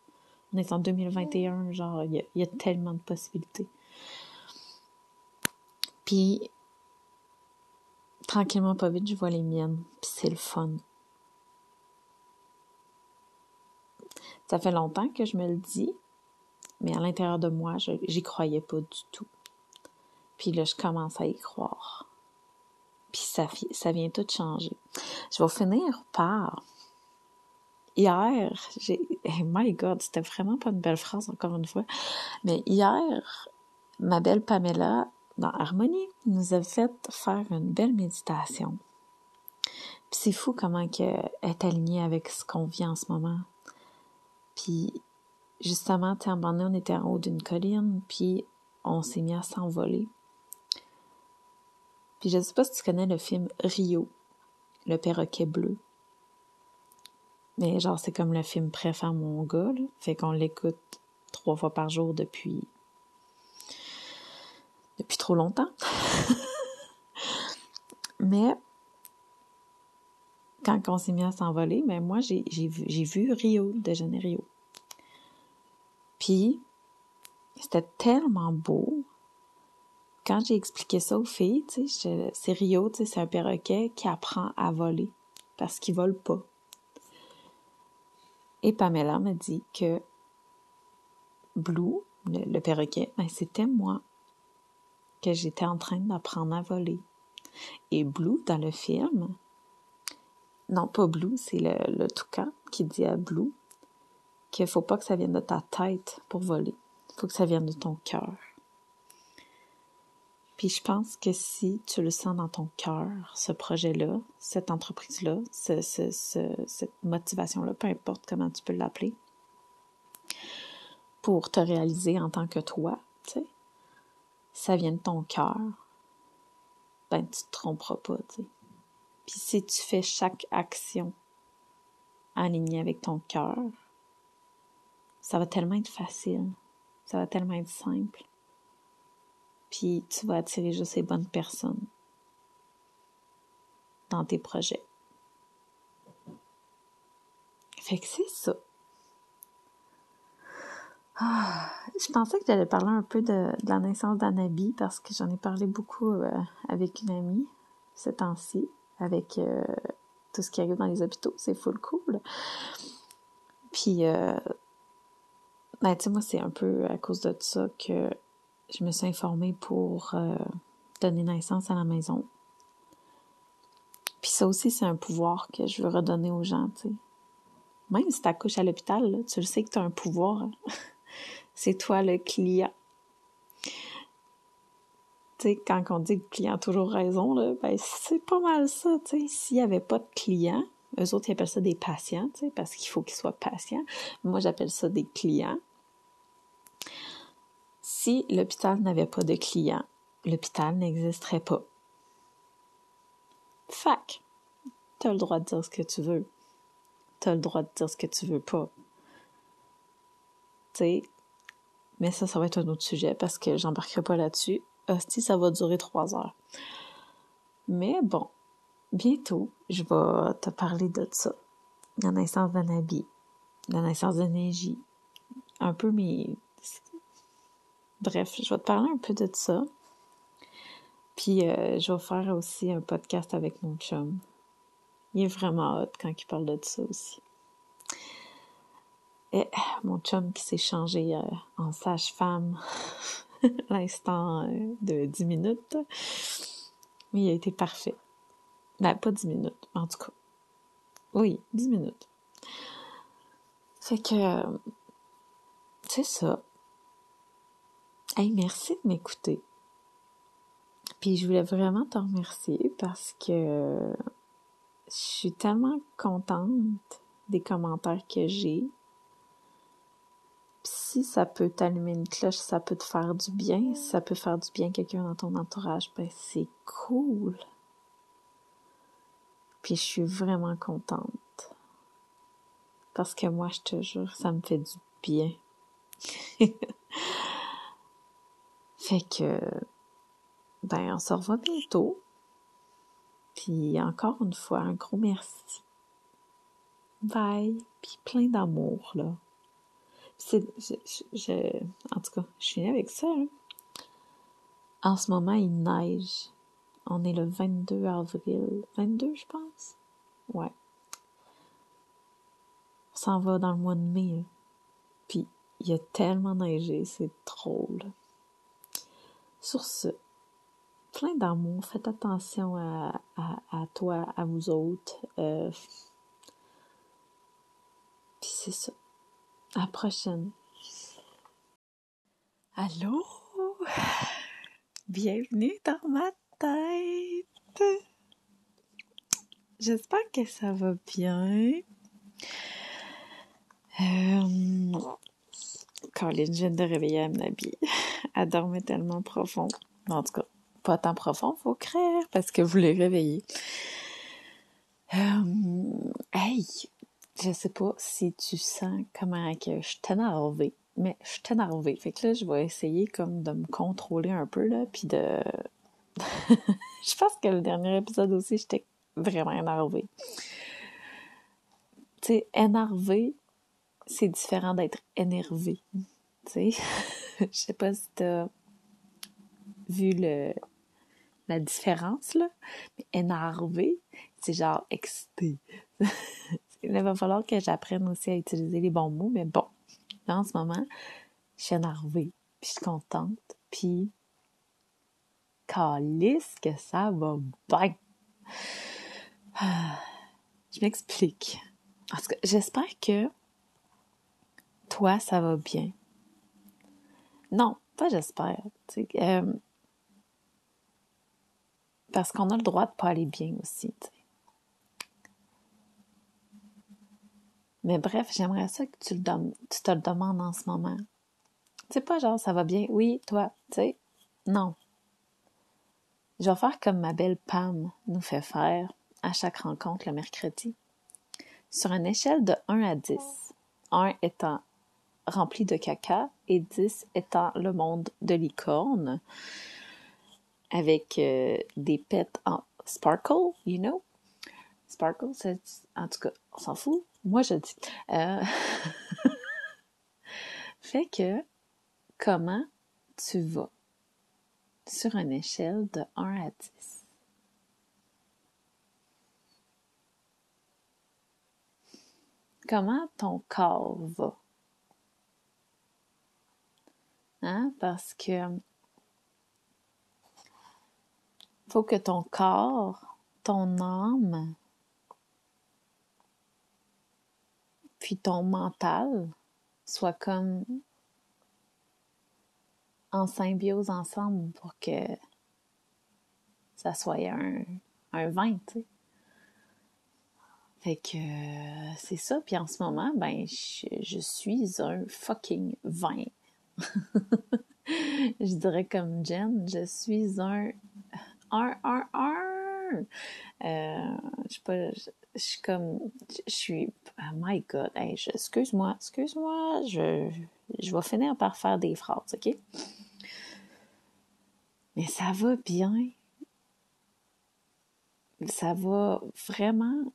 On 0.53 0.59
est 0.59 0.73
en 0.73 0.79
2021, 0.79 1.73
genre, 1.73 2.05
il 2.05 2.25
y, 2.35 2.43
a 2.43 2.47
tellement 2.47 2.93
de 2.93 2.99
possibilités. 2.99 3.67
Puis, 6.05 6.51
tranquillement, 8.27 8.75
pas 8.75 8.89
vite, 8.89 9.07
je 9.07 9.15
vois 9.15 9.31
les 9.31 9.43
miennes, 9.43 9.83
puis 10.03 10.11
c'est 10.13 10.29
le 10.29 10.37
fun. 10.37 10.71
Ça 14.51 14.59
fait 14.59 14.73
longtemps 14.73 15.09
que 15.11 15.25
je 15.25 15.37
me 15.37 15.47
le 15.47 15.59
dis, 15.59 15.95
mais 16.81 16.97
à 16.97 16.99
l'intérieur 16.99 17.39
de 17.39 17.49
moi, 17.49 17.77
j'y 17.79 18.21
croyais 18.21 18.61
pas 18.61 18.81
du 18.81 19.01
tout. 19.13 19.29
Puis 20.39 20.51
là, 20.51 20.65
je 20.65 20.75
commence 20.75 21.21
à 21.21 21.27
y 21.27 21.37
croire. 21.37 22.09
Puis 23.13 23.23
ça, 23.23 23.93
vient 23.93 24.11
tout 24.11 24.27
changer. 24.29 24.73
Je 25.31 25.41
vais 25.41 25.49
finir 25.49 26.03
par... 26.11 26.65
Hier, 27.95 28.53
j'ai... 28.77 29.01
My 29.45 29.73
God, 29.73 30.03
c'était 30.03 30.21
vraiment 30.21 30.57
pas 30.57 30.71
une 30.71 30.81
belle 30.81 30.97
phrase, 30.97 31.31
encore 31.31 31.55
une 31.55 31.67
fois. 31.67 31.85
Mais 32.43 32.65
hier, 32.67 33.49
ma 34.01 34.19
belle 34.19 34.43
Pamela, 34.43 35.07
dans 35.39 35.51
Harmonie, 35.51 36.09
nous 36.27 36.55
a 36.55 36.63
fait 36.65 36.91
faire 37.09 37.45
une 37.53 37.71
belle 37.71 37.95
méditation. 37.95 38.79
Puis 40.11 40.21
c'est 40.23 40.33
fou 40.33 40.53
comment 40.55 40.89
elle 40.99 41.31
est 41.43 41.65
alignée 41.65 42.03
avec 42.03 42.29
ce 42.31 42.45
qu'on 42.45 42.65
vit 42.65 42.85
en 42.85 42.97
ce 42.97 43.13
moment. 43.13 43.39
Puis 44.63 44.93
justement, 45.61 46.17
tu 46.17 46.29
on 46.29 46.75
était 46.75 46.95
en 46.95 47.05
haut 47.05 47.19
d'une 47.19 47.43
colline, 47.43 48.01
puis 48.09 48.45
on 48.85 49.03
s'est 49.03 49.23
mis 49.23 49.35
à 49.35 49.43
s'envoler. 49.43 50.09
Puis 52.21 52.31
je 52.31 52.41
sais 52.41 52.53
pas 52.53 52.65
si 52.65 52.73
tu 52.73 52.83
connais 52.83 53.07
le 53.07 53.17
film 53.17 53.49
Rio, 53.63 54.09
le 54.87 54.97
perroquet 54.97 55.47
bleu. 55.47 55.77
Mais 57.59 57.81
genre, 57.81 57.99
c'est 57.99 58.13
comme 58.13 58.33
le 58.33 58.43
film 58.43 58.71
préféré 58.71 59.13
mon 59.13 59.43
gars, 59.45 59.73
là. 59.73 59.85
Fait 60.01 60.15
qu'on 60.15 60.33
l'écoute 60.33 61.01
trois 61.33 61.57
fois 61.57 61.73
par 61.73 61.89
jour 61.89 62.13
depuis. 62.15 62.63
depuis 64.99 65.17
trop 65.17 65.35
longtemps. 65.35 65.71
Mais 68.19 68.55
quand 70.63 70.89
on 70.89 70.99
s'est 70.99 71.13
mis 71.13 71.25
à 71.25 71.33
s'envoler, 71.33 71.83
mais 71.87 72.01
moi, 72.01 72.21
j'ai 72.21 72.45
vu, 72.69 72.85
vu 72.85 73.33
Rio 73.33 73.73
de 73.75 73.95
Janeiro. 73.95 74.45
Puis, 76.21 76.61
c'était 77.57 77.89
tellement 77.99 78.53
beau. 78.53 79.03
Quand 80.25 80.45
j'ai 80.45 80.55
expliqué 80.55 81.01
ça 81.01 81.19
aux 81.19 81.25
filles, 81.25 81.65
c'est 81.89 82.53
Rio, 82.53 82.91
c'est 82.95 83.19
un 83.19 83.27
perroquet 83.27 83.91
qui 83.97 84.07
apprend 84.07 84.53
à 84.57 84.71
voler 84.71 85.09
parce 85.57 85.81
qu'il 85.81 85.95
vole 85.95 86.15
pas. 86.15 86.39
Et 88.63 88.73
Pamela 88.73 89.19
m'a 89.19 89.33
dit 89.33 89.63
que 89.73 90.01
Blue, 91.57 92.01
le, 92.27 92.61
perroquet, 92.61 93.13
ben, 93.17 93.29
c'était 93.29 93.67
moi, 93.67 94.03
que 95.23 95.33
j'étais 95.33 95.65
en 95.65 95.79
train 95.79 95.99
d'apprendre 95.99 96.55
à 96.55 96.63
voler. 96.63 96.99
Et 97.91 98.05
Blue, 98.05 98.43
dans 98.45 98.59
le 98.59 98.71
film, 98.71 99.35
non, 100.69 100.87
pas 100.87 101.07
Blue, 101.07 101.37
c'est 101.37 101.59
le, 101.59 101.75
le 101.97 102.09
toucan 102.09 102.53
qui 102.71 102.85
dit 102.85 103.07
à 103.07 103.17
Blue 103.17 103.53
qu'il 104.51 104.67
faut 104.67 104.83
pas 104.83 104.99
que 104.99 105.05
ça 105.05 105.17
vienne 105.17 105.33
de 105.33 105.41
ta 105.41 105.63
tête 105.71 106.21
pour 106.29 106.41
voler. 106.41 106.75
Il 107.11 107.21
faut 107.21 107.27
que 107.27 107.33
ça 107.33 107.45
vienne 107.45 107.67
de 107.67 107.73
ton 107.73 107.97
cœur. 108.05 108.35
Puis 110.57 110.69
je 110.69 110.83
pense 110.83 111.17
que 111.17 111.33
si 111.33 111.81
tu 111.87 112.03
le 112.03 112.11
sens 112.11 112.37
dans 112.37 112.49
ton 112.49 112.69
cœur, 112.77 113.09
ce 113.35 113.51
projet-là, 113.51 114.21
cette 114.39 114.71
entreprise-là, 114.71 115.39
cette 115.51 116.93
motivation-là, 117.03 117.73
peu 117.73 117.87
importe 117.87 118.27
comment 118.29 118.51
tu 118.51 118.63
peux 118.63 118.75
l'appeler, 118.75 119.15
pour 121.23 121.51
te 121.51 121.61
réaliser 121.61 122.21
en 122.21 122.29
tant 122.29 122.47
que 122.47 122.61
toi, 122.61 122.99
tu 123.25 123.33
sais, 123.33 123.47
ça 124.53 124.77
vient 124.77 124.93
de 124.93 124.99
ton 124.99 125.23
cœur, 125.23 125.57
ben 127.11 127.27
tu 127.27 127.45
te 127.45 127.51
tromperas 127.51 127.97
pas, 127.97 128.17
tu 128.29 128.37
sais. 128.37 128.45
Puis 129.27 129.39
si 129.39 129.63
tu 129.63 129.81
fais 129.81 130.03
chaque 130.03 130.47
action 130.51 131.13
alignée 132.37 132.81
avec 132.81 133.01
ton 133.01 133.21
cœur, 133.29 133.57
ça 135.21 135.39
va 135.39 135.47
tellement 135.47 135.77
être 135.77 135.89
facile, 135.89 136.51
ça 137.05 137.19
va 137.19 137.27
tellement 137.27 137.55
être 137.55 137.69
simple. 137.69 138.25
Puis 139.71 140.05
tu 140.09 140.27
vas 140.27 140.37
attirer 140.37 140.73
juste 140.73 140.97
les 140.97 141.03
bonnes 141.03 141.27
personnes 141.27 141.81
dans 144.11 144.25
tes 144.25 144.39
projets. 144.39 144.83
Fait 147.81 147.99
que 147.99 148.07
c'est 148.07 148.29
ça. 148.29 148.55
Ah, 151.17 151.71
je 152.01 152.11
pensais 152.13 152.39
que 152.39 152.45
j'allais 152.47 152.67
parler 152.67 152.91
un 152.91 153.03
peu 153.03 153.21
de, 153.21 153.53
la 153.67 153.79
naissance 153.79 154.17
d'Anabi 154.17 154.73
parce 154.73 155.01
que 155.01 155.13
j'en 155.13 155.29
ai 155.29 155.37
parlé 155.37 155.67
beaucoup 155.67 156.13
euh, 156.13 156.31
avec 156.69 157.03
une 157.03 157.11
amie 157.11 157.47
ce 157.95 158.09
temps-ci, 158.09 158.69
avec 158.99 159.37
euh, 159.37 159.63
tout 160.33 160.41
ce 160.41 160.51
qui 160.51 160.63
arrive 160.63 160.77
dans 160.77 160.87
les 160.87 161.03
hôpitaux. 161.03 161.35
C'est 161.37 161.55
full 161.55 161.79
cool. 161.79 162.21
Puis, 163.73 164.07
euh, 164.07 164.39
ben, 165.83 165.97
tu 165.97 166.05
sais, 166.05 166.11
moi, 166.11 166.21
c'est 166.21 166.41
un 166.41 166.51
peu 166.51 166.85
à 166.87 166.99
cause 166.99 167.21
de 167.21 167.35
ça 167.41 167.69
que 167.79 168.11
je 168.69 168.85
me 168.85 168.91
suis 168.91 169.07
informée 169.07 169.55
pour 169.59 170.15
donner 171.01 171.23
naissance 171.23 171.71
à 171.71 171.75
la 171.75 171.85
maison. 171.85 172.25
Puis 174.21 174.31
ça 174.31 174.47
aussi, 174.47 174.71
c'est 174.71 174.85
un 174.85 174.97
pouvoir 174.97 175.49
que 175.53 175.67
je 175.67 175.83
veux 175.83 175.89
redonner 175.89 176.31
aux 176.31 176.45
gens, 176.45 176.69
tu 176.77 176.89
sais. 176.89 176.95
Même 177.91 178.11
si 178.11 178.23
t'accouches 178.23 178.59
à 178.59 178.63
l'hôpital, 178.63 179.25
tu 179.27 179.41
le 179.41 179.47
sais 179.47 179.65
que 179.65 179.71
tu 179.71 179.79
as 179.79 179.83
un 179.83 179.91
pouvoir. 179.91 180.49
c'est 181.55 181.75
toi 181.75 182.03
le 182.03 182.19
client. 182.19 182.73
Tu 185.39 185.49
sais, 185.49 185.57
quand 185.57 185.83
on 185.91 185.99
dit 185.99 186.19
que 186.19 186.23
le 186.25 186.29
client 186.29 186.55
a 186.55 186.59
toujours 186.59 186.93
raison, 186.93 187.35
ben 187.61 187.77
c'est 187.79 188.25
pas 188.25 188.39
mal 188.39 188.69
ça, 188.69 188.99
tu 189.05 189.21
sais. 189.21 189.29
S'il 189.29 189.57
n'y 189.57 189.63
avait 189.63 189.81
pas 189.81 189.99
de 189.99 190.07
clients, 190.15 190.65
eux 191.01 191.15
autres, 191.15 191.31
ils 191.31 191.33
appellent 191.33 191.49
ça 191.49 191.61
des 191.61 191.75
patients, 191.75 192.29
tu 192.35 192.41
sais, 192.41 192.53
parce 192.55 192.77
qu'il 192.77 192.89
faut 192.89 193.03
qu'ils 193.03 193.17
soient 193.17 193.33
patients. 193.33 193.85
Moi, 194.23 194.41
j'appelle 194.41 194.71
ça 194.71 194.89
des 194.89 195.05
clients. 195.05 195.59
Si 198.03 198.25
l'hôpital 198.31 198.81
n'avait 198.81 199.05
pas 199.05 199.21
de 199.21 199.35
clients, 199.35 199.85
l'hôpital 200.25 200.75
n'existerait 200.75 201.39
pas. 201.39 201.61
Fac, 203.69 204.23
t'as 204.99 205.13
le 205.13 205.19
droit 205.19 205.39
de 205.39 205.45
dire 205.45 205.63
ce 205.63 205.69
que 205.69 205.83
tu 205.83 206.01
veux. 206.01 206.25
T'as 207.19 207.35
le 207.35 207.43
droit 207.43 207.63
de 207.63 207.69
dire 207.77 207.91
ce 207.91 207.99
que 207.99 208.07
tu 208.07 208.25
veux 208.25 208.41
pas. 208.41 208.71
Tu 210.73 211.03
mais 211.99 212.11
ça, 212.11 212.27
ça 212.27 212.39
va 212.39 212.47
être 212.47 212.57
un 212.57 212.69
autre 212.69 212.81
sujet 212.83 213.15
parce 213.15 213.37
que 213.37 213.59
j'embarquerai 213.59 214.01
pas 214.01 214.17
là-dessus. 214.17 214.63
Hostie, 214.89 215.21
ça 215.21 215.37
va 215.37 215.51
durer 215.51 215.77
trois 215.77 216.15
heures. 216.15 216.35
Mais 217.69 217.99
bon, 218.03 218.29
bientôt, 218.95 219.51
je 219.69 219.83
vais 219.83 220.35
te 220.41 220.49
parler 220.49 220.89
de 220.89 221.07
ça. 221.13 221.35
La 222.03 222.13
naissance 222.13 222.51
d'un 222.53 222.79
habit, 222.79 223.05
la 223.69 223.83
naissance 223.83 224.17
d'énergie, 224.17 224.79
un 225.61 225.75
peu 225.75 225.91
mes... 225.91 226.39
Bref, 228.01 228.37
je 228.43 228.49
vais 228.49 228.59
te 228.59 228.65
parler 228.65 228.91
un 228.93 228.97
peu 228.97 229.13
de 229.13 229.29
ça. 229.33 229.63
Puis 231.17 231.47
euh, 231.47 231.79
je 231.79 231.93
vais 231.93 231.99
faire 231.99 232.35
aussi 232.35 232.73
un 232.73 232.81
podcast 232.81 233.35
avec 233.35 233.63
mon 233.63 233.77
chum. 233.77 234.19
Il 235.13 235.25
est 235.25 235.29
vraiment 235.29 235.83
hot 235.83 235.93
quand 236.01 236.09
il 236.09 236.25
parle 236.25 236.47
de 236.47 236.59
ça 236.63 236.83
aussi. 236.89 237.21
Et 239.33 239.49
mon 239.85 239.99
chum 239.99 240.33
qui 240.33 240.43
s'est 240.43 240.57
changé 240.57 241.15
euh, 241.15 241.21
en 241.59 241.73
sage-femme 241.73 242.59
l'instant 243.69 244.49
euh, 244.49 244.75
de 244.81 245.05
10 245.05 245.27
minutes. 245.27 245.77
Il 247.13 247.29
a 247.29 247.33
été 247.33 247.51
parfait. 247.51 247.95
Ben, 248.81 248.95
pas 248.95 249.11
10 249.11 249.27
minutes, 249.27 249.69
en 249.75 249.87
tout 249.87 249.99
cas. 249.99 250.13
Oui, 251.13 251.39
10 251.53 251.69
minutes. 251.69 252.09
Fait 253.81 253.99
que, 253.99 254.43
c'est 255.87 256.05
ça. 256.05 256.41
Hey, 258.17 258.33
merci 258.33 258.77
de 258.83 258.89
m'écouter. 258.89 259.41
Puis 261.01 261.17
je 261.17 261.27
voulais 261.27 261.45
vraiment 261.45 261.87
te 261.87 261.97
remercier 261.97 262.75
parce 262.77 263.15
que 263.25 263.93
je 264.89 264.93
suis 264.93 265.33
tellement 265.33 265.79
contente 265.97 267.01
des 267.29 267.41
commentaires 267.41 268.03
que 268.13 268.27
j'ai. 268.27 268.65
Si 270.65 271.05
ça 271.05 271.25
peut 271.25 271.51
t'allumer 271.51 271.93
une 271.93 272.09
cloche, 272.09 272.35
ça 272.35 272.59
peut 272.59 272.75
te 272.75 272.83
faire 272.83 273.15
du 273.15 273.31
bien, 273.31 273.75
si 273.77 273.89
ça 273.89 274.01
peut 274.01 274.17
faire 274.17 274.39
du 274.39 274.51
bien 274.51 274.69
à 274.69 274.73
quelqu'un 274.73 275.05
dans 275.05 275.15
ton 275.15 275.37
entourage, 275.37 275.93
ben 275.97 276.09
c'est 276.11 276.49
cool. 276.65 277.37
Puis 279.63 279.77
je 279.77 279.83
suis 279.83 280.05
vraiment 280.05 280.57
contente. 280.57 281.55
Parce 282.93 283.15
que 283.15 283.29
moi, 283.29 283.49
je 283.49 283.61
te 283.61 283.83
jure, 283.83 284.13
ça 284.17 284.33
me 284.33 284.41
fait 284.41 284.59
du 284.59 284.75
bien. 285.01 285.33
fait 288.91 289.03
que 289.03 289.41
ben, 290.65 290.95
on 290.95 290.99
se 290.99 291.15
revoit 291.15 291.37
bientôt. 291.37 292.01
Puis 293.37 293.81
encore 293.81 294.17
une 294.21 294.33
fois, 294.33 294.59
un 294.59 294.73
gros 294.73 294.97
merci. 294.97 295.63
Bye. 297.01 297.65
Puis 297.81 298.01
plein 298.05 298.27
d'amour, 298.27 298.91
là. 298.95 299.15
C'est, 300.19 300.45
en 301.95 302.01
tout 302.01 302.11
cas, 302.15 302.25
je 302.41 302.45
suis 302.45 302.69
avec 302.69 302.91
ça. 302.91 303.07
Hein. 303.07 303.29
En 304.83 304.97
ce 304.97 305.13
moment, 305.13 305.35
il 305.35 305.63
neige. 305.63 306.31
On 306.87 307.05
est 307.05 307.13
le 307.13 307.27
22 307.27 307.85
avril. 307.85 308.65
22, 308.77 309.15
je 309.15 309.25
pense? 309.27 309.77
Ouais. 310.35 310.53
On 312.93 312.97
s'en 312.97 313.21
va 313.21 313.39
dans 313.39 313.53
le 313.53 313.59
mois 313.59 313.77
de 313.77 313.81
mai. 313.81 314.17
Hein. 314.19 314.25
Puis, 315.07 315.29
il 315.61 315.69
y 315.69 315.75
a 315.75 315.79
tellement 315.79 316.35
neigé, 316.35 316.85
c'est 316.85 317.11
drôle. 317.25 317.93
Sur 319.41 319.65
ce, 319.65 319.89
plein 320.93 321.15
d'amour. 321.15 321.65
Faites 321.65 321.89
attention 321.89 322.57
à, 322.57 323.01
à, 323.17 323.67
toi, 323.75 324.07
à 324.17 324.25
vous 324.25 324.51
autres. 324.51 325.07
Euh, 325.19 325.51
puis 328.21 328.31
c'est 328.31 328.53
ça. 328.53 328.73
À 329.55 329.61
la 329.61 329.67
prochaine. 329.67 330.31
Allô? 332.55 333.03
Bienvenue 334.89 335.53
dans 335.65 335.89
ma 335.89 336.11
tête. 336.39 337.63
J'espère 339.59 340.11
que 340.13 340.25
ça 340.25 340.53
va 340.53 340.75
bien. 340.87 341.63
Euh, 343.81 344.73
Colin, 345.95 346.25
je 346.27 346.33
viens 346.33 346.51
de 346.51 346.63
réveiller 346.63 347.01
Amnabi. 347.03 347.53
Elle 348.15 348.29
dormait 348.29 348.61
tellement 348.61 349.03
profond. 349.03 349.49
En 349.89 350.03
tout 350.03 350.13
cas, 350.13 350.25
pas 350.63 350.79
tant 350.79 350.95
profond, 350.95 351.37
faut 351.43 351.55
craindre 351.55 352.07
parce 352.11 352.31
que 352.31 352.43
vous 352.43 352.59
les 352.59 352.73
réveillez. 352.73 353.23
Euh, 354.95 354.99
hey, 356.13 356.47
je 357.23 357.33
sais 357.33 357.49
pas 357.49 357.75
si 357.79 358.13
tu 358.15 358.37
sens 358.37 358.83
comment 358.99 359.35
que 359.35 359.61
je 359.61 359.69
suis 359.69 359.81
énervée, 359.89 360.53
mais 360.77 360.97
je 361.03 361.09
suis 361.11 361.23
énervée. 361.31 361.77
Fait 361.77 361.93
que 361.93 362.09
là, 362.09 362.15
je 362.15 362.25
vais 362.25 362.45
essayer 362.45 362.87
comme 362.87 363.23
de 363.23 363.33
me 363.33 363.47
contrôler 363.47 364.11
un 364.11 364.27
peu, 364.27 364.47
là, 364.47 364.65
puis 364.73 364.87
de... 364.87 365.19
je 365.99 366.97
pense 366.97 367.13
que 367.23 367.29
le 367.29 367.41
dernier 367.41 367.77
épisode 367.77 368.13
aussi, 368.13 368.39
j'étais 368.39 368.65
vraiment 368.97 369.33
énervée. 369.33 369.87
Tu 372.01 372.15
sais, 372.15 372.29
énervée, 372.35 373.15
c'est 373.91 374.09
différent 374.09 374.55
d'être 374.55 374.79
énervé. 374.97 375.63
Tu 375.75 375.83
sais, 376.27 376.51
je 377.21 377.27
sais 377.33 377.53
pas 377.53 377.75
si 377.75 377.89
t'as 377.95 378.29
vu 379.69 379.91
la 379.91 381.41
différence, 381.41 382.15
là. 382.15 382.29
Mais 382.79 382.87
énervé, 382.93 383.79
c'est 384.23 384.33
genre 384.33 384.65
excité. 384.71 385.39
Il 386.63 386.73
va 386.73 386.95
falloir 386.95 387.25
que 387.25 387.41
j'apprenne 387.41 387.89
aussi 387.89 388.11
à 388.11 388.17
utiliser 388.17 388.61
les 388.61 388.71
bons 388.71 388.91
mots, 388.91 389.11
mais 389.11 389.25
bon, 389.25 389.47
là, 390.07 390.19
en 390.19 390.25
ce 390.25 390.37
moment, 390.37 390.67
je 391.37 391.45
suis 391.45 391.55
énervée, 391.55 392.13
puis 392.41 392.49
je 392.49 392.53
suis 392.53 392.61
contente, 392.61 393.19
puis 393.51 393.91
calisse 395.47 396.35
que 396.43 396.51
ça 396.59 396.91
va 396.91 397.17
bien. 397.49 397.75
Je 400.53 400.61
m'explique. 400.61 401.39
Parce 401.91 402.07
que 402.07 402.15
j'espère 402.23 402.79
que 402.81 403.11
toi, 404.71 404.99
ça 404.99 405.21
va 405.21 405.37
bien? 405.37 405.71
Non, 407.31 407.57
pas 407.77 407.89
j'espère. 407.91 408.41
Euh, 408.97 409.33
parce 411.93 412.13
qu'on 412.13 412.31
a 412.31 412.37
le 412.37 412.43
droit 412.43 412.67
de 412.67 412.73
pas 412.73 412.89
aller 412.89 413.07
bien 413.07 413.35
aussi, 413.43 413.75
Mais 417.63 417.79
bref, 417.79 418.11
j'aimerais 418.11 418.49
ça 418.49 418.65
que 418.65 418.79
tu, 418.81 418.95
le 418.95 419.03
te 419.03 419.71
le 419.71 419.81
demandes 419.81 420.23
en 420.23 420.33
ce 420.33 420.49
moment. 420.49 420.79
C'est 421.69 421.83
pas 421.83 421.99
genre 421.99 422.19
ça 422.19 422.33
va 422.33 422.43
bien, 422.43 422.65
oui, 422.71 423.03
toi, 423.07 423.33
tu 423.51 423.57
sais? 423.57 423.77
Non. 424.27 424.55
Je 426.21 426.31
vais 426.31 426.37
faire 426.37 426.59
comme 426.59 426.81
ma 426.81 426.95
belle 426.95 427.17
Pam 427.17 427.71
nous 427.87 428.01
fait 428.01 428.23
faire 428.23 428.73
à 429.03 429.13
chaque 429.13 429.39
rencontre 429.39 429.87
le 429.89 429.95
mercredi. 429.95 430.55
Sur 431.51 431.73
une 431.73 431.87
échelle 431.87 432.25
de 432.25 432.35
1 432.49 432.63
à 432.63 432.75
10, 432.77 432.99
1 433.73 433.95
étant 434.03 434.41
rempli 435.11 435.45
de 435.45 435.57
caca 435.57 436.11
et 436.29 436.41
10 436.41 436.87
étant 436.95 437.33
le 437.35 437.53
monde 437.53 437.91
de 438.03 438.15
licorne, 438.15 439.01
avec 440.51 440.99
euh, 440.99 441.37
des 441.57 441.79
pets 441.79 442.21
en 442.25 442.43
sparkle, 442.65 443.33
you 443.47 443.59
know? 443.59 443.83
Sparkle, 444.69 445.13
c'est, 445.15 445.41
en 445.77 445.89
tout 445.89 446.01
cas, 446.01 446.13
on 446.33 446.39
s'en 446.39 446.55
fout. 446.55 446.85
Moi, 447.05 447.23
je 447.23 447.35
dis. 447.35 447.55
Euh, 447.91 448.23
fait 450.61 450.87
que, 450.87 451.23
comment 451.99 452.45
tu 452.97 453.21
vas 453.21 453.51
sur 454.67 454.95
une 454.95 455.13
échelle 455.13 455.69
de 455.73 455.83
1 455.97 456.27
à 456.27 456.31
10? 456.31 456.87
Comment 462.49 462.89
ton 462.97 463.23
corps 463.29 463.79
va? 463.97 464.20
Hein? 467.23 467.53
Parce 467.61 467.95
que 467.95 468.29
faut 471.49 471.63
que 471.63 471.77
ton 471.77 472.05
corps, 472.05 472.99
ton 473.25 473.61
âme, 473.61 474.35
puis 477.79 477.97
ton 477.97 478.23
mental 478.23 479.11
soient 479.67 479.93
comme 479.93 480.45
en 482.93 483.07
symbiose 483.07 483.71
ensemble 483.71 484.33
pour 484.33 484.59
que 484.59 484.87
ça 486.57 486.75
soit 486.75 486.97
un, 487.11 487.45
un 487.93 488.11
vin, 488.11 488.39
tu 488.47 488.61
sais. 488.61 488.65
Fait 490.61 490.77
que 490.77 490.99
c'est 491.79 491.97
ça. 491.97 492.21
Puis 492.21 492.37
en 492.37 492.47
ce 492.47 492.63
moment, 492.63 492.93
ben, 492.95 493.27
je, 493.27 493.67
je 493.81 493.99
suis 493.99 494.61
un 494.61 494.85
fucking 494.89 495.57
vin. 495.65 496.05
je 498.21 498.35
dirais 498.37 498.65
comme 498.65 499.05
Jen, 499.05 499.47
je 499.49 499.65
suis 499.65 500.21
un 500.21 500.51
un, 501.31 501.57
un, 501.65 501.89
un. 501.93 502.87
Euh, 503.45 503.97
je 504.31 504.41
pas, 504.41 504.71
suis 505.17 505.41
comme, 505.41 505.79
je, 506.27 506.33
suis, 506.33 506.73
oh 506.99 507.15
my 507.17 507.45
god, 507.49 507.71
excuse-moi, 507.75 508.75
excuse-moi, 508.77 509.63
je, 509.67 510.11
je 510.59 510.75
vais 510.75 510.83
finir 510.83 511.17
par 511.17 511.37
faire 511.37 511.59
des 511.59 511.75
phrases, 511.75 512.15
ok? 512.15 512.37
Mais 514.77 514.87
ça 514.87 515.13
va 515.15 515.37
bien. 515.37 515.75
Ça 518.27 518.55
va 518.55 519.01
vraiment. 519.29 519.93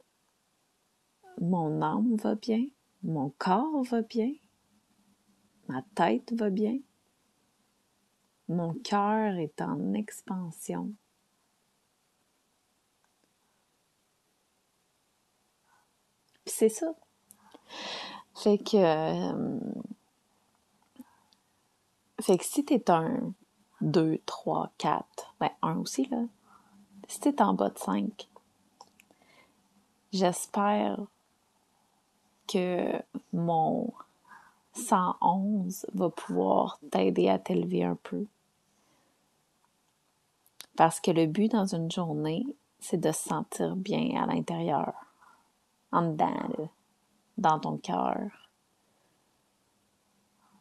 Mon 1.39 1.81
âme 1.81 2.15
va 2.15 2.35
bien. 2.35 2.67
Mon 3.03 3.29
corps 3.37 3.83
va 3.83 4.01
bien. 4.01 4.33
Ma 5.67 5.81
tête 5.95 6.33
va 6.33 6.49
bien. 6.49 6.79
Mon 8.47 8.73
cœur 8.73 9.35
est 9.35 9.61
en 9.61 9.93
expansion. 9.93 10.91
c'est 16.45 16.69
ça. 16.69 16.93
Fait 18.35 18.57
que. 18.57 18.77
Euh, 18.77 19.59
fait 22.21 22.37
que 22.37 22.45
si 22.45 22.63
t'es 22.63 22.89
un 22.89 23.33
2, 23.81 24.19
3, 24.25 24.71
4, 24.77 25.35
ben 25.39 25.49
1 25.61 25.77
aussi, 25.79 26.05
là. 26.05 26.23
Si 27.07 27.19
t'es 27.19 27.41
en 27.41 27.53
bas 27.53 27.69
de 27.69 27.77
5, 27.77 28.27
j'espère 30.11 30.99
que 32.47 33.01
mon 33.33 33.93
111 34.75 35.85
va 35.93 36.09
pouvoir 36.09 36.79
t'aider 36.91 37.29
à 37.29 37.39
t'élever 37.39 37.83
un 37.83 37.95
peu. 37.95 38.25
Parce 40.75 40.99
que 40.99 41.11
le 41.11 41.25
but 41.25 41.51
dans 41.51 41.73
une 41.73 41.89
journée, 41.89 42.45
c'est 42.79 42.99
de 42.99 43.11
se 43.11 43.29
sentir 43.29 43.75
bien 43.75 44.21
à 44.21 44.25
l'intérieur 44.27 44.93
en 45.91 46.11
dedans, 46.11 46.69
dans 47.37 47.59
ton 47.59 47.77
cœur, 47.77 48.19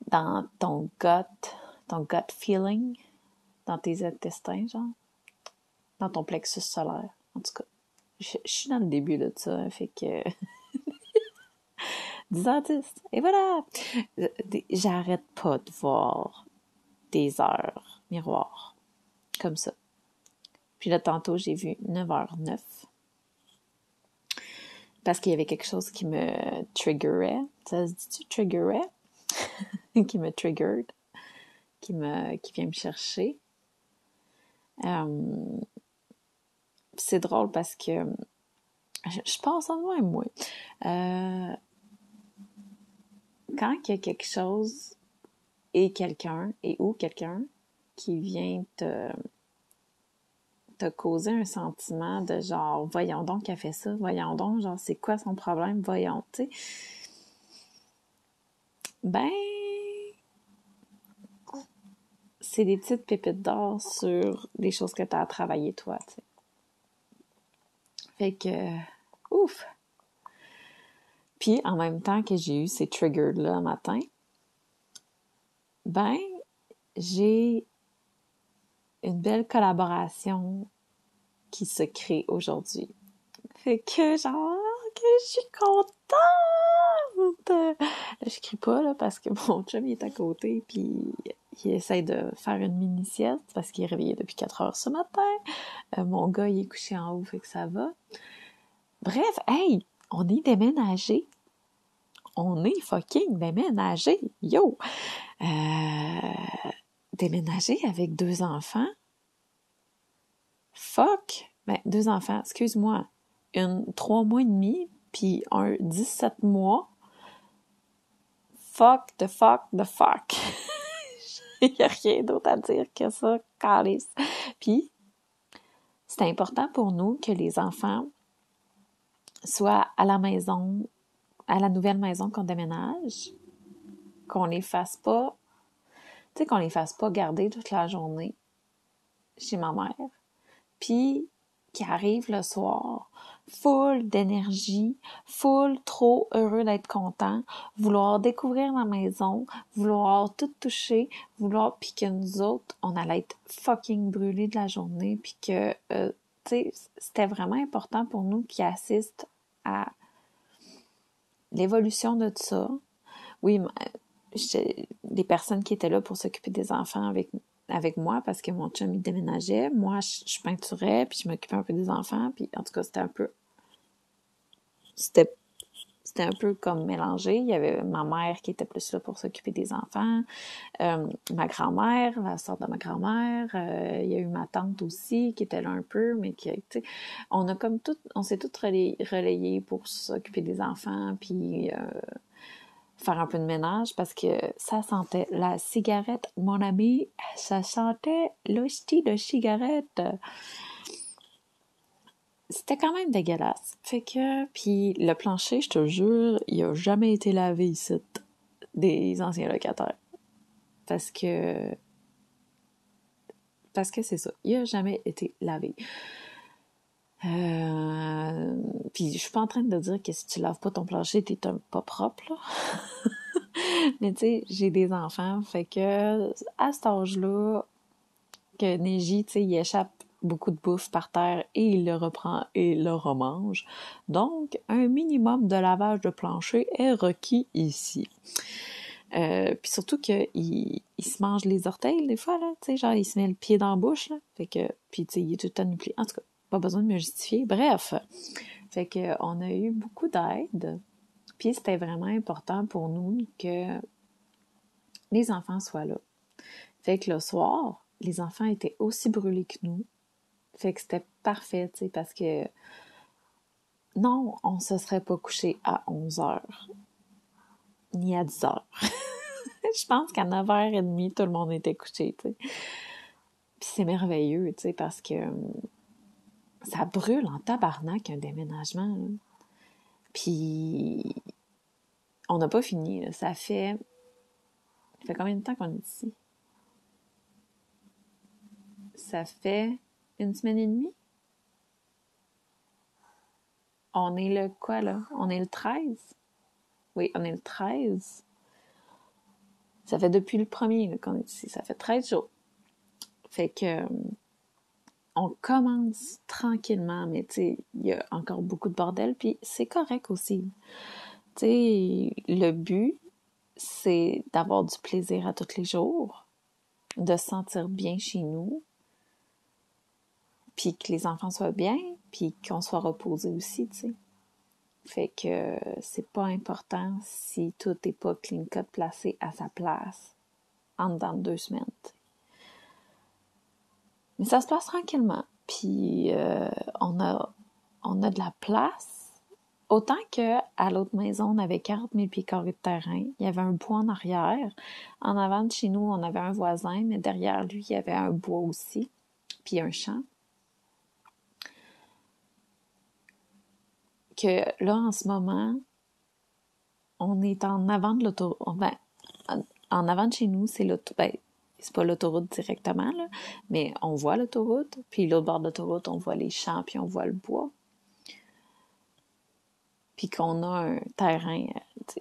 dans 0.07 0.47
ton 0.59 0.89
gut, 1.01 1.51
ton 1.89 2.01
gut 2.01 2.33
feeling, 2.33 2.97
dans 3.67 3.79
tes 3.79 4.05
intestins, 4.05 4.67
genre, 4.69 4.93
dans 5.99 6.09
ton 6.09 6.23
plexus 6.25 6.61
solaire. 6.61 7.11
En 7.35 7.41
tout 7.41 7.53
cas, 7.53 7.65
je, 8.21 8.39
suis 8.45 8.71
dans 8.71 8.79
le 8.79 8.87
début 8.87 9.19
de 9.19 9.33
ça, 9.37 9.69
fait 9.71 9.89
que 9.89 10.23
10 12.35 12.49
ans 12.49 12.61
10. 12.61 12.95
Et 13.13 13.21
voilà! 13.21 13.65
J'arrête 14.71 15.25
pas 15.35 15.59
de 15.59 15.71
voir 15.73 16.47
des 17.13 17.41
heures 17.41 18.03
miroirs 18.11 18.77
comme 19.41 19.57
ça. 19.57 19.73
Puis 20.79 20.91
là, 20.91 21.01
tantôt, 21.01 21.37
j'ai 21.37 21.55
vu 21.55 21.77
9h09 21.89 22.59
parce 25.05 25.21
qu'il 25.21 25.31
y 25.31 25.35
avait 25.35 25.45
quelque 25.45 25.67
chose 25.67 25.91
qui 25.91 26.07
me 26.07 26.65
triggerait. 26.73 27.41
Ça 27.67 27.87
se 27.87 27.93
dit-tu 27.93 28.25
triggerait? 28.25 28.89
qui 30.09 30.19
me 30.19 30.31
triggered, 30.33 30.91
qui 31.81 31.93
me, 31.93 32.37
qui 32.37 32.53
vient 32.53 32.67
me 32.67 32.73
chercher? 32.73 33.39
Euh, 34.85 35.59
c'est 36.97 37.21
drôle 37.21 37.51
parce 37.51 37.77
que 37.77 38.07
je, 39.07 39.39
pense 39.43 39.71
en 39.71 39.81
moi, 39.81 40.01
moi. 40.01 40.25
Euh, 40.87 41.57
quand 43.57 43.75
il 43.89 43.93
y 43.93 43.95
a 43.95 43.99
quelque 43.99 44.25
chose 44.27 44.95
et 45.75 45.93
quelqu'un, 45.93 46.53
et 46.63 46.77
ou 46.79 46.93
quelqu'un 46.93 47.43
qui 47.97 48.21
vient 48.21 48.65
te 48.77 49.11
t'as 50.79 50.91
causé 50.91 51.31
un 51.31 51.45
sentiment 51.45 52.21
de 52.23 52.41
genre, 52.41 52.87
voyons 52.87 53.23
donc 53.23 53.45
qu'elle 53.45 53.57
fait 53.57 53.73
ça, 53.73 53.95
voyons 53.95 54.35
donc, 54.35 54.61
genre, 54.61 54.79
c'est 54.79 54.97
quoi 54.97 55.19
son 55.19 55.35
problème, 55.35 55.81
voyons, 55.83 56.25
tu 56.33 56.45
sais. 56.45 56.51
Ben, 59.03 59.31
c'est 62.41 62.65
des 62.65 62.77
petites 62.77 63.07
pépites 63.07 63.43
d'or 63.43 63.81
sur 63.81 64.49
des 64.59 64.71
choses 64.71 64.93
que 64.95 65.03
tu 65.03 65.15
as 65.15 65.21
à 65.21 65.27
travailler 65.27 65.73
toi, 65.73 65.99
tu 66.09 66.15
sais. 66.15 66.23
Fait 68.19 68.33
que, 68.33 68.49
ouf! 69.31 69.67
Puis, 71.45 71.61
en 71.65 71.77
même 71.77 72.01
temps 72.01 72.23
que 72.23 72.37
j'ai 72.37 72.63
eu 72.63 72.67
ces 72.69 72.87
triggers-là 72.87 73.61
matin, 73.61 74.01
ben, 75.85 76.17
j'ai 76.97 77.67
une 79.03 79.21
belle 79.21 79.47
collaboration 79.47 80.67
qui 81.51 81.67
se 81.67 81.83
crée 81.83 82.25
aujourd'hui. 82.29 82.89
Fait 83.57 83.81
que 83.81 84.17
genre 84.17 84.57
que 84.95 85.03
je 85.21 85.33
suis 85.33 85.51
contente. 85.53 85.93
Je 88.27 88.41
crie 88.41 88.57
pas 88.57 88.81
là 88.81 88.95
parce 88.95 89.19
que 89.19 89.29
mon 89.47 89.65
chum 89.65 89.87
il 89.87 89.93
est 89.93 90.03
à 90.03 90.09
côté 90.09 90.65
puis 90.67 91.13
il 91.63 91.73
essaie 91.73 92.01
de 92.01 92.31
faire 92.37 92.57
une 92.57 92.79
mini 92.79 93.05
sieste 93.05 93.45
parce 93.53 93.71
qu'il 93.71 93.85
est 93.85 93.89
réveillé 93.89 94.15
depuis 94.15 94.35
4 94.35 94.63
heures 94.63 94.77
ce 94.77 94.89
matin. 94.89 95.21
Euh, 95.99 96.07
mon 96.07 96.27
gars 96.29 96.49
il 96.49 96.61
est 96.61 96.69
couché 96.71 96.97
en 96.97 97.13
haut 97.13 97.25
fait 97.25 97.41
que 97.41 97.47
ça 97.47 97.67
va. 97.67 97.91
Bref, 99.03 99.39
hey, 99.47 99.85
on 100.11 100.27
est 100.27 100.43
déménagé. 100.43 101.27
On 102.37 102.65
est 102.65 102.81
fucking 102.81 103.39
déménagé. 103.39 104.21
Yo! 104.43 104.79
Euh, 105.41 105.45
déménager 107.13 107.79
avec 107.87 108.17
deux 108.17 108.43
enfants? 108.43 108.89
Fuck! 110.73 111.51
Ben, 111.67 111.79
deux 111.85 112.09
enfants, 112.09 112.41
excuse-moi. 112.41 113.07
Une 113.55 113.93
trois 113.95 114.25
mois 114.25 114.43
et 114.43 114.45
demi, 114.45 114.91
puis 115.13 115.43
un 115.51 115.77
17 115.81 116.43
mois. 116.43 116.91
Fuck 118.59 119.17
the 119.19 119.29
fuck 119.29 119.63
the 119.77 119.85
fuck. 119.85 120.35
Il 121.61 121.75
n'y 121.79 121.85
a 121.85 121.89
rien 121.89 122.23
d'autre 122.23 122.51
à 122.51 122.57
dire 122.57 122.87
que 122.95 123.09
ça, 123.09 123.39
calice. 123.59 124.13
Puis, 124.61 124.91
c'est 126.07 126.29
important 126.29 126.69
pour 126.75 126.93
nous 126.93 127.19
que 127.23 127.33
les 127.33 127.59
enfants 127.59 128.07
soient 129.45 129.87
à 129.97 130.05
la 130.05 130.19
maison, 130.19 130.87
à 131.47 131.59
la 131.59 131.69
nouvelle 131.69 131.99
maison 131.99 132.31
qu'on 132.31 132.45
déménage, 132.45 133.31
qu'on 134.29 134.47
les 134.47 134.63
fasse 134.63 134.97
pas 134.97 135.37
tu 136.35 136.43
sais, 136.43 136.47
qu'on 136.47 136.59
les 136.59 136.71
fasse 136.71 136.93
pas 136.93 137.11
garder 137.11 137.49
toute 137.49 137.71
la 137.71 137.87
journée 137.87 138.35
chez 139.39 139.57
ma 139.57 139.73
mère. 139.73 139.95
Puis, 140.81 141.29
qui 141.73 141.85
arrive 141.85 142.31
le 142.31 142.43
soir, 142.43 143.11
full 143.49 144.09
d'énergie, 144.09 144.97
full 145.27 145.79
trop 145.85 146.29
heureux 146.33 146.65
d'être 146.65 146.87
content, 146.87 147.43
vouloir 147.77 148.21
découvrir 148.21 148.73
la 148.73 148.85
maison, 148.85 149.47
vouloir 149.75 150.35
tout 150.35 150.53
toucher, 150.61 151.09
vouloir 151.39 151.77
puis 151.77 151.93
que 151.95 152.07
nous 152.07 152.43
autres, 152.43 152.77
on 152.83 152.95
allait 152.97 153.19
être 153.19 153.37
fucking 153.47 154.11
brûlés 154.11 154.49
de 154.49 154.57
la 154.57 154.69
journée 154.69 155.19
puis 155.21 155.37
que 155.43 155.75
euh, 155.93 156.13
tu 156.45 156.51
sais, 156.51 156.73
c'était 156.97 157.27
vraiment 157.27 157.61
important 157.61 158.07
pour 158.07 158.23
nous 158.23 158.43
qui 158.43 158.63
assistent 158.63 159.27
à 159.65 159.87
l'évolution 161.55 162.17
de 162.17 162.31
ça. 162.37 162.69
Oui, 163.43 163.61
des 165.05 165.25
personnes 165.25 165.63
qui 165.65 165.75
étaient 165.75 165.89
là 165.89 166.01
pour 166.01 166.17
s'occuper 166.17 166.51
des 166.51 166.73
enfants 166.73 167.09
avec 167.09 167.31
avec 167.69 167.97
moi 167.97 168.23
parce 168.27 168.43
que 168.43 168.51
mon 168.51 168.69
chum 168.69 168.93
il 168.93 169.01
déménageait, 169.01 169.71
moi 169.71 170.01
je, 170.01 170.41
peinturais 170.43 171.07
puis 171.07 171.21
je 171.23 171.29
m'occupais 171.29 171.57
un 171.57 171.63
peu 171.63 171.73
des 171.73 171.89
enfants 171.89 172.31
puis 172.35 172.51
en 172.57 172.63
tout 172.63 172.73
cas 172.73 172.83
c'était 172.83 173.01
un 173.01 173.09
peu 173.09 173.33
c'était 174.95 175.33
c'était 176.15 176.29
un 176.29 176.39
peu 176.39 176.55
comme 176.55 176.85
mélangé. 176.85 177.37
Il 177.37 177.47
y 177.47 177.55
avait 177.55 177.83
ma 177.83 178.05
mère 178.05 178.37
qui 178.41 178.53
était 178.53 178.65
plus 178.65 178.93
là 178.93 179.01
pour 179.01 179.19
s'occuper 179.19 179.51
des 179.51 179.73
enfants, 179.73 180.23
euh, 180.81 181.07
ma 181.35 181.47
grand-mère, 181.47 182.21
la 182.23 182.39
sœur 182.39 182.57
de 182.57 182.67
ma 182.67 182.77
grand-mère, 182.77 183.49
euh, 183.55 184.01
il 184.03 184.13
y 184.13 184.15
a 184.15 184.19
eu 184.19 184.27
ma 184.27 184.47
tante 184.47 184.81
aussi 184.83 185.35
qui 185.35 185.43
était 185.43 185.61
là 185.61 185.71
un 185.71 185.83
peu, 185.83 186.15
mais 186.15 186.33
qui, 186.33 186.51
tu 186.69 186.83
on 187.31 187.49
a 187.49 187.57
comme 187.57 187.81
tout, 187.81 187.97
on 188.15 188.23
s'est 188.23 188.39
toutes 188.39 188.57
relayées 188.57 189.61
pour 189.61 189.89
s'occuper 189.89 190.41
des 190.41 190.61
enfants, 190.61 191.17
puis 191.21 191.73
euh, 191.73 191.77
faire 192.97 193.19
un 193.19 193.27
peu 193.27 193.39
de 193.39 193.45
ménage 193.45 193.97
parce 193.97 194.15
que 194.15 194.39
ça 194.57 194.83
sentait 194.83 195.27
la 195.33 195.59
cigarette, 195.59 196.33
mon 196.37 196.61
ami, 196.61 197.09
ça 197.35 197.65
sentait 197.65 198.31
l'hostie 198.47 199.03
de 199.03 199.17
cigarette 199.17 200.01
c'était 202.51 202.77
quand 202.77 202.93
même 202.93 203.11
dégueulasse. 203.11 203.75
Fait 203.83 204.03
que, 204.03 204.47
puis 204.53 204.95
le 204.95 205.15
plancher, 205.15 205.61
je 205.61 205.71
te 205.71 205.87
jure, 205.87 206.39
il 206.47 206.63
a 206.63 206.75
jamais 206.75 207.13
été 207.13 207.33
lavé 207.33 207.67
ici 207.69 207.95
des 208.75 209.23
anciens 209.23 209.49
locataires. 209.49 209.97
Parce 210.87 211.11
que, 211.11 211.75
parce 213.73 213.91
que 213.91 214.03
c'est 214.03 214.19
ça, 214.19 214.31
il 214.45 214.57
a 214.57 214.65
jamais 214.65 215.01
été 215.05 215.35
lavé. 215.41 215.75
Euh, 217.25 218.57
puis 218.93 219.13
je 219.13 219.19
suis 219.19 219.31
pas 219.31 219.41
en 219.41 219.47
train 219.47 219.63
de 219.63 219.79
dire 219.79 220.03
que 220.03 220.13
si 220.13 220.27
tu 220.27 220.41
laves 220.41 220.59
pas 220.61 220.71
ton 220.71 220.85
plancher, 220.85 221.23
t'es 221.23 221.47
un 221.47 221.59
pas 221.71 221.83
propre, 221.83 222.25
là. 222.29 222.37
Mais 224.01 224.13
tu 224.13 224.21
sais, 224.21 224.45
j'ai 224.49 224.71
des 224.71 224.93
enfants, 224.93 225.43
fait 225.43 225.65
que 225.65 226.33
à 226.59 226.73
cet 226.73 226.87
âge-là, 226.87 227.65
que 228.59 228.77
Neji, 228.77 229.25
tu 229.25 229.33
sais, 229.33 229.43
il 229.43 229.55
échappe 229.55 230.04
beaucoup 230.25 230.51
de 230.51 230.59
bouffe 230.63 230.91
par 230.91 231.11
terre 231.11 231.45
et 231.55 231.71
il 231.71 231.85
le 231.85 231.95
reprend 231.95 232.47
et 232.55 232.75
le 232.75 232.93
remange. 232.93 233.67
Donc, 234.09 234.59
un 234.69 234.89
minimum 234.89 235.47
de 235.49 235.57
lavage 235.57 236.01
de 236.01 236.11
plancher 236.11 236.67
est 236.79 236.93
requis 236.93 237.47
ici. 237.55 238.09
Euh, 239.15 239.55
puis 239.63 239.71
surtout 239.71 239.99
qu'il 239.99 240.29
il 240.35 241.05
se 241.05 241.23
mange 241.23 241.45
les 241.45 241.69
orteils 241.69 242.07
des 242.07 242.17
fois, 242.17 242.39
là, 242.39 242.53
tu 242.61 242.73
sais, 242.73 242.77
genre 242.77 242.95
il 242.95 243.05
se 243.05 243.19
met 243.19 243.29
le 243.29 243.35
pied 243.35 243.59
dans 243.59 243.71
la 243.71 243.77
bouche, 243.77 244.09
là, 244.09 244.17
fait 244.35 244.47
que, 244.47 244.69
puis 244.91 245.07
tu 245.07 245.15
sais, 245.15 245.23
il 245.23 245.35
est 245.35 245.37
tout 245.37 245.47
le 245.47 245.53
temps 245.53 245.71
En 245.97 246.05
tout 246.05 246.17
cas, 246.17 246.23
pas 246.51 246.59
besoin 246.59 246.83
de 246.83 246.89
me 246.89 246.99
justifier. 246.99 247.45
Bref, 247.47 247.95
fait 248.71 248.87
que 248.87 249.15
on 249.21 249.41
a 249.41 249.53
eu 249.53 249.71
beaucoup 249.71 250.09
d'aide, 250.09 250.81
puis 251.39 251.55
c'était 251.55 251.77
vraiment 251.77 252.07
important 252.07 252.67
pour 252.67 252.89
nous 252.89 253.19
que 253.39 253.81
les 255.13 255.31
enfants 255.31 255.61
soient 255.61 255.85
là. 255.85 255.99
Fait 256.83 256.99
que 256.99 257.11
le 257.13 257.21
soir, 257.21 257.85
les 258.01 258.21
enfants 258.21 258.45
étaient 258.45 258.77
aussi 258.79 259.09
brûlés 259.11 259.45
que 259.45 259.59
nous. 259.63 259.85
Fait 260.57 260.73
que 260.73 260.81
c'était 260.81 261.05
parfait, 261.23 261.71
tu 261.73 261.81
sais, 261.81 261.89
parce 261.89 262.15
que 262.15 262.45
non, 263.97 264.37
on 264.43 264.61
se 264.61 264.79
serait 264.79 265.01
pas 265.01 265.17
couché 265.17 265.57
à 265.65 265.83
11 265.87 266.21
heures, 266.21 266.69
ni 267.93 268.17
à 268.17 268.25
10 268.25 268.45
heures. 268.45 268.67
Je 269.77 269.87
pense 269.87 270.13
qu'à 270.13 270.25
9h30, 270.25 271.15
tout 271.15 271.25
le 271.25 271.31
monde 271.31 271.53
était 271.53 271.75
couché, 271.75 272.15
tu 272.19 272.29
sais. 272.29 272.35
Puis 272.39 273.71
c'est 273.77 273.85
merveilleux, 273.85 274.53
tu 274.57 274.63
sais, 274.63 274.73
parce 274.73 275.01
que 275.01 275.15
hum, 275.15 275.53
ça 276.63 276.85
brûle 276.85 277.27
en 277.27 277.39
tabarnak 277.41 278.11
un 278.11 278.17
déménagement. 278.17 278.97
Puis 280.13 281.15
on 282.29 282.39
n'a 282.39 282.49
pas 282.49 282.63
fini, 282.63 283.07
ça 283.13 283.35
fait... 283.35 283.77
Ça 285.01 285.09
fait 285.09 285.15
combien 285.15 285.37
de 285.37 285.43
temps 285.43 285.55
qu'on 285.55 285.75
est 285.75 285.87
ici? 285.87 286.15
Ça 288.95 289.25
fait 289.25 289.79
une 290.19 290.35
semaine 290.35 290.59
et 290.59 290.67
demie? 290.67 290.93
On 293.93 294.17
est 294.17 294.35
le 294.35 294.49
quoi 294.61 294.81
là? 294.81 295.03
On 295.17 295.31
est 295.31 295.39
le 295.39 295.47
13? 295.47 296.15
Oui, 296.97 297.11
on 297.15 297.23
est 297.23 297.33
le 297.33 297.41
13. 297.41 298.25
Ça 299.85 299.99
fait 299.99 300.11
depuis 300.11 300.39
le 300.39 300.47
premier 300.47 300.99
qu'on 300.99 301.15
est 301.15 301.31
ici. 301.31 301.49
Ça 301.49 301.63
fait 301.63 301.75
13 301.75 302.09
jours. 302.09 302.29
Fait 303.31 303.49
que 303.49 303.83
euh, 303.83 303.87
on 305.17 305.35
commence 305.41 306.21
tranquillement, 306.27 307.07
mais 307.07 307.25
tu 307.25 307.35
sais, 307.35 307.59
il 307.75 307.87
y 307.87 307.93
a 307.93 308.05
encore 308.11 308.43
beaucoup 308.43 308.69
de 308.69 308.75
bordel, 308.75 309.15
puis 309.15 309.39
c'est 309.43 309.67
correct 309.67 310.11
aussi. 310.11 310.51
Tu 311.37 311.47
sais, 311.47 312.13
le 312.29 312.51
but, 312.51 312.99
c'est 313.57 314.25
d'avoir 314.33 314.65
du 314.65 314.77
plaisir 314.79 315.27
à 315.27 315.33
tous 315.33 315.57
les 315.57 315.65
jours, 315.65 316.27
de 316.97 317.17
se 317.17 317.27
sentir 317.27 317.69
bien 317.69 317.97
chez 317.99 318.23
nous, 318.23 318.63
puis 320.57 320.77
que 320.77 320.93
les 320.93 321.07
enfants 321.07 321.31
soient 321.31 321.53
bien, 321.53 321.77
puis 322.13 322.35
qu'on 322.47 322.61
soit 322.61 322.81
reposé 322.81 323.31
aussi, 323.31 323.69
tu 323.69 323.79
sais. 323.79 323.95
Fait 324.87 325.09
que 325.09 325.57
c'est 325.81 326.09
pas 326.11 326.25
important 326.25 326.99
si 327.03 327.55
tout 327.59 327.77
est 327.85 327.93
pas 327.93 328.15
clean 328.17 328.45
cut 328.51 328.65
placé 328.71 329.17
à 329.21 329.33
sa 329.33 329.49
place 329.49 330.15
en 330.77 330.91
dedans 330.91 331.15
de 331.15 331.23
deux 331.23 331.37
semaines. 331.39 331.65
Mais 334.19 334.27
ça 334.27 334.41
se 334.41 334.47
passe 334.47 334.67
tranquillement. 334.67 335.25
Puis 335.47 336.13
euh, 336.13 336.49
on 336.81 337.01
a 337.01 337.33
on 337.83 338.03
a 338.03 338.11
de 338.11 338.19
la 338.19 338.33
place. 338.41 339.13
Autant 339.71 339.97
que 340.13 340.39
à 340.57 340.71
l'autre 340.71 340.95
maison, 340.95 341.25
on 341.25 341.39
avait 341.39 341.61
40 341.61 341.91
000 341.95 342.09
pieds 342.09 342.23
de 342.23 342.51
terrain. 342.51 343.05
Il 343.19 343.25
y 343.25 343.27
avait 343.27 343.41
un 343.41 343.53
bois 343.53 343.79
en 343.79 343.89
arrière. 343.89 344.53
En 345.01 345.17
avant 345.17 345.45
de 345.45 345.53
chez 345.53 345.69
nous, 345.69 345.81
on 345.81 346.03
avait 346.03 346.21
un 346.21 346.33
voisin, 346.33 346.83
mais 346.85 346.99
derrière 346.99 347.45
lui, 347.45 347.65
il 347.69 347.73
y 347.73 347.77
avait 347.77 347.93
un 347.93 348.11
bois 348.11 348.41
aussi, 348.41 348.91
puis 349.45 349.61
un 349.61 349.71
champ. 349.71 350.03
Que 354.15 354.65
là, 354.65 354.77
en 354.77 354.93
ce 354.93 355.09
moment, 355.09 355.55
on 356.99 357.23
est 357.23 357.45
en 357.45 357.69
avant 357.69 357.95
de 357.95 358.05
l'autoroute. 358.05 358.39
Ben, 358.57 358.73
en 359.71 359.89
avant 359.89 360.07
de 360.07 360.13
chez 360.13 360.27
nous, 360.27 360.47
c'est 360.47 360.65
l'autoroute. 360.65 360.97
Ben, 360.97 361.13
c'est 361.59 361.75
pas 361.75 361.85
l'autoroute 361.85 362.31
directement, 362.31 362.93
là, 362.93 363.09
mais 363.49 363.73
on 363.81 363.95
voit 363.95 364.17
l'autoroute, 364.17 364.79
puis 364.91 365.07
l'autre 365.09 365.27
bord 365.27 365.41
de 365.41 365.45
l'autoroute, 365.45 365.89
on 365.89 365.97
voit 365.97 366.15
les 366.15 366.29
champs, 366.29 366.63
puis 366.63 366.79
on 366.79 366.85
voit 366.85 367.07
le 367.07 367.13
bois. 367.13 367.51
Puis 369.97 370.11
qu'on 370.11 370.43
a 370.43 370.73
un 370.73 370.81
terrain, 370.97 371.47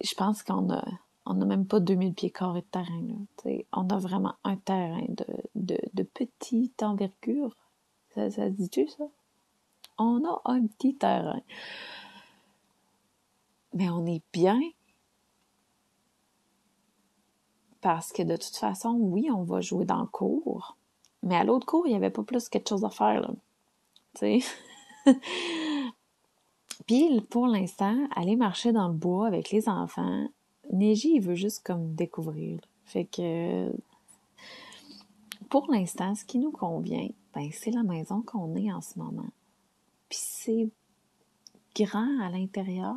je 0.02 0.14
pense 0.14 0.42
qu'on 0.42 0.70
a, 0.70 0.84
on 1.24 1.40
a 1.40 1.44
même 1.46 1.66
pas 1.66 1.80
2000 1.80 2.12
pieds 2.12 2.30
carrés 2.30 2.60
de 2.60 2.66
terrain, 2.66 3.02
là, 3.08 3.52
on 3.72 3.88
a 3.88 3.98
vraiment 3.98 4.34
un 4.44 4.56
terrain 4.56 5.06
de, 5.08 5.26
de, 5.54 5.78
de 5.94 6.02
petite 6.02 6.82
envergure. 6.82 7.56
Ça, 8.14 8.30
ça 8.30 8.50
dit-tu, 8.50 8.86
ça? 8.88 9.04
On 9.96 10.24
a 10.24 10.42
un 10.44 10.66
petit 10.66 10.94
terrain 10.96 11.40
mais 13.74 13.90
on 13.90 14.06
est 14.06 14.22
bien. 14.32 14.58
Parce 17.80 18.12
que 18.12 18.22
de 18.22 18.36
toute 18.36 18.56
façon, 18.56 18.96
oui, 18.98 19.28
on 19.30 19.42
va 19.42 19.60
jouer 19.60 19.84
dans 19.84 20.00
le 20.00 20.06
cours, 20.06 20.76
mais 21.22 21.36
à 21.36 21.44
l'autre 21.44 21.66
cours, 21.66 21.86
il 21.86 21.90
n'y 21.90 21.96
avait 21.96 22.10
pas 22.10 22.22
plus 22.22 22.48
quelque 22.48 22.68
chose 22.68 22.84
à 22.84 22.90
faire, 22.90 23.20
là. 23.20 23.30
Puis, 26.86 27.20
pour 27.30 27.46
l'instant, 27.46 28.08
aller 28.14 28.36
marcher 28.36 28.72
dans 28.72 28.88
le 28.88 28.94
bois 28.94 29.26
avec 29.26 29.50
les 29.50 29.68
enfants, 29.68 30.28
Neji, 30.72 31.16
il 31.16 31.20
veut 31.20 31.34
juste 31.34 31.64
comme 31.64 31.94
découvrir. 31.94 32.60
Fait 32.84 33.04
que, 33.04 33.70
pour 35.48 35.70
l'instant, 35.70 36.14
ce 36.14 36.24
qui 36.24 36.38
nous 36.38 36.52
convient, 36.52 37.08
ben, 37.34 37.50
c'est 37.52 37.70
la 37.70 37.82
maison 37.82 38.22
qu'on 38.22 38.54
est 38.56 38.72
en 38.72 38.80
ce 38.80 38.98
moment. 38.98 39.28
Puis 40.08 40.18
c'est 40.20 40.68
grand 41.74 42.20
à 42.20 42.28
l'intérieur. 42.28 42.94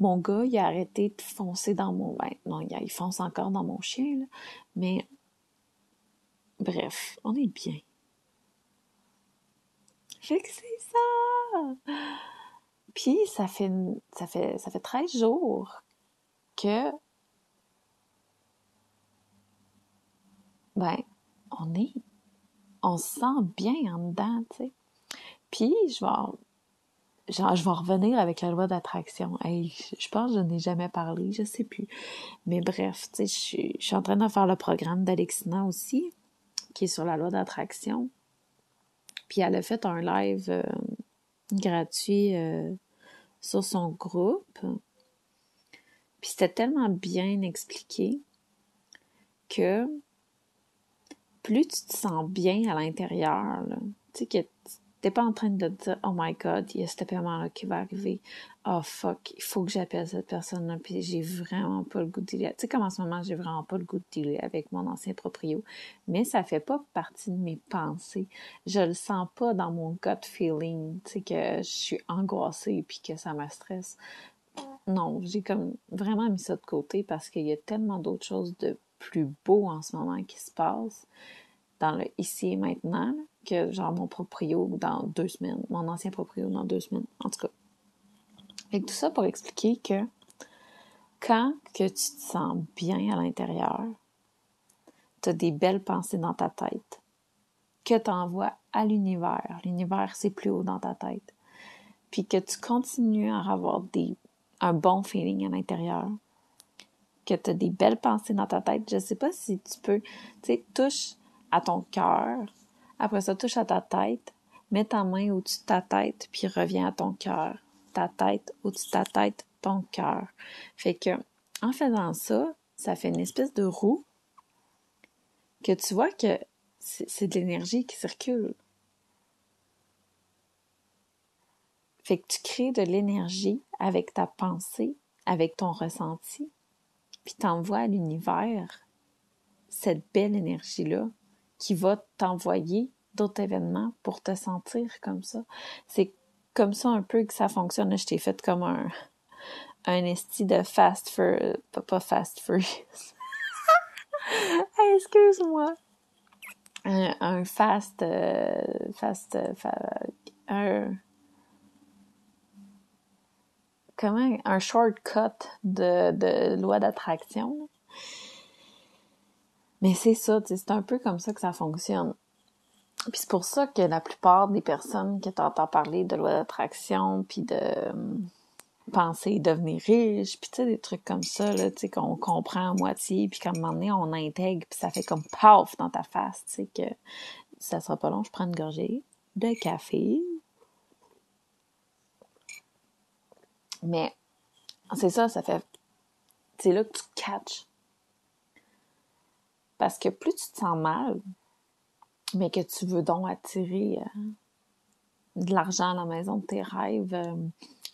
Mon 0.00 0.16
gars, 0.16 0.44
il 0.44 0.56
a 0.58 0.66
arrêté 0.66 1.10
de 1.10 1.22
foncer 1.22 1.74
dans 1.74 1.92
mon... 1.92 2.14
Ben, 2.14 2.30
non, 2.46 2.60
il 2.62 2.90
fonce 2.90 3.20
encore 3.20 3.50
dans 3.50 3.62
mon 3.62 3.80
chien, 3.82 4.18
là. 4.18 4.26
Mais, 4.74 5.06
bref, 6.58 7.18
on 7.22 7.34
est 7.34 7.46
bien. 7.46 7.78
Fait 10.20 10.40
que 10.40 10.48
c'est 10.48 10.78
ça! 10.78 11.92
Puis, 12.94 13.18
ça 13.26 13.46
fait, 13.46 13.70
ça 14.16 14.26
fait, 14.26 14.58
ça 14.58 14.70
fait 14.70 14.80
13 14.80 15.18
jours 15.18 15.82
que, 16.56 16.90
ben, 20.76 20.96
on 21.50 21.74
est, 21.74 21.92
on 22.82 22.96
se 22.96 23.20
sent 23.20 23.42
bien 23.56 23.94
en 23.94 24.08
dedans, 24.08 24.44
tu 24.50 24.56
sais. 24.56 24.72
Puis, 25.50 25.74
je 25.88 26.04
vais 26.04 26.38
genre, 27.30 27.56
je 27.56 27.64
vais 27.64 27.70
revenir 27.70 28.18
avec 28.18 28.40
la 28.40 28.50
loi 28.50 28.66
d'attraction. 28.66 29.38
Je 29.44 30.08
pense 30.08 30.32
que 30.32 30.38
je 30.38 30.42
n'ai 30.42 30.58
jamais 30.58 30.88
parlé, 30.88 31.32
je 31.32 31.44
sais 31.44 31.64
plus. 31.64 31.86
Mais 32.46 32.60
bref, 32.60 33.08
tu 33.12 33.26
sais, 33.26 33.74
je, 33.78 33.78
suis 33.78 33.96
en 33.96 34.02
train 34.02 34.16
de 34.16 34.28
faire 34.28 34.46
le 34.46 34.56
programme 34.56 35.04
d'Alexina 35.04 35.64
aussi, 35.64 36.12
qui 36.74 36.84
est 36.84 36.88
sur 36.88 37.04
la 37.04 37.16
loi 37.16 37.30
d'attraction. 37.30 38.08
Puis 39.28 39.40
elle 39.40 39.54
a 39.54 39.62
fait 39.62 39.86
un 39.86 40.00
live 40.00 40.50
euh, 40.50 40.62
gratuit 41.52 42.36
euh, 42.36 42.72
sur 43.40 43.64
son 43.64 43.90
groupe. 43.90 44.58
Puis 46.20 46.30
c'était 46.30 46.52
tellement 46.52 46.88
bien 46.88 47.42
expliqué 47.42 48.20
que 49.48 49.86
plus 51.42 51.62
tu 51.62 51.86
te 51.86 51.96
sens 51.96 52.28
bien 52.28 52.70
à 52.70 52.74
l'intérieur, 52.74 53.64
tu 54.12 54.20
sais, 54.20 54.26
que 54.26 54.38
T'es 55.00 55.10
pas 55.10 55.22
en 55.22 55.32
train 55.32 55.48
de 55.48 55.68
te 55.68 55.84
dire, 55.84 55.98
oh 56.04 56.12
my 56.14 56.34
god, 56.34 56.70
il 56.74 56.82
y 56.82 56.84
a 56.84 56.86
ce 56.86 57.04
paiement-là 57.04 57.48
qui 57.48 57.64
va 57.64 57.78
arriver. 57.78 58.20
Oh 58.66 58.80
fuck, 58.82 59.32
il 59.34 59.42
faut 59.42 59.64
que 59.64 59.70
j'appelle 59.70 60.06
cette 60.06 60.26
personne-là, 60.26 60.76
puis 60.82 61.00
j'ai 61.00 61.22
vraiment 61.22 61.84
pas 61.84 62.00
le 62.00 62.06
goût 62.06 62.20
de 62.20 62.26
dealer. 62.26 62.50
Tu 62.50 62.62
sais, 62.62 62.68
comme 62.68 62.82
en 62.82 62.90
ce 62.90 63.00
moment, 63.00 63.22
j'ai 63.22 63.34
vraiment 63.34 63.62
pas 63.62 63.78
le 63.78 63.84
goût 63.84 63.98
de 63.98 64.04
dealer 64.12 64.38
avec 64.42 64.70
mon 64.72 64.86
ancien 64.86 65.14
proprio. 65.14 65.64
Mais 66.06 66.24
ça 66.24 66.42
fait 66.44 66.60
pas 66.60 66.84
partie 66.92 67.30
de 67.30 67.36
mes 67.36 67.58
pensées. 67.70 68.28
Je 68.66 68.80
le 68.80 68.92
sens 68.92 69.28
pas 69.34 69.54
dans 69.54 69.72
mon 69.72 69.92
gut 70.02 70.24
feeling, 70.24 71.00
tu 71.04 71.12
sais, 71.12 71.20
que 71.22 71.62
je 71.62 71.70
suis 71.70 72.00
angoissée 72.06 72.84
puis 72.86 73.00
que 73.02 73.16
ça 73.16 73.32
me 73.32 73.48
stresse. 73.48 73.96
Non, 74.86 75.20
j'ai 75.22 75.42
comme 75.42 75.74
vraiment 75.90 76.28
mis 76.28 76.38
ça 76.38 76.56
de 76.56 76.60
côté 76.60 77.02
parce 77.02 77.30
qu'il 77.30 77.46
y 77.46 77.52
a 77.52 77.56
tellement 77.56 77.98
d'autres 77.98 78.26
choses 78.26 78.56
de 78.58 78.76
plus 78.98 79.28
beau 79.46 79.68
en 79.68 79.80
ce 79.80 79.96
moment 79.96 80.22
qui 80.24 80.38
se 80.38 80.50
passent 80.50 81.06
dans 81.80 81.92
le 81.92 82.04
ici 82.18 82.52
et 82.52 82.56
maintenant 82.56 83.14
que 83.46 83.72
genre 83.72 83.92
mon 83.92 84.06
proprio 84.06 84.68
dans 84.78 85.04
deux 85.14 85.28
semaines, 85.28 85.62
mon 85.70 85.88
ancien 85.88 86.10
proprio 86.10 86.48
dans 86.48 86.64
deux 86.64 86.80
semaines, 86.80 87.06
en 87.24 87.30
tout 87.30 87.40
cas. 87.40 87.52
Et 88.72 88.80
tout 88.80 88.94
ça 88.94 89.10
pour 89.10 89.24
expliquer 89.24 89.76
que 89.76 90.02
quand 91.20 91.54
que 91.74 91.84
tu 91.84 91.94
te 91.94 92.20
sens 92.20 92.58
bien 92.76 93.12
à 93.12 93.22
l'intérieur, 93.22 93.84
tu 95.22 95.28
as 95.28 95.32
des 95.32 95.50
belles 95.50 95.82
pensées 95.82 96.18
dans 96.18 96.34
ta 96.34 96.48
tête 96.48 97.00
que 97.84 97.98
tu 97.98 98.10
envoies 98.10 98.52
à 98.72 98.84
l'univers. 98.84 99.58
L'univers, 99.64 100.14
c'est 100.14 100.30
plus 100.30 100.50
haut 100.50 100.62
dans 100.62 100.78
ta 100.78 100.94
tête. 100.94 101.34
Puis 102.10 102.24
que 102.24 102.36
tu 102.36 102.58
continues 102.58 103.30
à 103.30 103.40
avoir 103.40 103.80
des, 103.80 104.16
un 104.60 104.72
bon 104.72 105.02
feeling 105.02 105.46
à 105.46 105.48
l'intérieur. 105.48 106.08
Que 107.26 107.34
tu 107.34 107.50
as 107.50 107.54
des 107.54 107.70
belles 107.70 107.98
pensées 107.98 108.34
dans 108.34 108.46
ta 108.46 108.60
tête. 108.60 108.88
Je 108.90 108.98
sais 108.98 109.14
pas 109.14 109.32
si 109.32 109.58
tu 109.58 109.78
peux, 109.80 110.00
tu 110.00 110.10
sais, 110.42 110.64
touche 110.74 111.14
à 111.50 111.60
ton 111.60 111.82
cœur. 111.90 112.38
Après 113.00 113.22
ça, 113.22 113.34
touche 113.34 113.56
à 113.56 113.64
ta 113.64 113.80
tête. 113.80 114.34
Mets 114.70 114.84
ta 114.84 115.02
main 115.02 115.32
au-dessus 115.32 115.60
de 115.60 115.64
ta 115.64 115.82
tête, 115.82 116.28
puis 116.30 116.46
reviens 116.46 116.86
à 116.86 116.92
ton 116.92 117.14
cœur. 117.14 117.58
Ta 117.94 118.08
tête, 118.08 118.54
au-dessus 118.62 118.86
de 118.88 118.92
ta 118.92 119.04
tête, 119.04 119.46
ton 119.62 119.82
cœur. 119.90 120.28
Fait 120.76 120.94
que, 120.94 121.10
en 121.62 121.72
faisant 121.72 122.12
ça, 122.12 122.54
ça 122.76 122.94
fait 122.94 123.08
une 123.08 123.18
espèce 123.18 123.52
de 123.54 123.64
roue 123.64 124.04
que 125.64 125.72
tu 125.72 125.94
vois 125.94 126.12
que 126.12 126.38
c'est 126.78 127.26
de 127.26 127.38
l'énergie 127.38 127.84
qui 127.86 127.96
circule. 127.96 128.54
Fait 132.04 132.18
que 132.18 132.26
tu 132.28 132.38
crées 132.42 132.72
de 132.72 132.82
l'énergie 132.82 133.62
avec 133.78 134.12
ta 134.12 134.26
pensée, 134.26 134.94
avec 135.26 135.56
ton 135.56 135.72
ressenti, 135.72 136.50
puis 137.24 137.34
t'envoies 137.34 137.78
à 137.78 137.86
l'univers 137.86 138.86
cette 139.68 140.04
belle 140.12 140.36
énergie-là 140.36 141.08
qui 141.60 141.74
va 141.74 142.04
t'envoyer 142.16 142.90
d'autres 143.14 143.42
événements 143.42 143.92
pour 144.02 144.20
te 144.20 144.34
sentir 144.34 144.88
comme 145.00 145.22
ça. 145.22 145.44
C'est 145.86 146.12
comme 146.54 146.72
ça 146.72 146.88
un 146.88 147.02
peu 147.02 147.22
que 147.24 147.34
ça 147.34 147.48
fonctionne. 147.48 147.96
Je 147.96 148.06
t'ai 148.06 148.18
fait 148.18 148.42
comme 148.42 148.64
un, 148.64 148.88
un 149.86 150.04
esti 150.04 150.44
de 150.44 150.62
fast 150.62 151.10
for, 151.10 151.36
pas 151.86 152.00
fast 152.00 152.40
furious. 152.40 153.14
Excuse-moi. 154.96 155.74
Un, 156.84 157.44
fast, 157.44 158.02
euh, 158.02 158.62
fast, 158.94 159.36
euh, 159.36 159.52
un, 160.48 160.94
comment, 163.96 164.38
un 164.46 164.58
shortcut 164.58 165.46
de, 165.62 166.10
de 166.12 166.60
loi 166.60 166.80
d'attraction. 166.80 167.68
Mais 169.80 169.94
c'est 169.94 170.14
ça, 170.14 170.40
c'est 170.44 170.70
un 170.70 170.82
peu 170.82 170.98
comme 170.98 171.18
ça 171.18 171.32
que 171.32 171.40
ça 171.40 171.52
fonctionne. 171.52 172.14
Puis 173.04 173.20
c'est 173.20 173.30
pour 173.30 173.44
ça 173.44 173.66
que 173.66 173.80
la 173.80 174.00
plupart 174.00 174.48
des 174.48 174.60
personnes 174.60 175.20
que 175.20 175.30
tu 175.30 175.40
entends 175.40 175.66
parler 175.66 176.04
de 176.04 176.16
loi 176.16 176.32
d'attraction, 176.32 177.24
puis 177.26 177.42
de 177.42 177.56
euh, 177.56 177.92
penser 178.92 179.38
devenir 179.38 179.80
riche, 179.86 180.38
puis 180.38 180.50
tu 180.50 180.56
sais, 180.56 180.66
des 180.66 180.78
trucs 180.78 181.04
comme 181.04 181.22
ça, 181.22 181.52
là, 181.54 181.70
tu 181.70 181.78
sais, 181.78 181.88
qu'on 181.88 182.16
comprend 182.16 182.72
à 182.72 182.74
moitié, 182.74 183.28
puis 183.28 183.40
qu'à 183.40 183.50
un 183.50 183.52
moment 183.54 183.72
donné, 183.72 183.90
on 183.90 184.12
intègre, 184.12 184.66
puis 184.68 184.78
ça 184.78 184.90
fait 184.90 185.02
comme 185.02 185.22
paf 185.40 185.76
dans 185.78 185.88
ta 185.88 186.02
face, 186.02 186.44
tu 186.46 186.54
sais, 186.54 186.68
que 186.74 186.94
ça 187.58 187.80
sera 187.80 187.96
pas 187.96 188.10
long, 188.10 188.22
je 188.22 188.30
prends 188.30 188.44
une 188.44 188.54
gorgée 188.56 189.02
de 189.36 189.58
café. 189.60 190.20
Mais 193.82 194.14
c'est 194.94 195.10
ça, 195.10 195.28
ça 195.28 195.42
fait... 195.42 195.64
C'est 196.58 196.72
là 196.72 196.84
que 196.84 196.92
tu 196.92 197.02
catches 197.14 197.66
parce 199.80 199.98
que 199.98 200.10
plus 200.10 200.34
tu 200.34 200.50
te 200.52 200.58
sens 200.58 200.76
mal, 200.76 201.18
mais 202.34 202.50
que 202.50 202.60
tu 202.60 202.84
veux 202.84 203.02
donc 203.02 203.30
attirer 203.30 203.98
euh, 203.98 204.30
de 205.36 205.54
l'argent 205.54 205.92
à 205.92 205.94
la 205.94 206.04
maison 206.04 206.36
de 206.36 206.44
tes 206.44 206.60
rêves, 206.60 207.14
euh, 207.14 207.34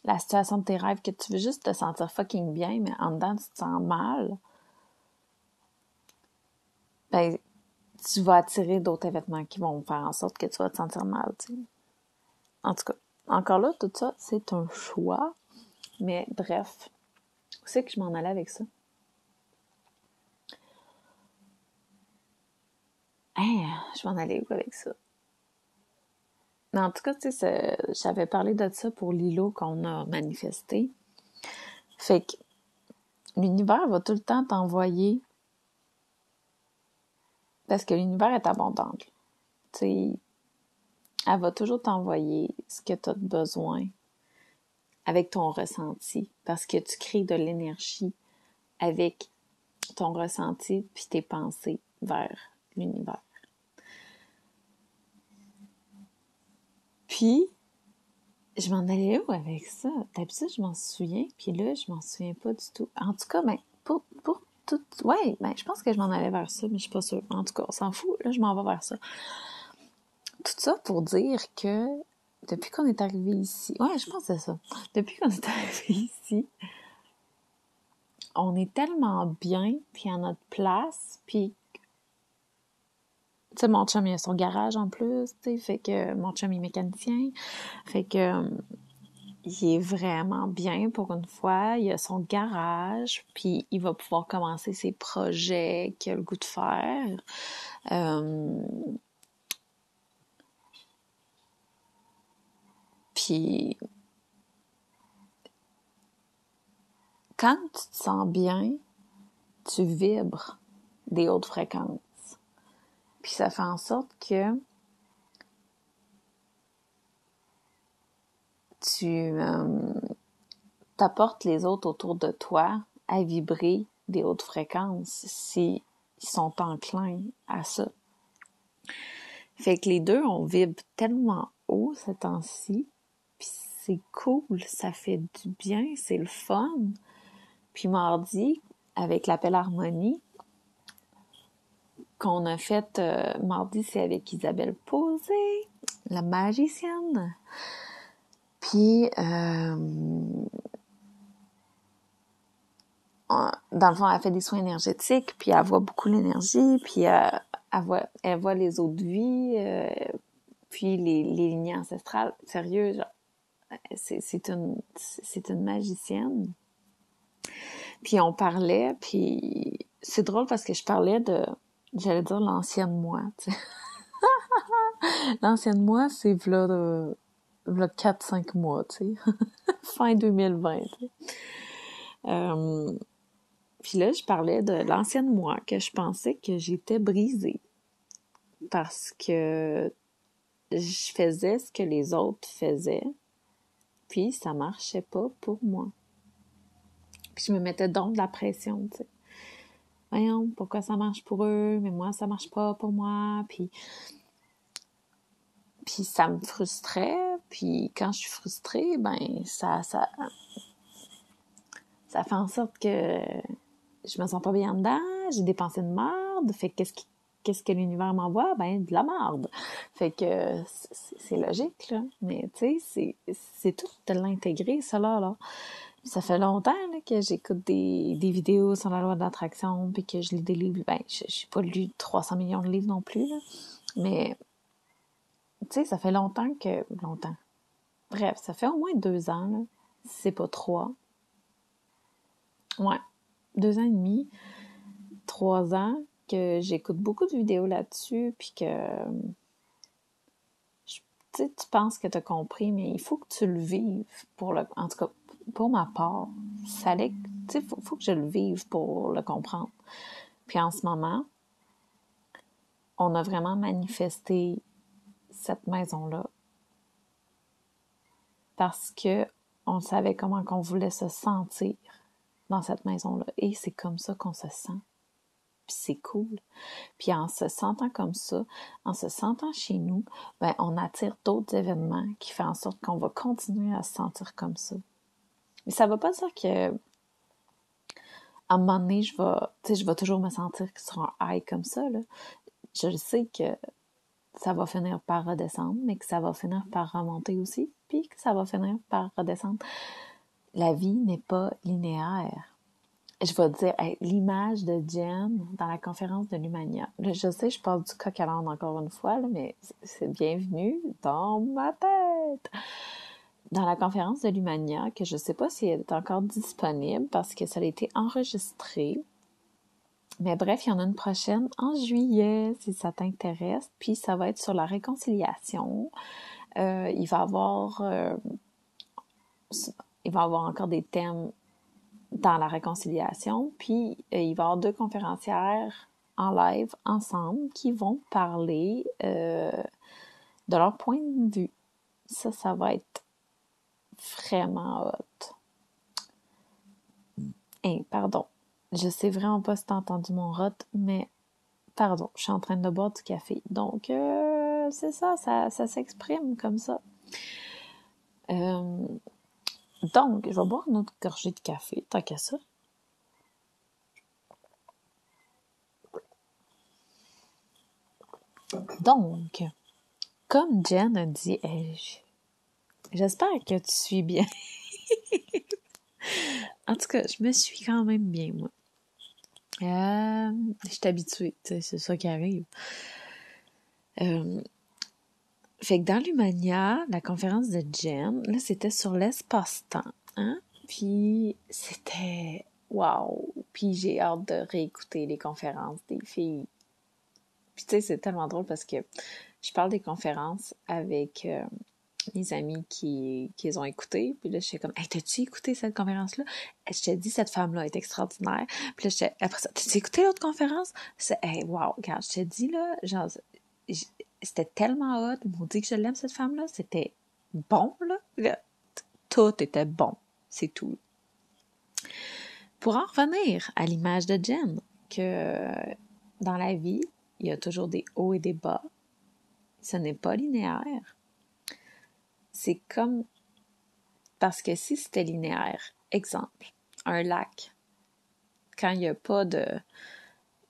la 0.03 0.18
situation 0.18 0.59
de 0.59 0.64
tes 0.64 0.76
rêves, 0.76 1.01
que 1.01 1.12
tu 1.12 1.32
veux 1.32 1.39
juste 1.39 1.62
te 1.62 1.72
sentir 1.72 2.11
fucking 2.11 2.53
bien, 2.53 2.80
mais 2.80 2.91
en 2.99 3.12
dedans, 3.12 3.37
tu 3.37 3.45
te 3.51 3.59
sens 3.59 3.80
mal, 3.80 4.37
ben, 7.12 7.39
tu 8.05 8.20
vas 8.20 8.39
attirer 8.39 8.80
d'autres 8.80 9.07
événements 9.07 9.45
qui 9.45 9.61
vont 9.61 9.80
faire 9.82 10.09
en 10.09 10.12
sorte 10.12 10.37
que 10.39 10.47
tu 10.47 10.57
vas 10.59 10.70
te 10.70 10.78
sentir 10.78 11.05
mal. 11.05 11.37
En 12.64 12.74
tout 12.74 12.84
cas, 12.84 12.99
encore 13.28 13.61
là, 13.61 13.72
tout 13.78 13.93
ça, 13.95 14.12
c'est 14.18 14.53
un 14.53 14.66
choix. 14.70 15.37
Mais 16.01 16.26
bref, 16.37 16.89
où 17.62 17.66
c'est 17.66 17.84
que 17.84 17.93
je 17.93 18.01
m'en 18.01 18.12
allais 18.12 18.28
avec 18.28 18.51
ça? 18.51 18.64
Hey, 23.39 23.66
je 24.01 24.09
m'en 24.09 24.16
allais 24.16 24.41
où 24.41 24.53
avec 24.53 24.72
ça? 24.72 24.93
Mais 26.72 26.80
en 26.80 26.91
tout 26.91 27.03
cas, 27.03 27.14
tu 27.14 27.30
sais, 27.30 27.76
j'avais 27.91 28.24
parlé 28.24 28.55
de 28.55 28.70
ça 28.72 28.91
pour 28.91 29.12
l'îlot 29.12 29.51
qu'on 29.51 29.84
a 29.84 30.07
manifesté. 30.07 30.91
Fait 31.99 32.22
que 32.22 32.37
l'univers 33.37 33.89
va 33.89 34.01
tout 34.01 34.12
le 34.14 34.20
temps 34.20 34.45
t'envoyer 34.45 35.20
parce 37.66 37.84
que 37.84 37.93
l'univers 37.93 38.32
est 38.34 38.47
abondante. 38.47 39.05
Tu 39.72 39.78
sais, 39.80 40.12
elle 41.26 41.41
va 41.41 41.53
toujours 41.53 41.82
t'envoyer 41.82 42.55
ce 42.68 42.80
que 42.80 42.95
tu 42.95 43.11
as 43.11 43.14
besoin 43.14 43.87
avec 45.05 45.30
ton 45.30 45.51
ressenti 45.51 46.30
parce 46.45 46.64
que 46.64 46.78
tu 46.78 46.97
crées 46.99 47.24
de 47.24 47.34
l'énergie 47.34 48.14
avec 48.78 49.28
ton 49.95 50.14
ressenti 50.14 50.87
puis 50.95 51.05
tes 51.11 51.22
pensées 51.22 51.80
vers 52.01 52.39
l'univers. 52.76 53.26
Puis, 57.09 57.47
je 58.57 58.71
m'en 58.71 58.81
allais 58.81 59.21
où 59.21 59.33
avec 59.33 59.65
ça? 59.67 59.91
D'habitude, 60.17 60.49
je 60.57 60.63
m'en 60.63 60.75
souviens, 60.75 61.27
puis 61.39 61.53
là, 61.53 61.75
je 61.75 61.91
m'en 61.93 62.01
souviens 62.01 62.35
pas 62.35 62.53
du 62.53 62.65
tout. 62.75 62.89
En 62.97 63.13
tout 63.13 63.29
cas, 63.29 63.43
ben, 63.43 63.59
pour, 63.85 64.03
pour 64.25 64.41
tout... 64.67 64.81
Ouais, 65.05 65.37
ben, 65.41 65.53
je 65.57 65.65
pense 65.65 65.83
que 65.83 65.93
je 65.93 65.99
m'en 65.99 66.11
allais 66.11 66.31
vers 66.31 66.51
ça, 66.51 66.67
mais 66.69 66.79
je 66.79 66.83
suis 66.83 66.91
pas 66.91 67.03
sûre. 67.03 67.23
En 67.31 67.45
tout 67.45 67.55
cas, 67.55 67.65
on 67.69 67.73
s'en 67.73 67.93
fout. 67.93 68.17
Là, 68.25 68.31
je 68.31 68.41
m'en 68.41 68.55
vais 68.55 68.69
vers 68.69 68.83
ça. 68.83 68.97
Tout 70.45 70.55
ça 70.57 70.75
pour 70.85 71.03
dire 71.03 71.41
que 71.55 71.87
depuis 72.49 72.71
qu'on 72.71 72.87
est 72.87 73.01
arrivé 73.01 73.33
ici... 73.33 73.75
Ouais, 73.81 73.99
je 73.99 74.09
pense 74.11 74.27
que 74.27 74.39
ça. 74.39 74.59
Depuis 74.95 75.17
qu'on 75.17 75.31
est 75.31 75.49
arrivé 75.49 76.11
ici, 76.23 76.47
on 78.35 78.55
est 78.57 78.73
tellement 78.73 79.37
bien, 79.41 79.75
puis 79.93 80.11
à 80.11 80.17
notre 80.17 80.41
place, 80.51 81.21
puis 81.27 81.55
mon 83.65 83.87
chum, 83.87 84.07
il 84.07 84.15
a 84.15 84.19
son 84.19 84.35
garage 84.35 84.77
en 84.77 84.89
plus, 84.89 85.31
tu 85.43 85.51
sais, 85.51 85.59
fait 85.59 85.79
que 85.79 86.15
mon 86.15 86.33
chum, 86.33 86.53
il 86.53 86.59
est 86.59 86.61
mécanicien. 86.61 87.31
Fait 87.87 88.05
que, 88.05 88.19
euh, 88.19 88.49
il 89.47 89.77
est 89.77 89.79
vraiment 89.79 90.49
bien 90.49 90.91
pour 90.91 91.13
une 91.13 91.27
fois. 91.27 91.79
Il 91.79 91.91
a 91.93 91.99
son 91.99 92.21
garage, 92.21 93.25
puis 93.35 93.67
il 93.71 93.81
va 93.81 93.95
pouvoir 93.95 94.27
commencer 94.27 94.73
ses 94.73 94.93
projets 94.93 95.95
qu'il 95.99 96.13
a 96.13 96.17
le 96.17 96.23
goût 96.23 96.37
de 96.37 96.45
faire. 96.45 97.21
Euh, 97.93 98.61
puis, 103.15 103.79
quand 107.37 107.57
tu 107.73 107.91
te 107.91 107.97
sens 107.97 108.27
bien, 108.27 108.73
tu 109.65 109.85
vibres 109.85 110.59
des 111.11 111.29
hautes 111.29 111.47
fréquences. 111.47 112.01
Puis 113.27 113.35
ça 113.35 113.51
fait 113.51 113.62
en 113.62 113.77
sorte 113.77 114.09
que 114.20 114.55
tu 118.81 119.09
euh, 119.09 119.95
t'apportes 120.97 121.43
les 121.43 121.64
autres 121.64 121.89
autour 121.89 122.14
de 122.14 122.31
toi 122.31 122.85
à 123.09 123.24
vibrer 123.24 123.85
des 124.07 124.22
hautes 124.22 124.43
fréquences 124.43 125.24
s'ils 125.27 125.83
sont 126.18 126.55
enclins 126.61 127.20
à 127.49 127.64
ça. 127.64 127.89
Fait 129.57 129.77
que 129.77 129.89
les 129.89 129.99
deux, 129.99 130.22
on 130.22 130.45
vibre 130.45 130.81
tellement 130.95 131.49
haut 131.66 131.95
ce 131.97 132.12
temps-ci, 132.12 132.87
puis 133.39 133.49
c'est 133.81 134.01
cool, 134.12 134.62
ça 134.68 134.93
fait 134.93 135.18
du 135.18 135.49
bien, 135.59 135.85
c'est 135.97 136.18
le 136.18 136.27
fun. 136.27 136.70
Puis 137.72 137.89
mardi, 137.89 138.62
avec 138.95 139.27
l'appel 139.27 139.57
harmonie, 139.57 140.22
qu'on 142.19 142.47
a 142.47 142.57
fait 142.57 142.99
euh, 142.99 143.39
mardi, 143.43 143.83
c'est 143.83 144.01
avec 144.01 144.33
Isabelle 144.33 144.75
Posé. 144.87 145.69
la 146.09 146.23
magicienne. 146.23 147.35
Puis, 148.61 149.11
euh, 149.19 149.77
dans 153.29 153.91
le 153.91 153.95
fond, 153.95 154.09
elle 154.09 154.21
fait 154.21 154.31
des 154.31 154.41
soins 154.41 154.61
énergétiques, 154.61 155.37
puis 155.39 155.51
elle 155.51 155.62
voit 155.62 155.81
beaucoup 155.81 156.09
l'énergie, 156.09 156.79
puis 156.85 157.03
elle, 157.03 157.41
voit, 157.83 158.09
elle 158.23 158.39
voit 158.39 158.55
les 158.55 158.81
autres 158.81 159.03
vies, 159.03 159.55
euh, 159.59 159.89
puis 160.71 160.97
les, 160.97 161.23
les 161.23 161.49
lignées 161.49 161.77
ancestrales. 161.77 162.35
Sérieux, 162.45 162.99
c'est 163.95 164.49
une, 164.49 164.81
c'est 164.97 165.49
une 165.49 165.62
magicienne. 165.62 166.53
Puis 168.03 168.21
on 168.21 168.33
parlait, 168.33 168.95
puis 169.01 169.79
c'est 170.01 170.23
drôle 170.23 170.47
parce 170.47 170.64
que 170.64 170.75
je 170.75 170.85
parlais 170.85 171.21
de, 171.21 171.45
j'allais 171.97 172.23
dire 172.23 172.41
l'ancienne 172.41 173.01
moi, 173.01 173.23
l'ancienne 175.43 175.83
moi, 175.83 176.09
c'est 176.09 176.35
v'là, 176.35 176.67
de, 176.67 177.17
v'là 177.67 177.87
4-5 177.89 178.57
mois, 178.57 178.85
tu 178.85 179.15
sais. 179.15 179.33
fin 179.83 180.15
2020, 180.15 180.81
tu 180.81 180.89
sais. 180.89 181.11
Euh, 182.27 182.93
puis 183.83 183.99
là, 183.99 184.13
je 184.13 184.25
parlais 184.25 184.63
de 184.63 184.73
l'ancienne 184.73 185.33
moi, 185.33 185.59
que 185.67 185.79
je 185.79 185.91
pensais 185.93 186.35
que 186.35 186.59
j'étais 186.59 186.99
brisée. 186.99 187.61
Parce 188.71 189.15
que 189.19 189.93
je 190.73 191.13
faisais 191.15 191.59
ce 191.59 191.71
que 191.71 191.85
les 191.85 192.13
autres 192.13 192.49
faisaient, 192.49 193.07
puis 194.09 194.33
ça 194.33 194.55
marchait 194.55 195.03
pas 195.03 195.29
pour 195.41 195.59
moi. 195.63 195.93
Puis 197.37 197.45
je 197.47 197.53
me 197.53 197.61
mettais 197.61 197.89
donc 197.89 198.15
de 198.15 198.19
la 198.19 198.29
pression, 198.29 198.89
tu. 198.89 199.05
Voyons, 200.11 200.49
pourquoi 200.57 200.83
ça 200.83 200.97
marche 200.97 201.25
pour 201.25 201.45
eux, 201.45 201.79
mais 201.83 201.91
moi, 201.91 202.13
ça 202.13 202.27
marche 202.27 202.51
pas 202.51 202.75
pour 202.75 202.93
moi, 202.93 203.45
puis... 203.49 203.71
Puis 205.85 206.03
ça 206.03 206.29
me 206.29 206.41
frustrait, 206.41 207.17
puis 207.49 207.93
quand 207.97 208.11
je 208.11 208.19
suis 208.19 208.31
frustrée, 208.31 208.99
ben 208.99 209.45
ça, 209.45 209.85
ça, 209.85 210.09
ça 212.09 212.25
fait 212.25 212.35
en 212.35 212.49
sorte 212.49 212.77
que 212.79 213.21
je 214.05 214.21
me 214.21 214.27
sens 214.27 214.43
pas 214.43 214.51
bien 214.51 214.75
dedans, 214.75 214.99
j'ai 215.31 215.45
des 215.45 215.55
pensées 215.55 215.83
de 215.83 215.87
merde, 215.87 216.53
fait 216.53 216.71
qu'est-ce 216.71 216.93
qu'est-ce 217.47 217.63
que 217.63 217.71
l'univers 217.71 218.13
m'envoie? 218.13 218.57
Ben, 218.57 218.85
de 218.85 218.93
la 218.93 219.05
merde. 219.05 219.49
Fait 219.95 220.11
que 220.11 220.65
c'est 220.91 221.37
logique, 221.37 221.91
là. 221.91 222.03
Mais, 222.21 222.51
tu 222.57 222.81
sais, 222.81 223.15
c'est 223.33 223.73
tout 223.73 223.87
de 224.09 224.15
l'intégrer, 224.15 224.81
là, 224.93 225.21
là. 225.21 225.37
Ça 226.07 226.21
fait 226.21 226.39
longtemps 226.39 226.73
que 227.05 227.21
j'écoute 227.21 227.67
des, 227.67 228.15
des 228.15 228.31
vidéos 228.31 228.77
sur 228.77 228.91
la 228.91 229.01
loi 229.01 229.17
d'attraction, 229.17 229.91
puis 229.93 230.05
que 230.05 230.21
je 230.23 230.37
lis 230.37 230.43
des 230.43 230.55
livres. 230.55 230.85
Ben, 230.87 231.01
je 231.09 231.25
n'ai 231.25 231.49
pas 231.51 231.63
lu 231.63 231.89
300 231.99 232.37
millions 232.37 232.63
de 232.63 232.69
livres 232.69 232.87
non 232.87 233.01
plus. 233.01 233.29
Mais, 233.97 234.37
tu 235.63 235.67
sais, 235.71 235.85
ça 235.85 235.99
fait 235.99 236.13
longtemps 236.13 236.55
que... 236.61 236.87
Longtemps. 237.03 237.35
Bref, 238.11 238.39
ça 238.41 238.55
fait 238.55 238.69
au 238.69 238.77
moins 238.77 238.95
deux 238.95 239.31
ans, 239.31 239.49
là. 239.49 239.59
c'est 240.09 240.31
pas 240.31 240.47
trois. 240.47 240.93
Ouais, 242.79 243.01
deux 243.57 243.79
ans 243.79 243.85
et 243.85 243.91
demi, 243.91 244.29
trois 245.27 245.75
ans, 245.75 246.01
que 246.29 246.61
j'écoute 246.63 246.99
beaucoup 246.99 247.27
de 247.27 247.37
vidéos 247.37 247.67
là-dessus, 247.67 248.33
puis 248.39 248.53
que 248.57 248.65
tu 251.37 251.67
penses 251.71 251.99
que 251.99 252.07
tu 252.07 252.17
as 252.17 252.23
compris, 252.23 252.73
mais 252.73 252.91
il 252.91 253.01
faut 253.01 253.17
que 253.17 253.29
tu 253.29 253.47
le 253.47 253.59
vives 253.59 254.05
pour 254.37 254.53
le. 254.53 254.67
En 254.77 254.89
tout 254.89 254.99
cas, 254.99 255.11
pour 255.55 255.71
ma 255.71 255.91
part, 255.95 256.29
ça 256.67 256.91
allait. 256.91 257.13
Tu 257.49 257.61
faut, 257.63 257.81
faut 257.81 257.97
que 257.97 258.03
je 258.03 258.13
le 258.13 258.27
vive 258.27 258.67
pour 258.69 259.13
le 259.13 259.23
comprendre. 259.23 259.71
Puis 260.47 260.61
en 260.61 260.71
ce 260.71 260.85
moment, 260.85 261.25
on 262.99 263.15
a 263.15 263.23
vraiment 263.23 263.57
manifesté 263.57 264.63
cette 265.31 265.67
maison-là 265.67 266.27
parce 268.57 268.91
que 268.93 269.27
on 269.67 269.81
savait 269.81 270.15
comment 270.15 270.45
qu'on 270.45 270.61
voulait 270.61 270.91
se 270.91 271.09
sentir 271.09 271.75
dans 272.49 272.63
cette 272.63 272.85
maison-là. 272.85 273.27
Et 273.37 273.55
c'est 273.55 273.73
comme 273.73 273.99
ça 273.99 274.15
qu'on 274.15 274.33
se 274.33 274.49
sent 274.49 274.81
puis 275.67 275.77
c'est 275.79 275.97
cool. 275.97 276.39
Puis 276.99 277.13
en 277.13 277.29
se 277.29 277.49
sentant 277.49 277.91
comme 277.91 278.15
ça, 278.15 278.45
en 278.85 278.95
se 278.95 279.09
sentant 279.09 279.53
chez 279.53 279.79
nous, 279.79 280.05
ben 280.41 280.55
on 280.59 280.77
attire 280.77 281.17
d'autres 281.25 281.55
événements 281.55 282.07
qui 282.19 282.33
font 282.33 282.45
en 282.45 282.55
sorte 282.55 282.81
qu'on 282.81 282.99
va 282.99 283.09
continuer 283.09 283.75
à 283.75 283.83
se 283.83 283.95
sentir 283.95 284.35
comme 284.35 284.57
ça. 284.57 284.77
Mais 285.67 285.73
ça 285.73 285.87
va 285.87 285.97
pas 285.99 286.12
dire 286.12 286.35
que 286.35 286.73
à 288.49 288.55
un 288.55 288.59
moment 288.59 288.79
donné, 288.79 289.03
je 289.03 289.17
vais, 289.17 289.75
je 289.75 289.85
vais 289.85 289.95
toujours 289.97 290.21
me 290.21 290.31
sentir 290.31 290.69
sur 290.77 291.03
un 291.03 291.35
high 291.35 291.45
comme 291.45 291.64
ça, 291.64 291.89
là. 291.91 291.99
Je 292.75 292.95
sais 292.97 293.27
que 293.27 293.57
ça 294.35 294.53
va 294.53 294.67
finir 294.67 295.01
par 295.01 295.25
redescendre, 295.25 295.77
mais 295.85 295.97
que 295.97 296.05
ça 296.05 296.21
va 296.21 296.33
finir 296.33 296.62
par 296.71 296.93
remonter 296.93 297.37
aussi, 297.39 297.73
puis 297.89 298.07
que 298.07 298.21
ça 298.21 298.35
va 298.35 298.45
finir 298.45 298.77
par 298.89 299.11
redescendre. 299.17 299.59
La 300.55 300.75
vie 300.75 300.95
n'est 300.95 301.23
pas 301.27 301.53
linéaire 301.64 302.57
je 303.23 303.35
vais 303.35 303.49
dire 303.49 303.75
l'image 304.01 304.64
de 304.64 304.83
Jen 304.87 305.39
dans 305.59 305.67
la 305.67 305.79
conférence 305.79 306.29
de 306.29 306.37
l'Humania. 306.37 306.89
Je 306.99 307.31
sais, 307.31 307.51
je 307.51 307.61
parle 307.61 307.83
du 307.83 307.95
coq 307.95 308.21
à 308.21 308.29
encore 308.29 308.79
une 308.81 308.91
fois, 308.91 309.21
mais 309.31 309.57
c'est 309.83 310.09
bienvenu 310.09 310.81
dans 311.03 311.41
ma 311.41 311.73
tête. 311.73 312.51
Dans 313.53 313.65
la 313.65 313.77
conférence 313.77 314.23
de 314.23 314.29
l'Humania, 314.29 314.91
que 314.91 315.05
je 315.05 315.15
ne 315.15 315.19
sais 315.19 315.35
pas 315.35 315.49
si 315.49 315.67
elle 315.67 315.81
est 315.81 315.93
encore 315.93 316.23
disponible 316.23 317.07
parce 317.09 317.35
que 317.35 317.47
ça 317.47 317.61
a 317.61 317.65
été 317.65 317.89
enregistré. 317.95 319.01
Mais 320.19 320.35
bref, 320.35 320.67
il 320.67 320.71
y 320.71 320.73
en 320.73 320.79
a 320.79 320.85
une 320.85 320.95
prochaine 320.95 321.49
en 321.59 321.75
juillet, 321.77 322.55
si 322.61 322.73
ça 322.73 322.91
t'intéresse. 322.91 323.71
Puis 323.79 323.95
ça 323.95 324.17
va 324.17 324.29
être 324.29 324.39
sur 324.39 324.55
la 324.55 324.67
réconciliation. 324.67 325.91
Euh, 326.59 326.91
il 326.91 327.07
va 327.07 327.21
avoir... 327.21 327.81
Euh, 327.83 328.17
il 330.05 330.13
va 330.13 330.23
avoir 330.23 330.45
encore 330.45 330.69
des 330.69 330.83
thèmes 330.83 331.31
dans 332.13 332.39
la 332.39 332.49
réconciliation. 332.49 333.53
Puis 333.59 333.99
euh, 334.15 334.19
il 334.19 334.35
va 334.35 334.43
y 334.43 334.47
avoir 334.47 334.57
deux 334.57 334.73
conférencières 334.73 335.89
en 336.17 336.31
live 336.31 336.75
ensemble 336.85 337.51
qui 337.55 337.73
vont 337.73 338.01
parler 338.11 338.87
de 339.03 340.57
leur 340.57 340.77
point 340.79 340.99
de 340.99 341.41
vue. 341.41 341.51
Ça, 342.07 342.33
ça 342.33 342.55
va 342.55 342.75
être 342.75 343.06
vraiment 344.01 344.89
hot. 344.89 345.35
Et 347.65 347.85
pardon, 347.91 348.27
je 348.73 348.89
sais 348.89 349.11
vraiment 349.11 349.41
pas 349.41 349.57
si 349.57 349.65
t'as 349.65 349.75
entendu 349.75 350.13
mon 350.13 350.33
rot, 350.33 350.51
mais 350.73 351.09
pardon, 351.75 352.11
je 352.17 352.23
suis 352.23 352.33
en 352.33 352.41
train 352.41 352.57
de 352.57 352.71
boire 352.71 352.93
du 352.93 353.03
café. 353.03 353.43
Donc, 353.51 353.91
euh, 353.91 354.71
c'est 354.71 354.93
ça, 354.93 355.17
ça, 355.17 355.67
s'exprime 355.67 356.37
comme 356.37 356.59
ça. 356.59 356.81
Euh, 358.31 358.87
donc, 359.95 360.29
je 360.31 360.41
vais 360.41 360.47
boire 360.47 360.65
une 360.69 360.79
autre 360.79 360.95
gorgée 361.03 361.31
de 361.31 361.41
café, 361.41 361.85
tant 361.91 362.03
qu'à 362.03 362.17
ça. 362.17 362.37
Donc, 368.81 369.43
comme 370.29 370.65
Jen 370.67 370.97
a 370.97 371.07
dit, 371.07 371.39
j'espère 372.93 373.28
que 373.47 373.59
tu 373.59 373.72
suis 373.72 374.03
bien. 374.03 374.24
en 376.66 376.74
tout 376.74 376.87
cas, 376.89 377.03
je 377.07 377.22
me 377.22 377.32
suis 377.32 377.64
quand 377.64 377.84
même 377.84 378.05
bien, 378.05 378.32
moi. 378.32 378.51
Euh, 379.62 380.32
je 380.64 380.68
suis 380.68 380.87
habituée, 380.87 381.34
c'est 381.45 381.62
ça 381.62 381.97
qui 381.97 382.09
arrive. 382.09 382.45
Euh, 384.03 384.43
fait 385.62 385.78
que 385.78 385.84
dans 385.84 386.03
l'Humania, 386.03 386.84
la 386.91 387.01
conférence 387.01 387.49
de 387.49 387.62
Jen, 387.72 388.22
là, 388.26 388.39
c'était 388.39 388.70
sur 388.70 388.93
l'espace-temps, 388.93 389.93
hein? 390.16 390.39
Puis 390.68 391.37
c'était 391.49 392.45
wow! 392.70 393.32
Puis 393.53 393.72
j'ai 393.74 394.01
hâte 394.01 394.28
de 394.28 394.47
réécouter 394.51 395.07
les 395.07 395.16
conférences 395.16 395.80
des 395.89 396.01
filles. 396.05 396.47
Puis 397.55 397.64
tu 397.64 397.70
sais, 397.70 397.80
c'est 397.80 397.99
tellement 397.99 398.28
drôle 398.28 398.45
parce 398.45 398.64
que 398.64 398.76
je 399.41 399.53
parle 399.53 399.70
des 399.70 399.80
conférences 399.80 400.55
avec 400.68 401.24
euh, 401.24 401.45
mes 402.15 402.33
amis 402.33 402.65
qui, 402.69 403.33
qui 403.37 403.47
les 403.49 403.59
ont 403.59 403.65
écoutées. 403.65 404.17
Puis 404.21 404.31
là, 404.31 404.39
je 404.41 404.47
suis 404.47 404.59
comme, 404.59 404.73
hey, 404.77 404.87
t'as-tu 404.87 405.23
écouté 405.23 405.55
cette 405.55 405.77
conférence-là? 405.77 406.25
Je 406.71 406.83
t'ai 406.83 406.97
dit, 406.97 407.11
cette 407.11 407.31
femme-là 407.31 407.67
est 407.67 407.77
extraordinaire. 407.77 408.47
Puis 408.77 408.89
là, 408.89 409.11
après 409.21 409.41
ça, 409.41 409.51
t'as-tu 409.53 409.79
écouté 409.79 410.05
l'autre 410.05 410.21
conférence? 410.21 410.73
C'est, 410.99 411.19
hey, 411.23 411.45
wow, 411.45 411.73
regarde, 411.77 412.03
je 412.03 412.15
t'ai 412.15 412.25
dit, 412.25 412.49
là, 412.49 412.77
genre, 412.83 413.09
c'était 414.23 414.45
tellement 414.45 415.13
hot. 415.13 415.17
Dit 415.51 415.61
que 415.61 415.67
je 415.67 415.75
l'aime, 415.75 415.95
cette 415.95 416.13
femme-là. 416.13 416.47
C'était 416.49 416.93
bon, 417.33 417.75
là. 418.17 418.39
Tout 419.09 419.43
était 419.43 419.65
bon. 419.65 419.95
C'est 420.29 420.49
tout. 420.49 420.79
Pour 422.61 422.77
en 422.77 422.85
revenir 422.87 423.51
à 423.57 423.65
l'image 423.67 424.07
de 424.07 424.19
Jen, 424.23 424.61
que 424.91 425.51
dans 426.21 426.37
la 426.37 426.55
vie, 426.55 426.81
il 427.21 427.29
y 427.29 427.31
a 427.31 427.37
toujours 427.37 427.69
des 427.69 427.85
hauts 427.95 428.15
et 428.15 428.19
des 428.19 428.33
bas. 428.33 428.63
Ce 429.63 429.77
n'est 429.77 429.95
pas 429.95 430.17
linéaire. 430.17 430.96
C'est 432.37 432.61
comme 432.68 433.05
parce 434.18 434.43
que 434.43 434.55
si 434.55 434.76
c'était 434.76 435.05
linéaire, 435.05 435.62
exemple, 435.91 436.53
un 436.84 437.03
lac, 437.03 437.55
quand 438.59 438.70
il 438.70 438.80
n'y 438.80 438.89
a 438.89 438.95
pas 438.95 439.24
de 439.24 439.47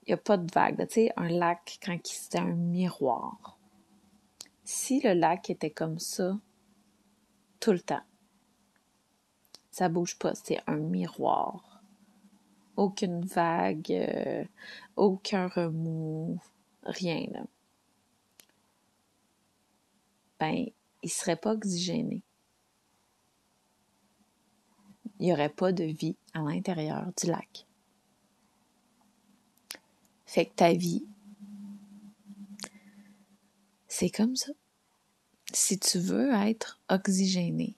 il 0.07 0.15
a 0.15 0.17
pas 0.17 0.37
de 0.37 0.51
vague, 0.53 0.87
tu 0.87 0.95
sais, 0.95 1.13
un 1.17 1.29
lac 1.29 1.79
quand 1.85 1.99
c'est 2.05 2.39
un 2.39 2.55
miroir 2.55 3.57
si 4.67 5.01
le 5.01 5.15
lac 5.15 5.49
était 5.49 5.71
comme 5.71 6.01
ça 6.01 6.39
tout 7.61 7.71
le 7.71 7.81
temps, 7.81 8.03
ça 9.71 9.89
bouge 9.89 10.19
pas, 10.19 10.35
c'est 10.35 10.61
un 10.67 10.77
miroir. 10.77 11.83
Aucune 12.77 13.25
vague, 13.25 13.93
euh, 13.93 14.45
aucun 14.97 15.47
remous, 15.47 16.39
rien 16.83 17.27
là. 17.31 17.45
Ben, 20.41 20.67
il 21.07 21.09
serait 21.09 21.37
pas 21.37 21.53
oxygéné. 21.53 22.21
Il 25.21 25.27
n'y 25.27 25.33
aurait 25.33 25.49
pas 25.49 25.71
de 25.71 25.85
vie 25.85 26.17
à 26.35 26.41
l'intérieur 26.41 27.13
du 27.17 27.31
lac. 27.31 27.65
Fait 30.25 30.47
que 30.47 30.55
ta 30.55 30.73
vie, 30.73 31.07
c'est 33.87 34.11
comme 34.11 34.35
ça. 34.35 34.51
Si 35.53 35.79
tu 35.79 36.01
veux 36.01 36.35
être 36.35 36.81
oxygéné, 36.89 37.77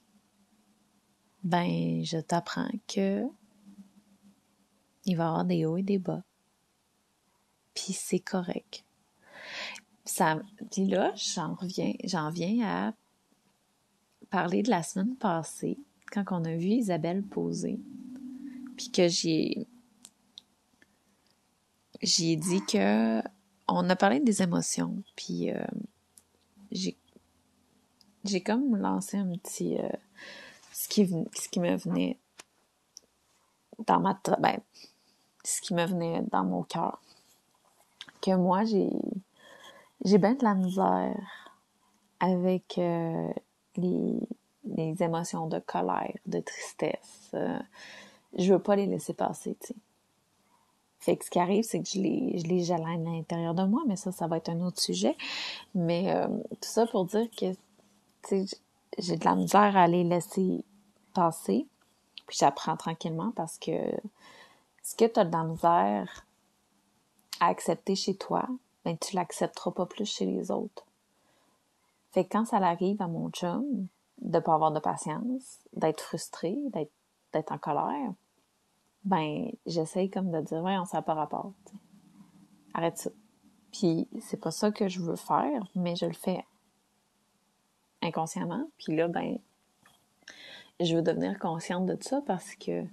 ben, 1.45 2.03
je 2.03 2.17
t'apprends 2.17 2.73
que 2.87 3.25
il 5.05 5.17
va 5.19 5.25
y 5.25 5.27
avoir 5.27 5.45
des 5.45 5.67
hauts 5.67 5.77
et 5.77 5.83
des 5.83 5.99
bas. 5.99 6.25
Puis 7.75 7.93
c'est 7.93 8.21
correct. 8.21 8.85
Ça, 10.07 10.41
puis 10.71 10.87
là, 10.87 11.13
j'en 11.15 11.55
reviens, 11.55 11.93
j'en 12.05 12.31
viens 12.31 12.67
à 12.67 12.95
parler 14.31 14.63
de 14.63 14.71
la 14.71 14.83
semaine 14.83 15.17
passée, 15.17 15.79
quand 16.13 16.25
on 16.31 16.45
a 16.45 16.55
vu 16.57 16.69
Isabelle 16.69 17.23
poser, 17.23 17.79
puis 18.77 18.91
que 18.91 19.09
j'ai 19.09 19.67
j'ai 22.01 22.37
dit 22.37 22.65
que 22.65 23.21
on 23.67 23.91
a 23.91 23.97
parlé 23.97 24.21
des 24.21 24.43
émotions, 24.43 25.03
puis 25.17 25.51
euh, 25.51 25.65
j'ai 26.71 26.97
j'ai 28.25 28.43
comme 28.43 28.77
lancé 28.77 29.17
un 29.17 29.37
petit 29.37 29.79
euh, 29.79 29.89
ce 30.73 30.89
qui 30.89 31.09
ce 31.35 31.49
qui 31.49 31.61
me 31.61 31.77
venait 31.77 32.19
dans 33.87 34.01
ma 34.01 34.21
ben, 34.39 34.59
ce 35.45 35.61
qui 35.61 35.75
me 35.75 35.85
venait 35.87 36.23
dans 36.31 36.45
mon 36.45 36.63
cœur. 36.63 37.01
Que 38.21 38.35
moi 38.35 38.65
j'ai 38.65 38.91
j'ai 40.05 40.19
bien 40.19 40.35
de 40.35 40.45
la 40.45 40.55
misère 40.55 41.17
avec 42.21 42.79
euh, 42.79 43.33
les, 43.79 45.03
émotions 45.03 45.47
de 45.47 45.59
colère, 45.61 46.17
de 46.27 46.41
tristesse. 46.41 47.31
Euh, 47.35 47.59
je 48.37 48.53
veux 48.53 48.59
pas 48.59 48.77
les 48.77 48.87
laisser 48.87 49.15
passer, 49.15 49.57
tu 49.61 49.69
sais. 49.69 49.75
Fait 51.01 51.17
que 51.17 51.25
ce 51.25 51.31
qui 51.31 51.39
arrive, 51.39 51.65
c'est 51.65 51.81
que 51.81 51.89
je 51.89 52.01
les, 52.01 52.39
je 52.39 52.45
les 52.47 52.65
gèle 52.65 52.83
à 52.83 52.97
l'intérieur 52.97 53.55
de 53.55 53.63
moi, 53.63 53.83
mais 53.87 53.97
ça, 53.97 54.11
ça 54.11 54.27
va 54.27 54.37
être 54.37 54.49
un 54.49 54.61
autre 54.61 54.81
sujet. 54.81 55.17
Mais 55.75 56.13
euh, 56.13 56.27
tout 56.27 56.69
ça 56.69 56.87
pour 56.87 57.05
dire 57.05 57.31
que, 57.31 57.53
tu 57.53 57.59
sais, 58.47 58.47
j'ai 58.99 59.17
de 59.17 59.25
la 59.25 59.37
misère 59.37 59.77
à 59.77 59.87
les 59.87 60.03
laisser 60.03 60.65
passer. 61.15 61.67
Puis 62.27 62.37
j'apprends 62.41 62.77
tranquillement 62.77 63.33
parce 63.37 63.59
que 63.59 63.73
ce 64.83 64.97
que 64.97 65.05
tu 65.05 65.21
as 65.21 65.25
de 65.25 65.33
la 65.33 65.45
misère 65.45 66.27
à 67.41 67.47
accepter 67.47 67.95
chez 67.95 68.17
toi, 68.17 68.47
ben 68.85 68.97
tu 68.99 69.17
l'accepteras 69.17 69.71
pas 69.71 69.87
plus 69.87 70.05
chez 70.05 70.27
les 70.27 70.51
autres. 70.51 70.85
Fait 72.11 72.25
que 72.25 72.31
quand 72.31 72.45
ça 72.45 72.57
arrive 72.59 73.01
à 73.03 73.09
mon 73.09 73.31
chum, 73.31 73.87
de 74.21 74.39
pas 74.39 74.55
avoir 74.55 74.73
de 74.73 74.81
patience, 74.81 75.61
d'être 75.75 76.01
frustré, 76.01 76.57
d'être, 76.73 76.93
d'être 77.33 77.53
en 77.53 77.59
colère, 77.59 78.13
ben 79.05 79.51
j'essaye 79.67 80.11
comme 80.11 80.31
de 80.31 80.41
dire, 80.41 80.63
ouais, 80.63 80.79
on 80.79 80.85
s'en 80.85 81.03
pas 81.03 81.15
rapport. 81.15 81.53
Arrête 82.75 82.99
ça. 82.99 83.11
Puis 83.73 84.09
c'est 84.21 84.41
pas 84.41 84.51
ça 84.51 84.71
que 84.71 84.89
je 84.89 85.01
veux 85.01 85.17
faire, 85.17 85.67
mais 85.75 85.95
je 85.97 86.07
le 86.07 86.15
fais 86.15 86.45
inconsciemment. 88.03 88.69
Puis 88.79 88.97
là, 88.97 89.09
ben, 89.09 89.39
je 90.81 90.97
veux 90.97 91.03
devenir 91.03 91.39
consciente 91.39 91.87
de 91.87 91.97
ça 92.01 92.23
parce 92.27 92.55
que, 92.55 92.83
tu 92.83 92.89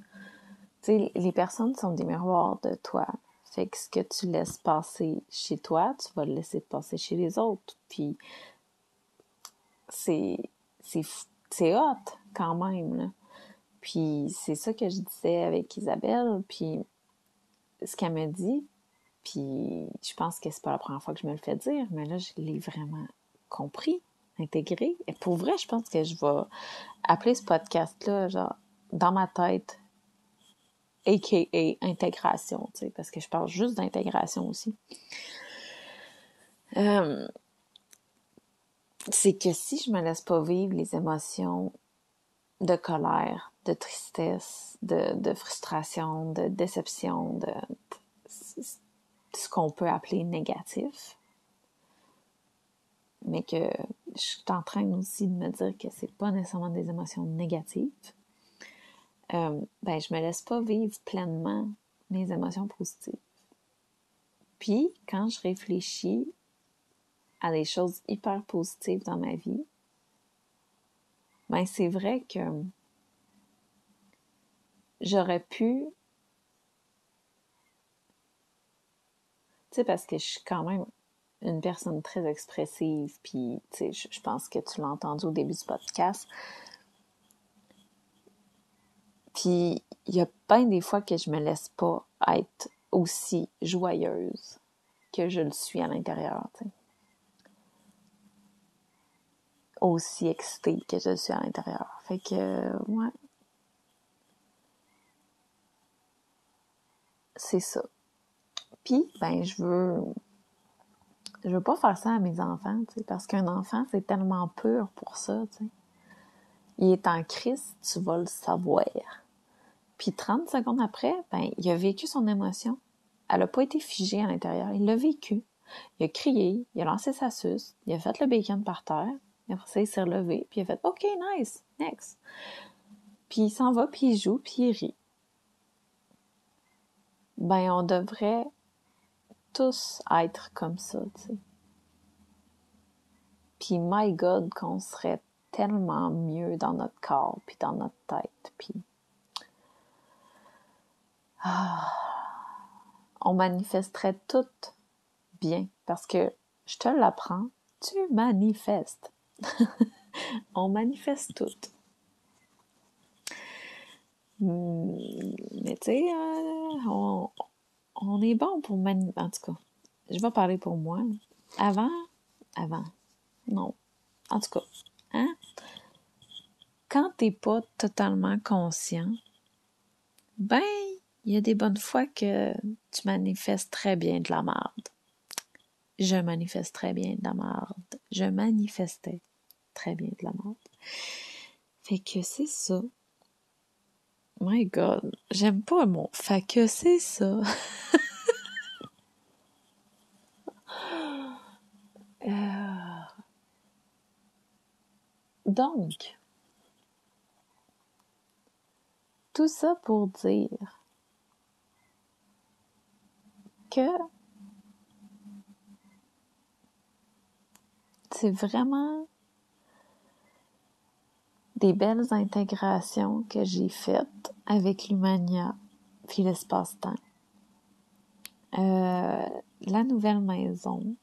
sais, 0.82 1.12
les 1.16 1.32
personnes 1.32 1.76
sont 1.76 1.92
des 1.92 2.04
miroirs 2.04 2.60
de 2.64 2.76
toi. 2.76 3.08
Fait 3.52 3.68
que 3.68 3.78
ce 3.78 3.90
que 3.90 4.02
tu 4.02 4.28
laisses 4.28 4.58
passer 4.58 5.24
chez 5.30 5.58
toi, 5.58 5.96
tu 6.00 6.10
vas 6.16 6.26
le 6.26 6.34
laisser 6.34 6.60
passer 6.60 6.98
chez 6.98 7.16
les 7.16 7.38
autres. 7.40 7.78
Puis 7.90 8.18
c'est 9.90 10.38
hot 11.62 12.12
quand 12.34 12.56
même. 12.56 13.12
Puis 13.82 14.34
c'est 14.36 14.56
ça 14.56 14.74
que 14.74 14.90
je 14.90 15.02
disais 15.02 15.44
avec 15.44 15.78
Isabelle, 15.78 16.42
puis 16.48 16.80
ce 17.86 17.96
qu'elle 17.96 18.14
me 18.14 18.26
dit, 18.28 18.66
puis 19.24 19.88
je 20.02 20.14
pense 20.16 20.40
que 20.40 20.50
c'est 20.50 20.64
pas 20.64 20.72
la 20.72 20.78
première 20.78 21.04
fois 21.04 21.14
que 21.14 21.20
je 21.20 21.28
me 21.28 21.34
le 21.34 21.38
fais 21.38 21.56
dire, 21.56 21.86
mais 21.92 22.06
là 22.06 22.18
je 22.18 22.32
l'ai 22.38 22.60
vraiment 22.60 23.06
compris, 23.50 24.02
intégré. 24.40 24.98
Et 25.08 25.14
pour 25.14 25.36
vrai, 25.36 25.58
je 25.58 25.68
pense 25.68 25.88
que 25.88 26.04
je 26.04 26.16
vais 26.16 26.44
appeler 27.04 27.36
ce 27.36 27.44
podcast 27.44 28.06
là 28.08 28.28
genre 28.28 28.56
dans 28.92 29.12
ma 29.12 29.28
tête 29.28 29.80
aka 31.06 31.46
intégration, 31.82 32.70
tu 32.74 32.80
sais, 32.80 32.90
parce 32.90 33.12
que 33.12 33.20
je 33.20 33.30
parle 33.30 33.48
juste 33.48 33.76
d'intégration 33.76 34.48
aussi. 34.48 34.76
Euh, 36.78 37.28
c'est 39.12 39.38
que 39.38 39.54
si 39.54 39.78
je 39.78 39.92
me 39.92 40.02
laisse 40.02 40.22
pas 40.22 40.42
vivre 40.42 40.74
les 40.74 40.96
émotions 40.96 41.72
de 42.62 42.76
colère, 42.76 43.52
de 43.66 43.74
tristesse, 43.74 44.78
de, 44.82 45.34
frustration, 45.34 46.32
de 46.32 46.48
déception, 46.48 47.40
de, 47.40 47.52
ce 48.28 49.50
qu'on 49.50 49.70
peut 49.70 49.88
appeler 49.88 50.24
négatif, 50.24 51.18
mais 53.26 53.44
que 53.44 53.70
je 54.16 54.22
suis 54.22 54.44
en 54.50 54.62
train 54.62 54.86
aussi 54.94 55.28
de 55.28 55.34
me 55.34 55.50
dire 55.50 55.74
que 55.78 55.88
c'est 55.92 56.12
pas 56.14 56.32
nécessairement 56.32 56.70
des 56.70 56.90
émotions 56.90 57.26
négatives, 57.26 57.90
euh, 59.34 59.60
ben 59.82 60.00
je 60.00 60.14
me 60.14 60.20
laisse 60.20 60.44
pas 60.44 60.62
vivre 60.62 60.96
pleinement 61.04 61.68
mes 62.12 62.32
émotions 62.32 62.68
positives. 62.68 63.18
Puis 64.60 64.94
quand 65.08 65.30
je 65.30 65.42
réfléchis 65.42 66.32
à 67.42 67.52
des 67.52 67.66
choses 67.66 68.02
hyper 68.08 68.44
positives 68.44 69.04
dans 69.04 69.18
ma 69.18 69.36
vie, 69.36 69.66
ben 71.50 71.66
c'est 71.66 71.90
vrai 71.90 72.26
que 72.28 72.40
j'aurais 75.02 75.42
pu 75.42 75.86
tu 79.72 79.82
sais 79.82 79.84
parce 79.84 80.06
que 80.06 80.18
je 80.18 80.26
suis 80.26 80.44
quand 80.46 80.64
même 80.64 80.86
une 81.42 81.62
personne 81.62 82.02
très 82.02 82.26
expressive 82.26 83.20
puis 83.22 83.62
tu 83.72 83.94
sais 83.94 84.10
je 84.12 84.22
pense 84.22 84.50
que 84.50 84.60
tu 84.60 84.82
l'as 84.82 84.88
entendu 84.88 85.26
au 85.26 85.32
début 85.32 85.54
du 85.54 85.66
podcast 85.66 86.28
puis 89.36 89.84
il 90.08 90.16
y 90.16 90.22
a 90.22 90.28
plein 90.48 90.64
des 90.64 90.82
fois 90.82 91.02
que 91.02 91.18
je 91.18 91.30
me 91.30 91.40
laisse 91.40 91.70
pas 91.70 92.08
être 92.28 92.70
aussi 92.92 93.50
joyeuse 93.62 94.60
que 95.16 95.30
je 95.30 95.42
le 95.42 95.52
suis 95.52 95.82
à 95.82 95.88
l'intérieur, 95.88 96.48
tu 96.58 96.66
sais. 96.66 96.70
Aussi 99.86 100.28
excitée 100.28 100.82
que 100.88 100.98
je 100.98 101.16
suis 101.16 101.32
à 101.32 101.40
l'intérieur. 101.40 102.02
Fait 102.06 102.18
que, 102.18 102.72
ouais. 102.90 103.12
C'est 107.36 107.60
ça. 107.60 107.84
Puis, 108.84 109.12
ben, 109.22 109.44
je 109.44 109.62
veux. 109.62 110.04
Je 111.44 111.50
veux 111.50 111.62
pas 111.62 111.76
faire 111.76 111.96
ça 111.98 112.16
à 112.16 112.20
mes 112.20 112.40
enfants, 112.40 112.82
parce 113.06 113.28
qu'un 113.28 113.48
enfant, 113.48 113.86
c'est 113.92 114.08
tellement 114.08 114.48
pur 114.48 114.88
pour 114.96 115.18
ça, 115.18 115.44
tu 115.52 115.66
sais. 115.66 115.70
Il 116.80 116.92
est 116.92 117.06
en 117.06 117.24
crise, 117.24 117.76
tu 117.84 118.00
vas 118.00 118.18
le 118.18 118.26
savoir. 118.26 118.86
Puis 120.00 120.12
30 120.14 120.50
secondes 120.50 120.82
après, 120.82 121.14
ben, 121.32 121.52
il 121.58 121.70
a 121.70 121.78
vécu 121.78 122.08
son 122.08 122.28
émotion. 122.28 122.80
Elle 123.30 123.42
n'a 123.42 123.48
pas 123.48 123.62
été 123.62 123.80
figée 123.80 124.22
à 124.24 124.28
l'intérieur. 124.28 124.72
Il 124.74 124.86
l'a 124.86 124.96
vécu. 124.96 125.44
Il 126.00 126.06
a 126.06 126.10
crié, 126.10 126.66
il 126.74 126.82
a 126.82 126.86
lancé 126.86 127.14
sa 127.14 127.30
suce, 127.30 127.76
il 127.86 127.94
a 127.94 128.00
fait 128.00 128.20
le 128.20 128.28
bacon 128.28 128.64
par 128.64 128.84
terre. 128.84 129.14
Après 129.50 129.68
ça, 129.68 129.82
il 129.82 129.88
s'est 129.88 130.02
relevé, 130.02 130.48
puis 130.50 130.62
il 130.62 130.64
a 130.64 130.66
fait 130.66 130.80
OK, 130.84 131.06
nice, 131.38 131.64
next. 131.80 132.20
Puis 133.30 133.44
il 133.44 133.50
s'en 133.50 133.72
va, 133.72 133.88
puis 133.88 134.14
il 134.14 134.18
joue, 134.18 134.40
puis 134.40 134.70
il 134.70 134.72
rit. 134.72 134.96
Ben, 137.38 137.72
on 137.72 137.84
devrait 137.84 138.46
tous 139.54 140.02
être 140.12 140.52
comme 140.54 140.78
ça, 140.78 141.00
tu 141.16 141.22
sais. 141.22 141.38
Puis, 143.60 143.80
my 143.80 144.14
God, 144.14 144.54
qu'on 144.54 144.80
serait 144.80 145.22
tellement 145.52 146.10
mieux 146.10 146.58
dans 146.58 146.74
notre 146.74 147.00
corps, 147.02 147.40
puis 147.46 147.56
dans 147.60 147.72
notre 147.72 147.96
tête, 148.08 148.54
puis 148.58 148.74
ah. 151.42 151.92
on 153.22 153.34
manifesterait 153.34 154.20
tout 154.28 154.46
bien 155.40 155.68
parce 155.86 156.06
que 156.06 156.34
je 156.66 156.78
te 156.78 156.90
l'apprends, 156.90 157.48
tu 157.80 157.96
manifestes. 158.12 159.14
on 160.56 160.70
manifeste 160.70 161.34
tout. 161.36 161.70
Hmm, 164.40 164.98
mais 165.64 165.78
tu 165.78 165.92
sais, 165.92 166.04
euh, 166.04 167.28
on, 167.96 168.22
est 168.22 168.36
bon 168.36 168.62
pour 168.62 168.78
manifester. 168.78 169.22
En 169.22 169.30
tout 169.30 169.54
cas, 169.54 169.60
je 170.10 170.20
vais 170.20 170.32
parler 170.32 170.58
pour 170.58 170.78
moi. 170.78 171.00
Avant, 171.58 171.92
avant, 172.56 172.84
non, 173.48 173.74
En 174.30 174.40
tout 174.40 174.50
cas, 174.50 174.66
hein? 175.14 175.36
Quand 176.90 177.12
t'es 177.18 177.32
pas 177.32 177.62
totalement 177.78 178.38
conscient, 178.40 179.12
ben, 180.38 180.62
il 181.24 181.34
y 181.34 181.38
a 181.38 181.42
des 181.42 181.56
bonnes 181.56 181.78
fois 181.78 182.06
que 182.06 182.54
tu 182.92 183.02
manifestes 183.06 183.72
très 183.72 183.96
bien 183.96 184.20
de 184.20 184.30
la 184.30 184.44
merde. 184.44 184.90
Je 186.00 186.16
manifeste 186.18 186.74
très 186.76 186.94
bien 186.94 187.16
de 187.16 187.24
la 187.24 187.34
merde. 187.34 188.00
Je 188.12 188.26
manifestais 188.26 189.22
très 189.74 189.96
bien 189.96 190.10
de 190.10 190.26
la 190.26 190.32
merde. 190.32 190.56
Fait 191.84 192.00
que 192.00 192.22
c'est 192.22 192.48
ça. 192.48 192.82
My 194.42 194.66
God, 194.66 195.16
j'aime 195.32 195.62
pas 195.62 195.86
mon 195.86 196.10
fait 196.12 196.42
que 196.42 196.68
c'est 196.68 197.00
ça. 197.00 197.42
Euh. 202.28 202.86
Donc, 205.46 206.18
tout 209.34 209.48
ça 209.48 209.76
pour 209.84 210.08
dire 210.08 210.50
que 213.70 214.15
c'est 218.16 218.32
vraiment 218.32 219.08
des 221.58 221.74
belles 221.74 222.08
intégrations 222.12 223.24
que 223.30 223.44
j'ai 223.44 223.68
faites 223.68 224.34
avec 224.46 224.88
l'Humania 224.88 225.54
puis 226.08 226.24
l'espace-temps. 226.24 226.96
Euh, 228.58 229.26
la 229.62 229.84
nouvelle 229.84 230.22
maison. 230.22 230.96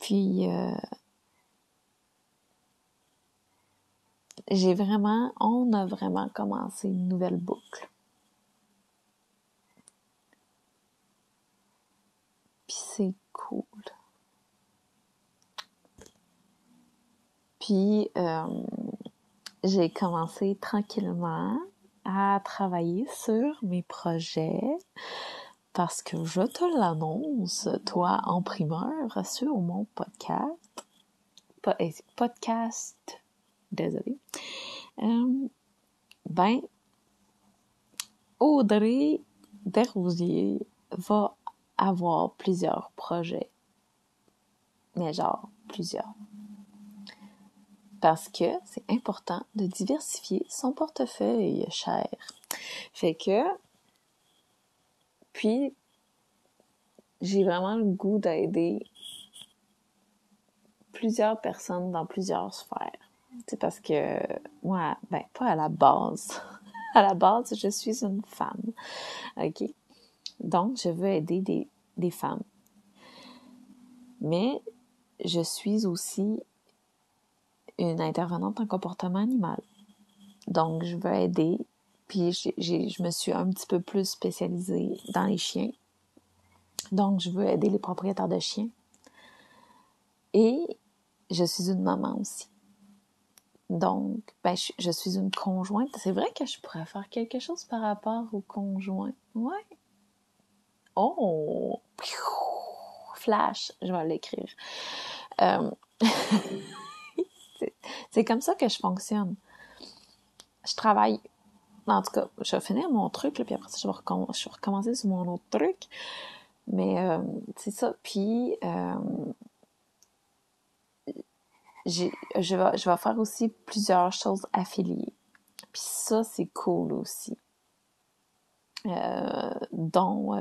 Puis 0.00 0.48
euh, 0.48 0.74
j'ai 4.50 4.72
vraiment, 4.74 5.32
on 5.40 5.72
a 5.74 5.84
vraiment 5.84 6.30
commencé 6.30 6.88
une 6.88 7.08
nouvelle 7.08 7.36
boucle. 7.36 7.90
Puis 12.66 12.76
c'est 12.78 13.14
cool. 13.32 13.64
Puis 17.66 18.08
euh, 18.16 18.62
j'ai 19.64 19.90
commencé 19.90 20.56
tranquillement 20.60 21.58
à 22.04 22.40
travailler 22.44 23.08
sur 23.12 23.58
mes 23.64 23.82
projets 23.82 24.62
parce 25.72 26.00
que 26.00 26.22
je 26.22 26.42
te 26.42 26.78
l'annonce, 26.78 27.68
toi 27.84 28.20
en 28.22 28.40
primeur, 28.40 29.26
sur 29.26 29.56
mon 29.56 29.84
podcast. 29.96 30.84
Eh, 31.80 31.92
podcast, 32.14 33.20
désolé. 33.72 34.16
Euh, 35.02 35.48
ben, 36.30 36.60
Audrey 38.38 39.20
Desrosiers 39.64 40.64
va 40.92 41.34
avoir 41.76 42.30
plusieurs 42.34 42.92
projets. 42.94 43.50
Mais 44.94 45.12
genre, 45.12 45.48
plusieurs 45.66 46.14
parce 48.00 48.28
que 48.28 48.44
c'est 48.64 48.84
important 48.90 49.42
de 49.54 49.66
diversifier 49.66 50.44
son 50.48 50.72
portefeuille, 50.72 51.66
cher. 51.70 52.08
Fait 52.92 53.14
que, 53.14 53.42
puis, 55.32 55.74
j'ai 57.20 57.44
vraiment 57.44 57.76
le 57.76 57.84
goût 57.84 58.18
d'aider 58.18 58.86
plusieurs 60.92 61.40
personnes 61.40 61.92
dans 61.92 62.06
plusieurs 62.06 62.54
sphères. 62.54 62.90
C'est 63.46 63.58
parce 63.58 63.80
que 63.80 64.18
moi, 64.62 64.96
ben, 65.10 65.22
pas 65.34 65.46
à 65.46 65.54
la 65.54 65.68
base. 65.68 66.40
à 66.94 67.02
la 67.02 67.14
base, 67.14 67.54
je 67.54 67.68
suis 67.68 68.02
une 68.02 68.22
femme. 68.26 68.72
OK? 69.36 69.62
Donc, 70.40 70.78
je 70.82 70.88
veux 70.88 71.08
aider 71.08 71.40
des, 71.40 71.68
des 71.96 72.10
femmes. 72.10 72.42
Mais 74.20 74.62
je 75.24 75.40
suis 75.40 75.86
aussi 75.86 76.40
une 77.78 78.00
intervenante 78.00 78.60
en 78.60 78.66
comportement 78.66 79.18
animal. 79.18 79.60
Donc, 80.46 80.84
je 80.84 80.96
veux 80.96 81.12
aider. 81.12 81.58
Puis, 82.08 82.32
je 82.32 83.02
me 83.02 83.10
suis 83.10 83.32
un 83.32 83.50
petit 83.50 83.66
peu 83.66 83.80
plus 83.80 84.08
spécialisée 84.08 85.00
dans 85.12 85.24
les 85.24 85.38
chiens. 85.38 85.70
Donc, 86.92 87.20
je 87.20 87.30
veux 87.30 87.46
aider 87.46 87.68
les 87.68 87.78
propriétaires 87.78 88.28
de 88.28 88.38
chiens. 88.38 88.68
Et 90.32 90.78
je 91.30 91.44
suis 91.44 91.70
une 91.70 91.82
maman 91.82 92.18
aussi. 92.20 92.48
Donc, 93.68 94.20
ben, 94.44 94.54
je, 94.78 94.90
suis 94.90 95.16
une 95.16 95.32
conjointe. 95.32 95.90
C'est 95.98 96.12
vrai 96.12 96.30
que 96.38 96.46
je 96.46 96.60
pourrais 96.60 96.86
faire 96.86 97.08
quelque 97.08 97.40
chose 97.40 97.64
par 97.64 97.80
rapport 97.80 98.26
au 98.32 98.40
conjoint. 98.40 99.12
Ouais. 99.34 99.66
Oh! 100.94 101.80
Flash, 103.16 103.72
je 103.82 103.92
vais 103.92 104.06
l'écrire. 104.06 104.48
Euh... 105.40 105.70
C'est 108.10 108.24
comme 108.24 108.40
ça 108.40 108.54
que 108.54 108.68
je 108.68 108.78
fonctionne. 108.78 109.34
Je 110.66 110.74
travaille. 110.74 111.20
En 111.86 112.02
tout 112.02 112.10
cas, 112.12 112.28
je 112.40 112.56
vais 112.56 112.60
finir 112.60 112.90
mon 112.90 113.08
truc, 113.10 113.34
puis 113.34 113.54
après 113.54 113.68
ça, 113.68 113.78
je 113.80 113.86
vais, 113.86 114.52
recommencer 114.52 114.94
sur 114.94 115.08
mon 115.08 115.32
autre 115.32 115.44
truc. 115.50 115.76
Mais 116.66 116.98
euh, 116.98 117.18
c'est 117.56 117.70
ça. 117.70 117.94
Puis, 118.02 118.56
euh, 118.64 118.94
je, 121.86 122.56
vais, 122.56 122.76
je 122.76 122.90
vais 122.90 122.96
faire 122.96 123.18
aussi 123.18 123.48
plusieurs 123.48 124.12
choses 124.12 124.46
affiliées. 124.52 125.12
Puis 125.72 125.82
ça, 125.84 126.24
c'est 126.24 126.46
cool 126.46 126.92
aussi. 126.92 127.38
Euh, 128.86 129.54
dont 129.72 130.32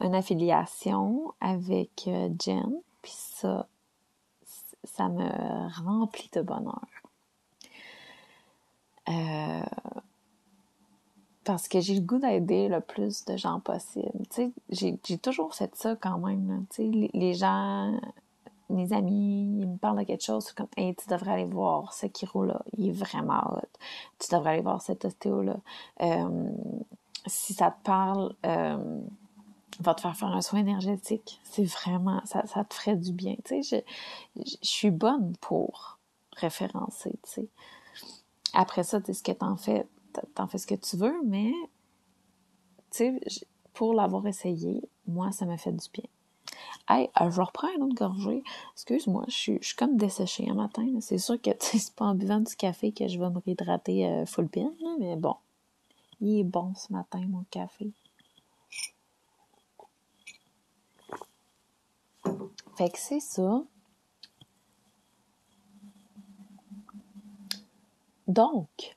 une 0.00 0.14
affiliation 0.14 1.34
avec 1.40 2.08
Jen. 2.38 2.82
Puis 3.02 3.12
ça, 3.14 3.68
ça 4.84 5.08
me 5.08 5.84
remplit 5.84 6.30
de 6.32 6.42
bonheur. 6.42 6.86
Euh, 9.08 9.62
parce 11.44 11.68
que 11.68 11.80
j'ai 11.80 11.94
le 11.94 12.00
goût 12.00 12.18
d'aider 12.18 12.68
le 12.68 12.80
plus 12.80 13.24
de 13.26 13.36
gens 13.36 13.60
possible. 13.60 14.24
J'ai 14.70 15.18
toujours 15.18 15.54
fait 15.54 15.74
ça 15.76 15.94
quand 15.96 16.18
même. 16.18 16.64
Sais, 16.70 16.90
les, 17.12 17.34
gens, 17.34 18.00
mes 18.70 18.92
amis, 18.92 19.60
ils 19.60 19.68
me 19.68 19.76
parlent 19.76 19.98
de 19.98 20.04
quelque 20.04 20.24
chose, 20.24 20.52
comme, 20.52 20.68
hey, 20.76 20.94
tu 20.94 21.08
devrais 21.08 21.32
aller 21.32 21.44
voir 21.44 21.92
ce 21.92 22.06
chiro-là, 22.06 22.62
il 22.78 22.88
est 22.88 22.92
vraiment 22.92 23.40
hot. 23.52 23.78
Tu 24.18 24.34
devrais 24.34 24.52
aller 24.52 24.62
voir 24.62 24.80
cet 24.80 25.04
ostéo-là. 25.04 25.56
Euh, 26.00 26.48
si 27.26 27.52
ça 27.52 27.70
te 27.70 27.82
parle, 27.84 28.34
euh, 28.46 29.00
va 29.80 29.94
te 29.94 30.00
faire 30.00 30.16
faire 30.16 30.28
un 30.28 30.40
soin 30.40 30.60
énergétique. 30.60 31.40
C'est 31.44 31.64
vraiment, 31.64 32.20
ça, 32.24 32.46
ça 32.46 32.64
te 32.64 32.74
ferait 32.74 32.96
du 32.96 33.12
bien. 33.12 33.34
Tu 33.44 33.62
sais, 33.62 33.84
je, 34.36 34.42
je, 34.44 34.56
suis 34.62 34.90
bonne 34.90 35.36
pour 35.40 35.98
référencer, 36.36 37.12
tu 37.22 37.30
sais. 37.30 37.48
Après 38.52 38.84
ça, 38.84 39.00
tu 39.00 39.06
sais, 39.06 39.14
ce 39.14 39.22
que 39.22 39.32
t'en 39.32 39.56
fais, 39.56 39.86
t'en 40.34 40.46
fais 40.46 40.58
ce 40.58 40.66
que 40.66 40.74
tu 40.74 40.96
veux, 40.96 41.20
mais, 41.24 41.52
tu 42.90 43.18
sais, 43.20 43.20
pour 43.72 43.94
l'avoir 43.94 44.26
essayé, 44.26 44.82
moi, 45.06 45.32
ça 45.32 45.46
me 45.46 45.56
fait 45.56 45.72
du 45.72 45.88
bien. 45.92 46.04
Hey, 46.88 47.08
euh, 47.20 47.30
je 47.30 47.40
reprends 47.40 47.68
une 47.74 47.82
autre 47.82 47.94
gorgée. 47.94 48.42
Excuse-moi, 48.74 49.24
je 49.28 49.34
suis, 49.34 49.58
je 49.62 49.68
suis 49.68 49.76
comme 49.76 49.96
desséchée 49.96 50.48
un 50.50 50.54
matin. 50.54 50.86
C'est 51.00 51.18
sûr 51.18 51.40
que 51.40 51.50
c'est 51.58 51.94
pas 51.94 52.06
en 52.06 52.14
buvant 52.14 52.40
du 52.40 52.54
café 52.56 52.92
que 52.92 53.08
je 53.08 53.18
vais 53.18 53.30
me 53.30 53.38
réhydrater 53.38 54.06
euh, 54.06 54.26
full 54.26 54.48
pin, 54.48 54.70
mais 55.00 55.16
bon. 55.16 55.36
Il 56.20 56.40
est 56.40 56.44
bon 56.44 56.74
ce 56.74 56.92
matin, 56.92 57.20
mon 57.28 57.44
café. 57.50 57.90
Fait 62.76 62.90
que 62.90 62.98
c'est 62.98 63.20
ça. 63.20 63.62
Donc, 68.26 68.96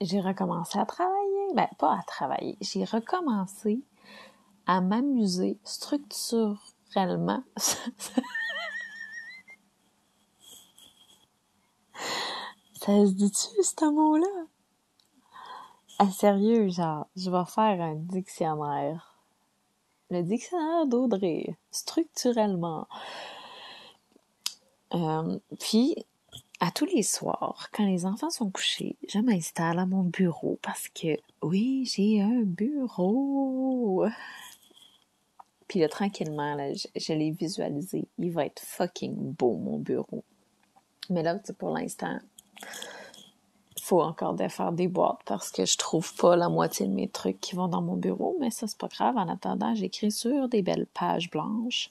j'ai 0.00 0.20
recommencé 0.20 0.78
à 0.78 0.86
travailler. 0.86 1.54
Ben, 1.54 1.68
pas 1.78 1.92
à 1.92 2.02
travailler. 2.02 2.56
J'ai 2.60 2.84
recommencé 2.84 3.80
à 4.66 4.80
m'amuser 4.80 5.58
structurellement. 5.62 7.44
ça 7.56 7.86
se 13.06 13.12
dit-tu, 13.12 13.62
ce 13.62 13.90
mot-là? 13.90 14.46
À 15.98 16.10
sérieux, 16.10 16.68
genre, 16.68 17.06
je 17.14 17.30
vais 17.30 17.44
faire 17.46 17.80
un 17.80 17.94
dictionnaire 17.94 19.15
le 20.10 20.22
dictionnaire 20.22 20.86
d'Audrey, 20.86 21.56
structurellement. 21.70 22.86
Euh, 24.94 25.38
puis, 25.58 25.96
à 26.60 26.70
tous 26.70 26.86
les 26.86 27.02
soirs, 27.02 27.68
quand 27.72 27.84
les 27.84 28.06
enfants 28.06 28.30
sont 28.30 28.50
couchés, 28.50 28.96
je 29.08 29.18
m'installe 29.18 29.78
à 29.78 29.86
mon 29.86 30.02
bureau 30.02 30.58
parce 30.62 30.88
que, 30.88 31.18
oui, 31.42 31.84
j'ai 31.92 32.22
un 32.22 32.42
bureau. 32.42 34.06
Puis 35.68 35.80
là, 35.80 35.88
tranquillement, 35.88 36.54
là, 36.54 36.72
je, 36.72 37.12
l'ai 37.12 37.32
visualisé. 37.32 38.06
Il 38.18 38.30
va 38.30 38.46
être 38.46 38.62
fucking 38.62 39.34
beau, 39.34 39.56
mon 39.56 39.78
bureau. 39.78 40.22
Mais 41.10 41.22
là, 41.22 41.38
pour 41.58 41.70
l'instant, 41.70 42.18
faut 43.86 44.02
encore 44.02 44.34
défaire 44.34 44.72
des 44.72 44.88
boîtes 44.88 45.20
parce 45.26 45.52
que 45.52 45.64
je 45.64 45.76
trouve 45.76 46.12
pas 46.16 46.34
la 46.34 46.48
moitié 46.48 46.88
de 46.88 46.92
mes 46.92 47.08
trucs 47.08 47.40
qui 47.40 47.54
vont 47.54 47.68
dans 47.68 47.82
mon 47.82 47.96
bureau, 47.96 48.36
mais 48.40 48.50
ça, 48.50 48.66
c'est 48.66 48.78
pas 48.78 48.88
grave. 48.88 49.16
En 49.16 49.28
attendant, 49.28 49.76
j'écris 49.76 50.10
sur 50.10 50.48
des 50.48 50.62
belles 50.62 50.88
pages 50.92 51.30
blanches. 51.30 51.88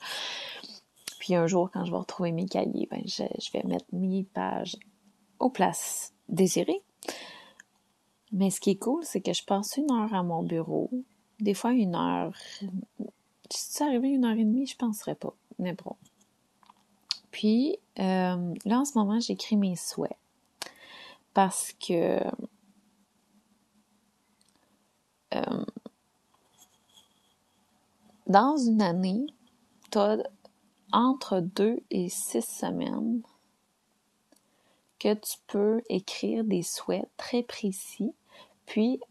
Puis 1.19 1.35
un 1.35 1.47
jour, 1.47 1.71
quand 1.71 1.85
je 1.85 1.91
vais 1.91 1.97
retrouver 1.97 2.33
mes 2.33 2.47
cahiers, 2.47 2.87
ben, 2.91 3.01
je, 3.05 3.51
vais 3.53 3.63
mettre 3.63 3.85
mes 3.93 4.25
pages 4.25 4.75
aux 5.39 5.49
places 5.49 6.13
désirées. 6.27 6.83
Mais 8.33 8.49
ce 8.49 8.59
qui 8.59 8.71
est 8.71 8.79
cool, 8.79 9.03
c'est 9.05 9.21
que 9.21 9.31
je 9.31 9.45
passe 9.45 9.77
une 9.77 9.89
heure 9.89 10.13
à 10.13 10.21
mon 10.21 10.43
bureau. 10.43 10.89
Des 11.39 11.53
fois, 11.53 11.71
une 11.71 11.95
heure. 11.95 12.33
Si 13.49 13.71
ça 13.71 13.85
arrivait 13.85 14.09
une 14.09 14.25
heure 14.25 14.37
et 14.37 14.43
demie, 14.43 14.67
je 14.67 14.75
penserais 14.75 15.15
pas. 15.15 15.33
Mais 15.59 15.73
bon. 15.73 15.95
Puis, 17.31 17.77
euh, 17.99 18.53
là, 18.65 18.79
en 18.79 18.85
ce 18.85 18.97
moment, 18.97 19.21
j'écris 19.21 19.55
mes 19.55 19.77
souhaits. 19.77 20.17
Parce 21.35 21.73
que 21.73 22.21
euh, 25.33 25.65
dans 28.25 28.55
une 28.55 28.81
année, 28.81 29.27
tu 29.91 29.97
as 29.97 30.23
entre 30.93 31.41
deux 31.41 31.79
et 31.91 32.07
six 32.07 32.41
semaines 32.41 33.21
que 34.97 35.13
tu 35.13 35.37
peux 35.47 35.81
écrire 35.89 36.45
des 36.45 36.63
souhaits 36.63 37.09
très 37.17 37.43
précis, 37.43 38.13
puis 38.65 39.01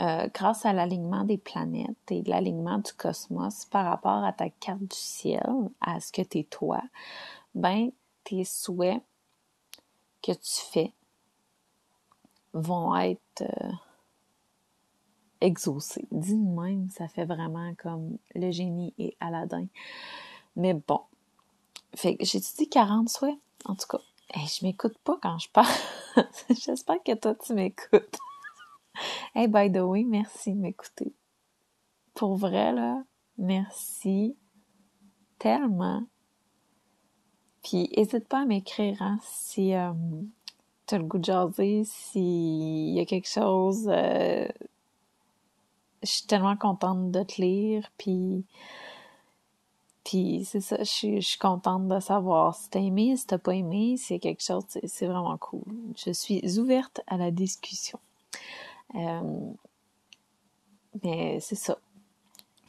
euh, 0.00 0.28
grâce 0.32 0.64
à 0.64 0.72
l'alignement 0.72 1.24
des 1.24 1.38
planètes 1.38 2.10
et 2.10 2.22
l'alignement 2.22 2.78
du 2.78 2.92
cosmos 2.92 3.64
par 3.64 3.84
rapport 3.84 4.22
à 4.22 4.32
ta 4.32 4.48
carte 4.48 4.82
du 4.82 4.96
ciel, 4.96 5.70
à 5.80 5.98
ce 5.98 6.12
que 6.12 6.22
tu 6.22 6.38
es 6.38 6.44
toi, 6.44 6.80
ben 7.56 7.90
tes 8.22 8.44
souhaits 8.44 9.02
que 10.24 10.32
tu 10.32 10.62
fais 10.72 10.94
vont 12.54 12.96
être 12.96 13.42
euh, 13.42 13.72
exaucés. 15.40 16.06
Dis 16.10 16.36
même, 16.36 16.88
ça 16.90 17.08
fait 17.08 17.26
vraiment 17.26 17.74
comme 17.74 18.16
le 18.34 18.50
génie 18.50 18.94
et 18.98 19.16
Aladdin. 19.20 19.66
Mais 20.56 20.74
bon. 20.74 21.00
Fait 21.94 22.16
que 22.16 22.24
j'ai 22.24 22.40
dit 22.40 22.68
40 22.68 23.08
souhaits, 23.08 23.38
en 23.66 23.74
tout 23.74 23.86
cas. 23.86 24.00
Hey, 24.30 24.46
je 24.46 24.64
m'écoute 24.64 24.96
pas 25.04 25.18
quand 25.22 25.38
je 25.38 25.48
parle. 25.50 25.68
J'espère 26.50 27.02
que 27.04 27.14
toi, 27.14 27.34
tu 27.34 27.52
m'écoutes. 27.54 28.18
hey, 29.34 29.46
by 29.46 29.70
the 29.70 29.78
way, 29.78 30.04
merci 30.04 30.52
de 30.52 30.58
m'écouter. 30.58 31.14
Pour 32.14 32.36
vrai, 32.36 32.72
là, 32.72 33.04
merci 33.36 34.36
tellement. 35.38 36.04
Puis, 37.64 37.90
n'hésite 37.96 38.28
pas 38.28 38.42
à 38.42 38.44
m'écrire 38.44 39.00
hein, 39.00 39.18
si 39.22 39.74
euh, 39.74 39.92
tu 40.86 40.94
as 40.94 40.98
le 40.98 41.04
goût 41.04 41.18
de 41.18 41.24
jaser, 41.24 41.82
s'il 41.84 42.90
y 42.90 43.00
a 43.00 43.06
quelque 43.06 43.28
chose. 43.28 43.88
Euh, 43.88 44.46
je 46.02 46.08
suis 46.10 46.26
tellement 46.26 46.56
contente 46.56 47.10
de 47.10 47.22
te 47.22 47.40
lire, 47.40 47.90
puis 47.98 48.44
puis 50.04 50.44
c'est 50.44 50.60
ça, 50.60 50.76
je 50.80 51.20
suis, 51.20 51.38
contente 51.38 51.88
de 51.88 51.98
savoir 51.98 52.54
si 52.54 52.68
t'as 52.68 52.80
aimé, 52.80 53.16
si 53.16 53.26
t'as 53.26 53.38
pas 53.38 53.54
aimé, 53.54 53.96
si 53.96 54.20
quelque 54.20 54.42
chose, 54.42 54.64
c'est 54.84 55.06
vraiment 55.06 55.38
cool. 55.38 55.64
Je 55.96 56.12
suis 56.12 56.58
ouverte 56.58 57.00
à 57.06 57.16
la 57.16 57.30
discussion. 57.30 57.98
Euh, 58.96 59.52
mais 61.02 61.40
c'est 61.40 61.54
ça. 61.54 61.78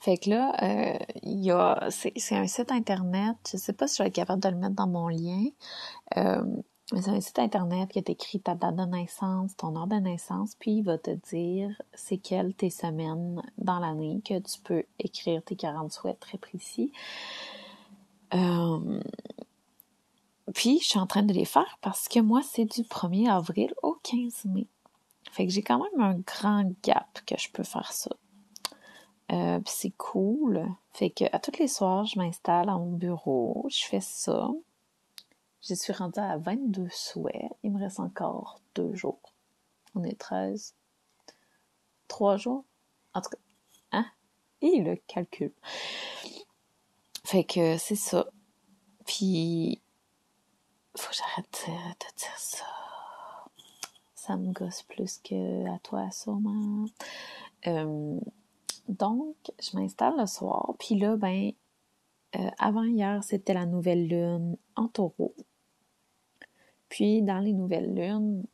Fait 0.06 0.18
que 0.18 0.30
là, 0.30 0.53
euh, 0.61 0.99
y 1.23 1.49
a, 1.49 1.88
c'est 1.90 2.36
un 2.36 2.45
site 2.45 2.72
internet, 2.72 3.38
je 3.52 3.57
sais 3.57 3.73
pas 3.73 3.88
si 3.88 3.98
je 3.98 4.03
vais 4.03 4.10
être 4.10 4.14
capable 4.14 4.40
de 4.40 4.49
le 4.49 4.56
mettre 4.56 4.76
dans 4.76 4.86
mon 4.86 5.07
lien, 5.07 5.45
euh, 6.15 6.45
mais 6.94 7.02
c'est 7.02 7.10
un 7.10 7.22
site 7.22 7.40
internet 7.40 7.90
qui 7.90 7.98
a 7.98 8.03
écrit 8.06 8.40
ta 8.40 8.53
date 8.53 8.76
de 8.76 8.84
naissance, 8.84 9.57
ton 9.57 9.76
heure 9.76 9.88
de 9.88 9.95
naissance, 9.95 10.53
puis 10.60 10.73
il 10.73 10.84
va 10.84 10.99
te 10.99 11.10
dire 11.10 11.72
c'est 11.95 12.19
quelles 12.19 12.53
tes 12.53 12.69
semaines 12.69 13.41
dans 13.57 13.80
l'année 13.80 14.22
que 14.23 14.38
tu 14.38 14.60
peux 14.64 14.84
écrire 14.99 15.41
tes 15.44 15.56
40 15.56 15.91
souhaits 15.91 16.19
très 16.19 16.38
précis. 16.38 16.91
Euh, 18.36 19.02
puis 20.53 20.77
je 20.84 20.88
suis 20.88 20.99
en 20.99 21.07
train 21.07 21.23
de 21.23 21.34
les 21.34 21.45
faire 21.45 21.80
parce 21.82 22.07
que 22.07 22.19
moi 22.19 22.41
c'est 22.44 22.65
du 22.65 22.84
1er 22.84 23.27
avril 23.27 23.73
au 23.82 23.98
15 24.03 24.45
mai. 24.45 24.68
Fait 25.32 25.48
que 25.48 25.52
j'ai 25.52 25.64
quand 25.64 25.80
même 25.80 25.99
un 25.99 26.19
grand 26.19 26.72
gap 26.84 27.22
que 27.26 27.36
je 27.40 27.49
peux 27.49 27.64
faire 27.64 27.91
ça. 27.91 28.11
Euh, 29.31 29.60
c'est 29.65 29.91
cool. 29.91 30.65
Fait 30.91 31.10
que 31.10 31.26
à 31.31 31.39
tous 31.39 31.57
les 31.60 31.68
soirs, 31.68 32.06
je 32.06 32.19
m'installe 32.19 32.69
à 32.69 32.77
mon 32.77 32.91
bureau, 32.91 33.65
je 33.69 33.84
fais 33.85 34.02
ça. 34.02 34.49
Je 35.61 35.73
suis 35.73 35.93
rendue 35.93 36.19
à 36.19 36.38
22 36.38 36.88
souhaits. 36.91 37.52
Il 37.64 37.72
me 37.72 37.80
reste 37.80 37.99
encore 37.99 38.60
deux 38.76 38.93
jours. 38.93 39.34
On 39.95 40.03
est 40.03 40.19
13. 40.19 40.76
Trois 42.07 42.38
jours? 42.38 42.65
En 43.14 43.22
tout 43.22 43.31
cas, 43.31 43.38
hein? 43.91 44.06
Et 44.61 44.81
le 44.81 44.95
calcul. 45.07 45.52
Fait 47.23 47.43
que 47.43 47.77
c'est 47.77 47.95
ça. 47.95 48.27
Puis, 49.07 49.81
faut 50.95 51.10
que 51.10 51.15
j'arrête 51.15 51.65
de 51.68 52.18
dire 52.18 52.38
ça. 52.38 52.65
Ça 54.14 54.38
me 54.38 54.52
gosse 54.52 54.84
plus 54.84 55.19
que 55.19 55.68
à 55.73 55.80
toi, 55.80 56.11
sûrement. 56.11 56.85
Euh, 57.68 58.19
donc, 58.88 59.36
je 59.60 59.78
m'installe 59.78 60.16
le 60.18 60.26
soir. 60.26 60.74
Puis 60.80 60.95
là, 60.95 61.18
ben, 61.18 61.52
euh, 62.36 62.49
avant 62.60 62.84
hier, 62.84 63.24
c'était 63.24 63.53
la 63.53 63.66
nouvelle 63.66 64.07
lune 64.07 64.57
en 64.76 64.88
taureau. 64.88 65.34
Puis, 66.90 67.22
dans 67.22 67.40
les 67.40 67.53
nouvelles 67.53 67.94
lunes, 67.94 68.45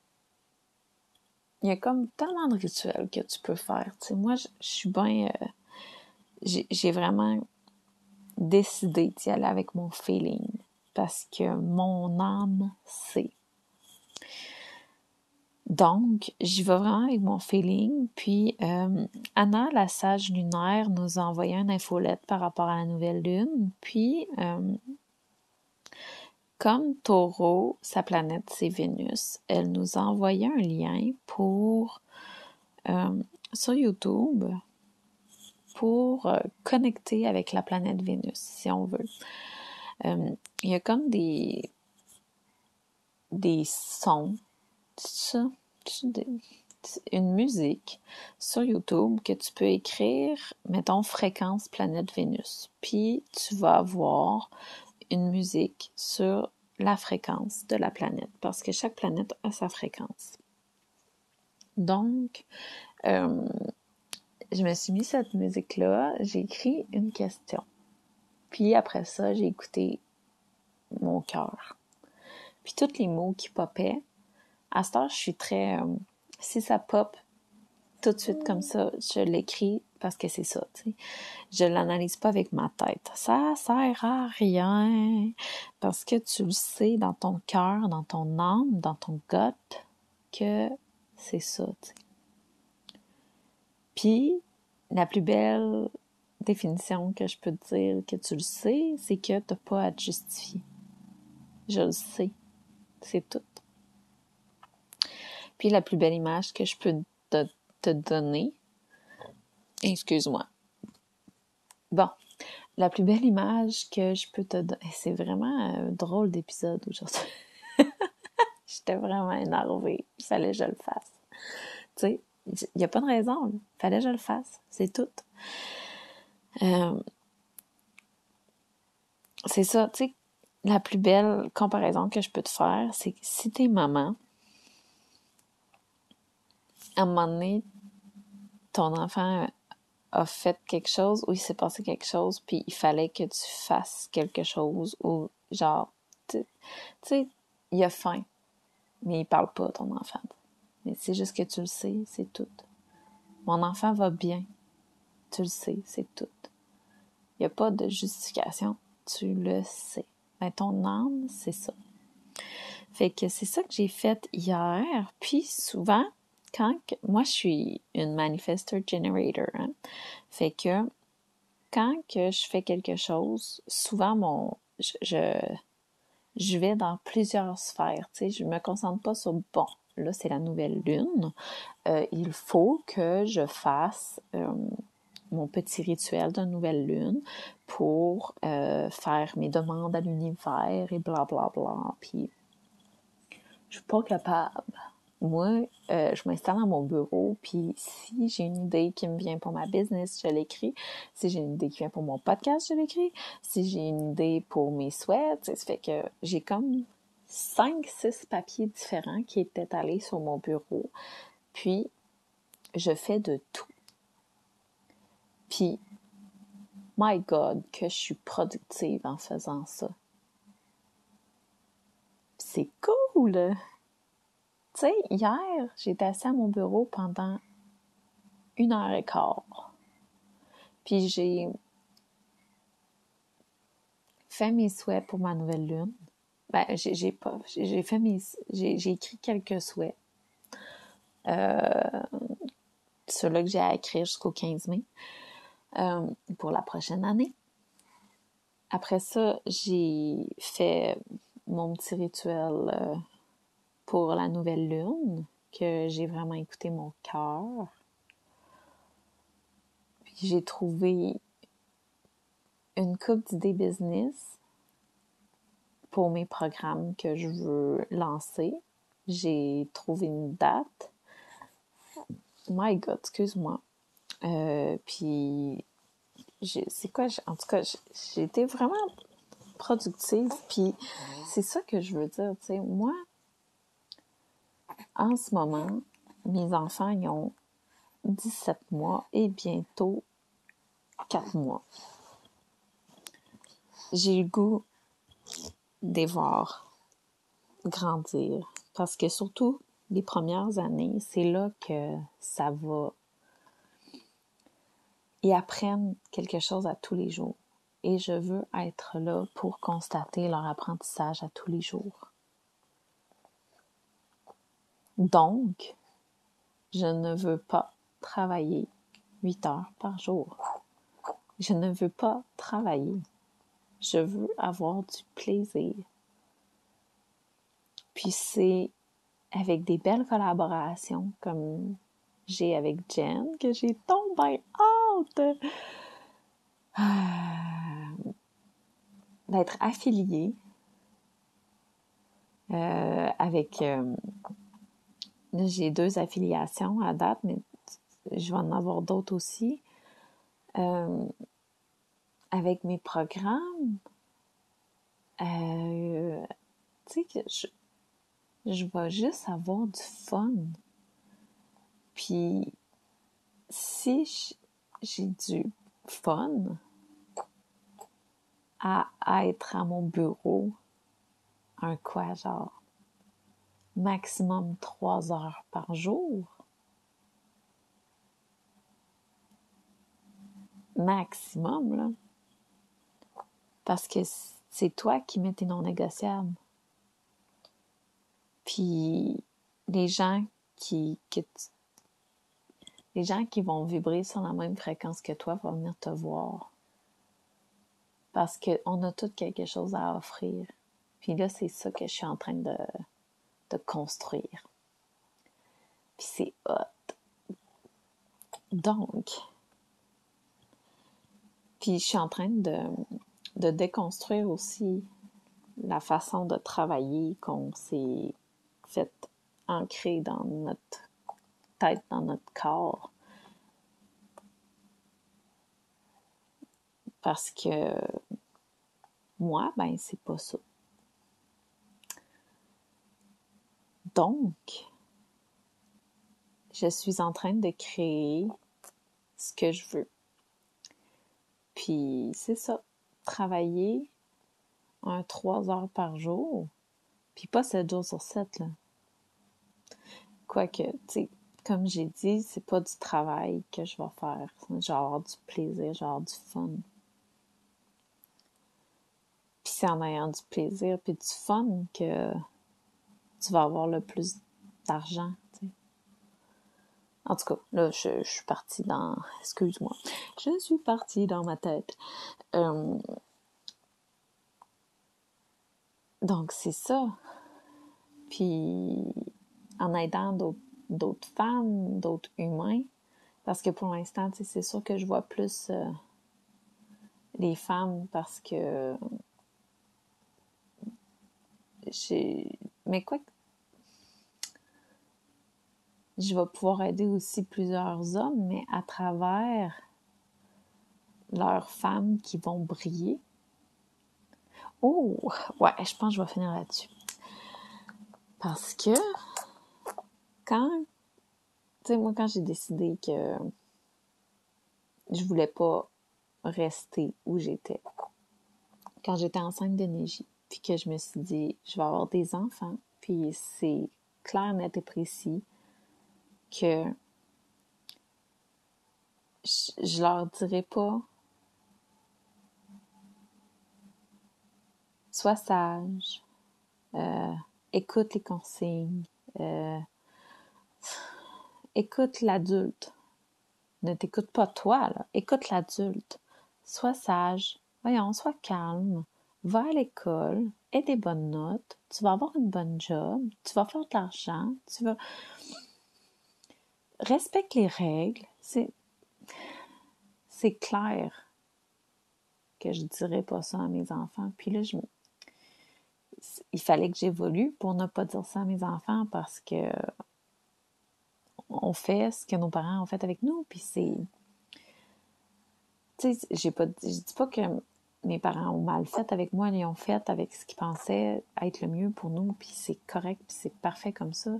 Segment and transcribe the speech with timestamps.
[1.61, 3.93] il y a comme tellement de rituels que tu peux faire.
[4.01, 5.29] Tu sais, moi, je, suis bien...
[5.41, 5.47] Euh,
[6.43, 7.39] j'ai vraiment
[8.37, 10.47] décidé d'y aller avec mon feeling
[10.95, 13.31] parce que mon âme sait.
[15.71, 18.09] Donc, j'y vais vraiment avec mon feeling.
[18.15, 22.85] Puis, euh, Anna, la sage lunaire, nous a envoyé un infolette par rapport à la
[22.85, 23.71] nouvelle lune.
[23.79, 24.75] Puis, euh,
[26.57, 32.01] comme Taureau, sa planète, c'est Vénus, elle nous a envoyé un lien pour
[32.89, 33.23] euh,
[33.53, 34.43] sur YouTube
[35.75, 36.29] pour
[36.63, 39.05] connecter avec la planète Vénus, si on veut.
[40.03, 41.71] Il y a comme des
[43.31, 44.35] des sons,
[44.97, 45.49] ça,
[47.11, 47.99] une musique
[48.39, 50.37] sur YouTube que tu peux écrire,
[50.67, 52.71] mettons fréquence planète Vénus.
[52.81, 54.49] Puis tu vas avoir
[55.11, 60.37] une musique sur la fréquence de la planète, parce que chaque planète a sa fréquence.
[61.77, 62.45] Donc,
[63.05, 63.47] euh,
[64.51, 67.63] je me suis mis cette musique-là, j'ai écrit une question.
[68.49, 69.99] Puis après ça, j'ai écouté
[70.99, 71.77] mon cœur.
[72.63, 74.01] Puis tous les mots qui popaient,
[74.71, 75.79] à ce temps, je suis très...
[75.79, 75.85] Euh,
[76.39, 77.15] si ça pop
[78.01, 80.95] tout de suite comme ça, je l'écris parce que c'est ça, tu sais.
[81.51, 83.11] Je l'analyse pas avec ma tête.
[83.13, 85.31] Ça sert à rien
[85.79, 89.77] parce que tu le sais dans ton cœur, dans ton âme, dans ton gut
[90.31, 90.69] que
[91.15, 91.95] c'est ça, tu sais.
[93.95, 94.41] Puis,
[94.89, 95.89] la plus belle
[96.39, 99.91] définition que je peux te dire que tu le sais, c'est que t'as pas à
[99.91, 100.61] te justifier.
[101.69, 102.31] Je le sais.
[103.01, 103.41] C'est tout.
[105.61, 107.45] Puis la plus belle image que je peux te,
[107.83, 108.51] te donner,
[109.83, 110.47] excuse-moi.
[111.91, 112.09] Bon,
[112.77, 117.21] la plus belle image que je peux te donner, c'est vraiment un drôle d'épisode aujourd'hui.
[118.65, 120.03] J'étais vraiment énervée.
[120.17, 121.11] Il fallait que je le fasse.
[121.95, 123.51] Tu sais, il n'y a pas de raison.
[123.53, 124.61] Il fallait que je le fasse.
[124.71, 125.09] C'est tout.
[126.63, 126.99] Euh,
[129.45, 130.13] c'est ça, tu sais,
[130.63, 134.15] la plus belle comparaison que je peux te faire, c'est que si t'es maman,
[136.95, 137.63] à un moment donné,
[138.73, 139.47] ton enfant
[140.11, 143.39] a fait quelque chose ou il s'est passé quelque chose, puis il fallait que tu
[143.65, 145.91] fasses quelque chose ou genre,
[146.27, 146.45] tu
[147.01, 147.27] sais,
[147.71, 148.23] il a faim,
[149.03, 150.21] mais il parle pas, ton enfant.
[150.85, 152.47] Mais c'est juste que tu le sais, c'est tout.
[153.45, 154.43] Mon enfant va bien,
[155.31, 156.27] tu le sais, c'est tout.
[157.39, 160.05] Il n'y a pas de justification, tu le sais.
[160.39, 161.73] Mais ton âme, c'est ça.
[162.93, 166.05] Fait que c'est ça que j'ai fait hier, puis souvent,
[166.53, 166.75] quand
[167.07, 169.71] moi je suis une manifestor generator, hein,
[170.29, 170.89] fait que
[171.71, 175.37] quand que je fais quelque chose, souvent mon je,
[176.35, 179.67] je, vais dans plusieurs sphères, tu sais, je me concentre pas sur bon,
[179.97, 181.31] là c'est la nouvelle lune,
[181.87, 184.47] euh, il faut que je fasse euh,
[185.31, 187.21] mon petit rituel de nouvelle lune
[187.67, 191.95] pour euh, faire mes demandes à l'univers et bla bla bla.
[192.01, 192.29] Puis
[193.69, 194.63] je suis pas capable
[195.21, 195.61] moi,
[195.91, 199.51] euh, je m'installe dans mon bureau, puis si j'ai une idée qui me vient pour
[199.51, 200.73] ma business, je l'écris.
[201.13, 203.13] Si j'ai une idée qui vient pour mon podcast, je l'écris.
[203.43, 206.85] Si j'ai une idée pour mes souhaits, ça fait que j'ai comme
[207.27, 210.89] cinq, six papiers différents qui étaient allés sur mon bureau.
[211.53, 211.91] Puis,
[212.75, 213.65] je fais de tout.
[215.49, 215.77] Puis,
[216.97, 219.89] my God, que je suis productive en faisant ça.
[222.39, 223.55] C'est cool!
[224.81, 225.37] Sais, hier,
[225.77, 227.37] j'étais assis à mon bureau pendant
[228.57, 229.75] une heure et quart.
[230.83, 231.47] Puis j'ai
[234.27, 235.93] fait mes souhaits pour ma nouvelle lune.
[236.49, 238.17] Ben, j'ai pas, j'ai fait mes,
[238.51, 239.95] j'ai écrit quelques souhaits.
[241.27, 242.01] Euh,
[243.07, 244.81] ceux-là que j'ai à écrire jusqu'au 15 mai
[245.77, 246.07] euh,
[246.39, 247.35] pour la prochaine année.
[248.71, 250.97] Après ça, j'ai fait
[251.45, 252.95] mon petit rituel euh,
[253.91, 257.67] pour la nouvelle lune, que j'ai vraiment écouté mon cœur.
[260.05, 261.19] Puis j'ai trouvé
[262.77, 264.39] une coupe d'idées business
[265.89, 268.53] pour mes programmes que je veux lancer.
[269.09, 270.89] J'ai trouvé une date.
[272.47, 273.59] My God, excuse-moi.
[274.23, 275.65] Euh, puis,
[276.41, 277.07] c'est quoi?
[277.27, 277.61] En tout cas,
[278.15, 278.73] j'ai été vraiment
[279.57, 280.31] productive.
[280.47, 280.73] Puis,
[281.27, 282.35] c'est ça que je veux dire.
[282.39, 282.93] Tu sais, moi,
[284.95, 285.81] en ce moment,
[286.25, 287.33] mes enfants ils ont
[288.03, 290.03] 17 mois et bientôt
[291.09, 291.63] 4 mois.
[293.93, 294.63] J'ai le goût
[295.81, 296.77] de les voir
[297.65, 299.59] grandir parce que surtout
[299.89, 302.93] les premières années, c'est là que ça va.
[305.23, 307.35] Ils apprennent quelque chose à tous les jours
[307.83, 312.10] et je veux être là pour constater leur apprentissage à tous les jours.
[315.01, 315.75] Donc,
[316.75, 318.67] je ne veux pas travailler
[319.23, 320.37] 8 heures par jour.
[321.39, 323.01] Je ne veux pas travailler.
[323.79, 325.73] Je veux avoir du plaisir.
[327.95, 328.69] Puis c'est
[329.31, 331.75] avec des belles collaborations comme
[332.27, 335.19] j'ai avec Jen que j'ai tombé hâte
[336.79, 338.11] euh,
[339.29, 340.35] d'être affiliée
[342.51, 343.95] euh, avec euh,
[345.33, 347.37] j'ai deux affiliations à date, mais
[348.11, 349.61] je vais en avoir d'autres aussi.
[350.57, 351.05] Euh,
[352.31, 353.77] avec mes programmes,
[355.21, 356.25] euh,
[356.87, 357.47] tu sais que je,
[358.51, 360.31] je vais juste avoir du fun.
[361.93, 362.53] Puis,
[363.49, 364.37] si
[364.81, 365.45] j'ai du
[365.87, 366.57] fun
[368.59, 368.89] à
[369.25, 370.51] être à mon bureau,
[371.61, 372.60] un quoi genre?
[373.75, 376.25] Maximum trois heures par jour.
[380.75, 381.89] Maximum, là.
[383.65, 383.99] Parce que
[384.49, 386.33] c'est toi qui mets tes non négociables.
[388.45, 389.23] Puis
[389.67, 390.25] les gens
[390.55, 390.99] qui,
[392.95, 396.51] les gens qui vont vibrer sur la même fréquence que toi vont venir te voir.
[398.11, 400.45] Parce qu'on a tout quelque chose à offrir.
[400.99, 402.57] Puis là, c'est ça que je suis en train de,
[403.51, 404.47] de construire.
[405.97, 406.95] Puis c'est hot.
[408.51, 409.09] Donc,
[411.61, 412.57] Puis je suis en train de,
[413.35, 414.83] de déconstruire aussi
[415.63, 418.15] la façon de travailler qu'on s'est
[418.67, 418.91] fait
[419.47, 420.89] ancrer dans notre
[421.59, 422.91] tête, dans notre corps.
[427.01, 427.75] Parce que
[429.19, 430.37] moi, ben, c'est pas ça.
[433.95, 434.35] Donc,
[436.53, 438.27] je suis en train de créer
[439.17, 439.89] ce que je veux.
[441.55, 442.61] Puis, c'est ça.
[443.05, 443.89] Travailler
[444.83, 446.47] un trois heures par jour,
[447.15, 448.47] puis pas sept jours sur sept, là.
[450.27, 451.09] Quoique, tu sais,
[451.43, 454.33] comme j'ai dit, c'est pas du travail que je vais faire.
[454.61, 456.51] Genre du plaisir, genre du fun.
[459.43, 462.13] Puis c'est en ayant du plaisir puis du fun que
[463.21, 464.17] tu vas avoir le plus
[464.67, 465.13] d'argent.
[467.05, 468.95] En tout cas, là, je, suis partie dans...
[469.21, 469.75] Excuse-moi.
[470.23, 471.75] Je suis partie dans ma tête.
[472.35, 472.77] Euh,
[476.01, 476.87] donc, c'est ça.
[478.09, 478.85] Puis,
[479.59, 480.13] en aidant
[480.69, 482.61] d'autres femmes, d'autres humains,
[483.23, 485.65] parce que pour l'instant, c'est sûr que je vois plus euh,
[487.17, 488.75] les femmes parce que.
[492.65, 492.99] Mais quoi
[495.97, 499.53] je vais pouvoir aider aussi plusieurs hommes, mais à travers
[501.11, 502.99] leurs femmes qui vont briller.
[504.61, 504.97] Oh,
[505.39, 506.69] ouais, je pense que je vais finir là-dessus.
[508.19, 508.75] Parce que
[510.25, 510.63] quand,
[511.63, 513.15] tu sais, moi, quand j'ai décidé que
[514.91, 515.69] je voulais pas
[516.23, 517.61] rester où j'étais,
[518.85, 519.65] quand j'étais enceinte de
[520.29, 523.69] puis que je me suis dit, je vais avoir des enfants, puis c'est
[524.03, 525.23] clair, net et précis
[526.31, 526.63] que
[529.23, 530.81] je, leur dirais pas.
[534.91, 536.01] Sois sage,
[536.73, 537.13] euh,
[537.53, 538.83] écoute les consignes,
[539.19, 539.59] euh,
[541.55, 542.73] écoute l'adulte.
[543.63, 544.85] Ne t'écoute pas toi, là.
[544.93, 545.99] écoute l'adulte.
[546.43, 548.83] Sois sage, voyons, sois calme,
[549.23, 553.45] va à l'école, aie des bonnes notes, tu vas avoir une bonne job, tu vas
[553.45, 554.75] faire de l'argent, tu vas
[556.81, 558.05] respecte les règles.
[558.19, 558.53] C'est,
[560.39, 561.11] clair
[562.39, 564.11] que je dirais pas ça à mes enfants.
[564.17, 564.41] Puis là,
[566.31, 569.51] il fallait que j'évolue pour ne pas dire ça à mes enfants parce que
[571.29, 573.25] on fait ce que nos parents ont fait avec nous.
[573.29, 573.77] Puis c'est,
[575.77, 577.21] tu sais, j'ai pas, je dis pas que
[577.83, 581.41] mes parents ont mal fait avec moi, ils ont fait avec ce qu'ils pensaient être
[581.41, 584.11] le mieux pour nous, puis c'est correct, puis c'est parfait comme ça.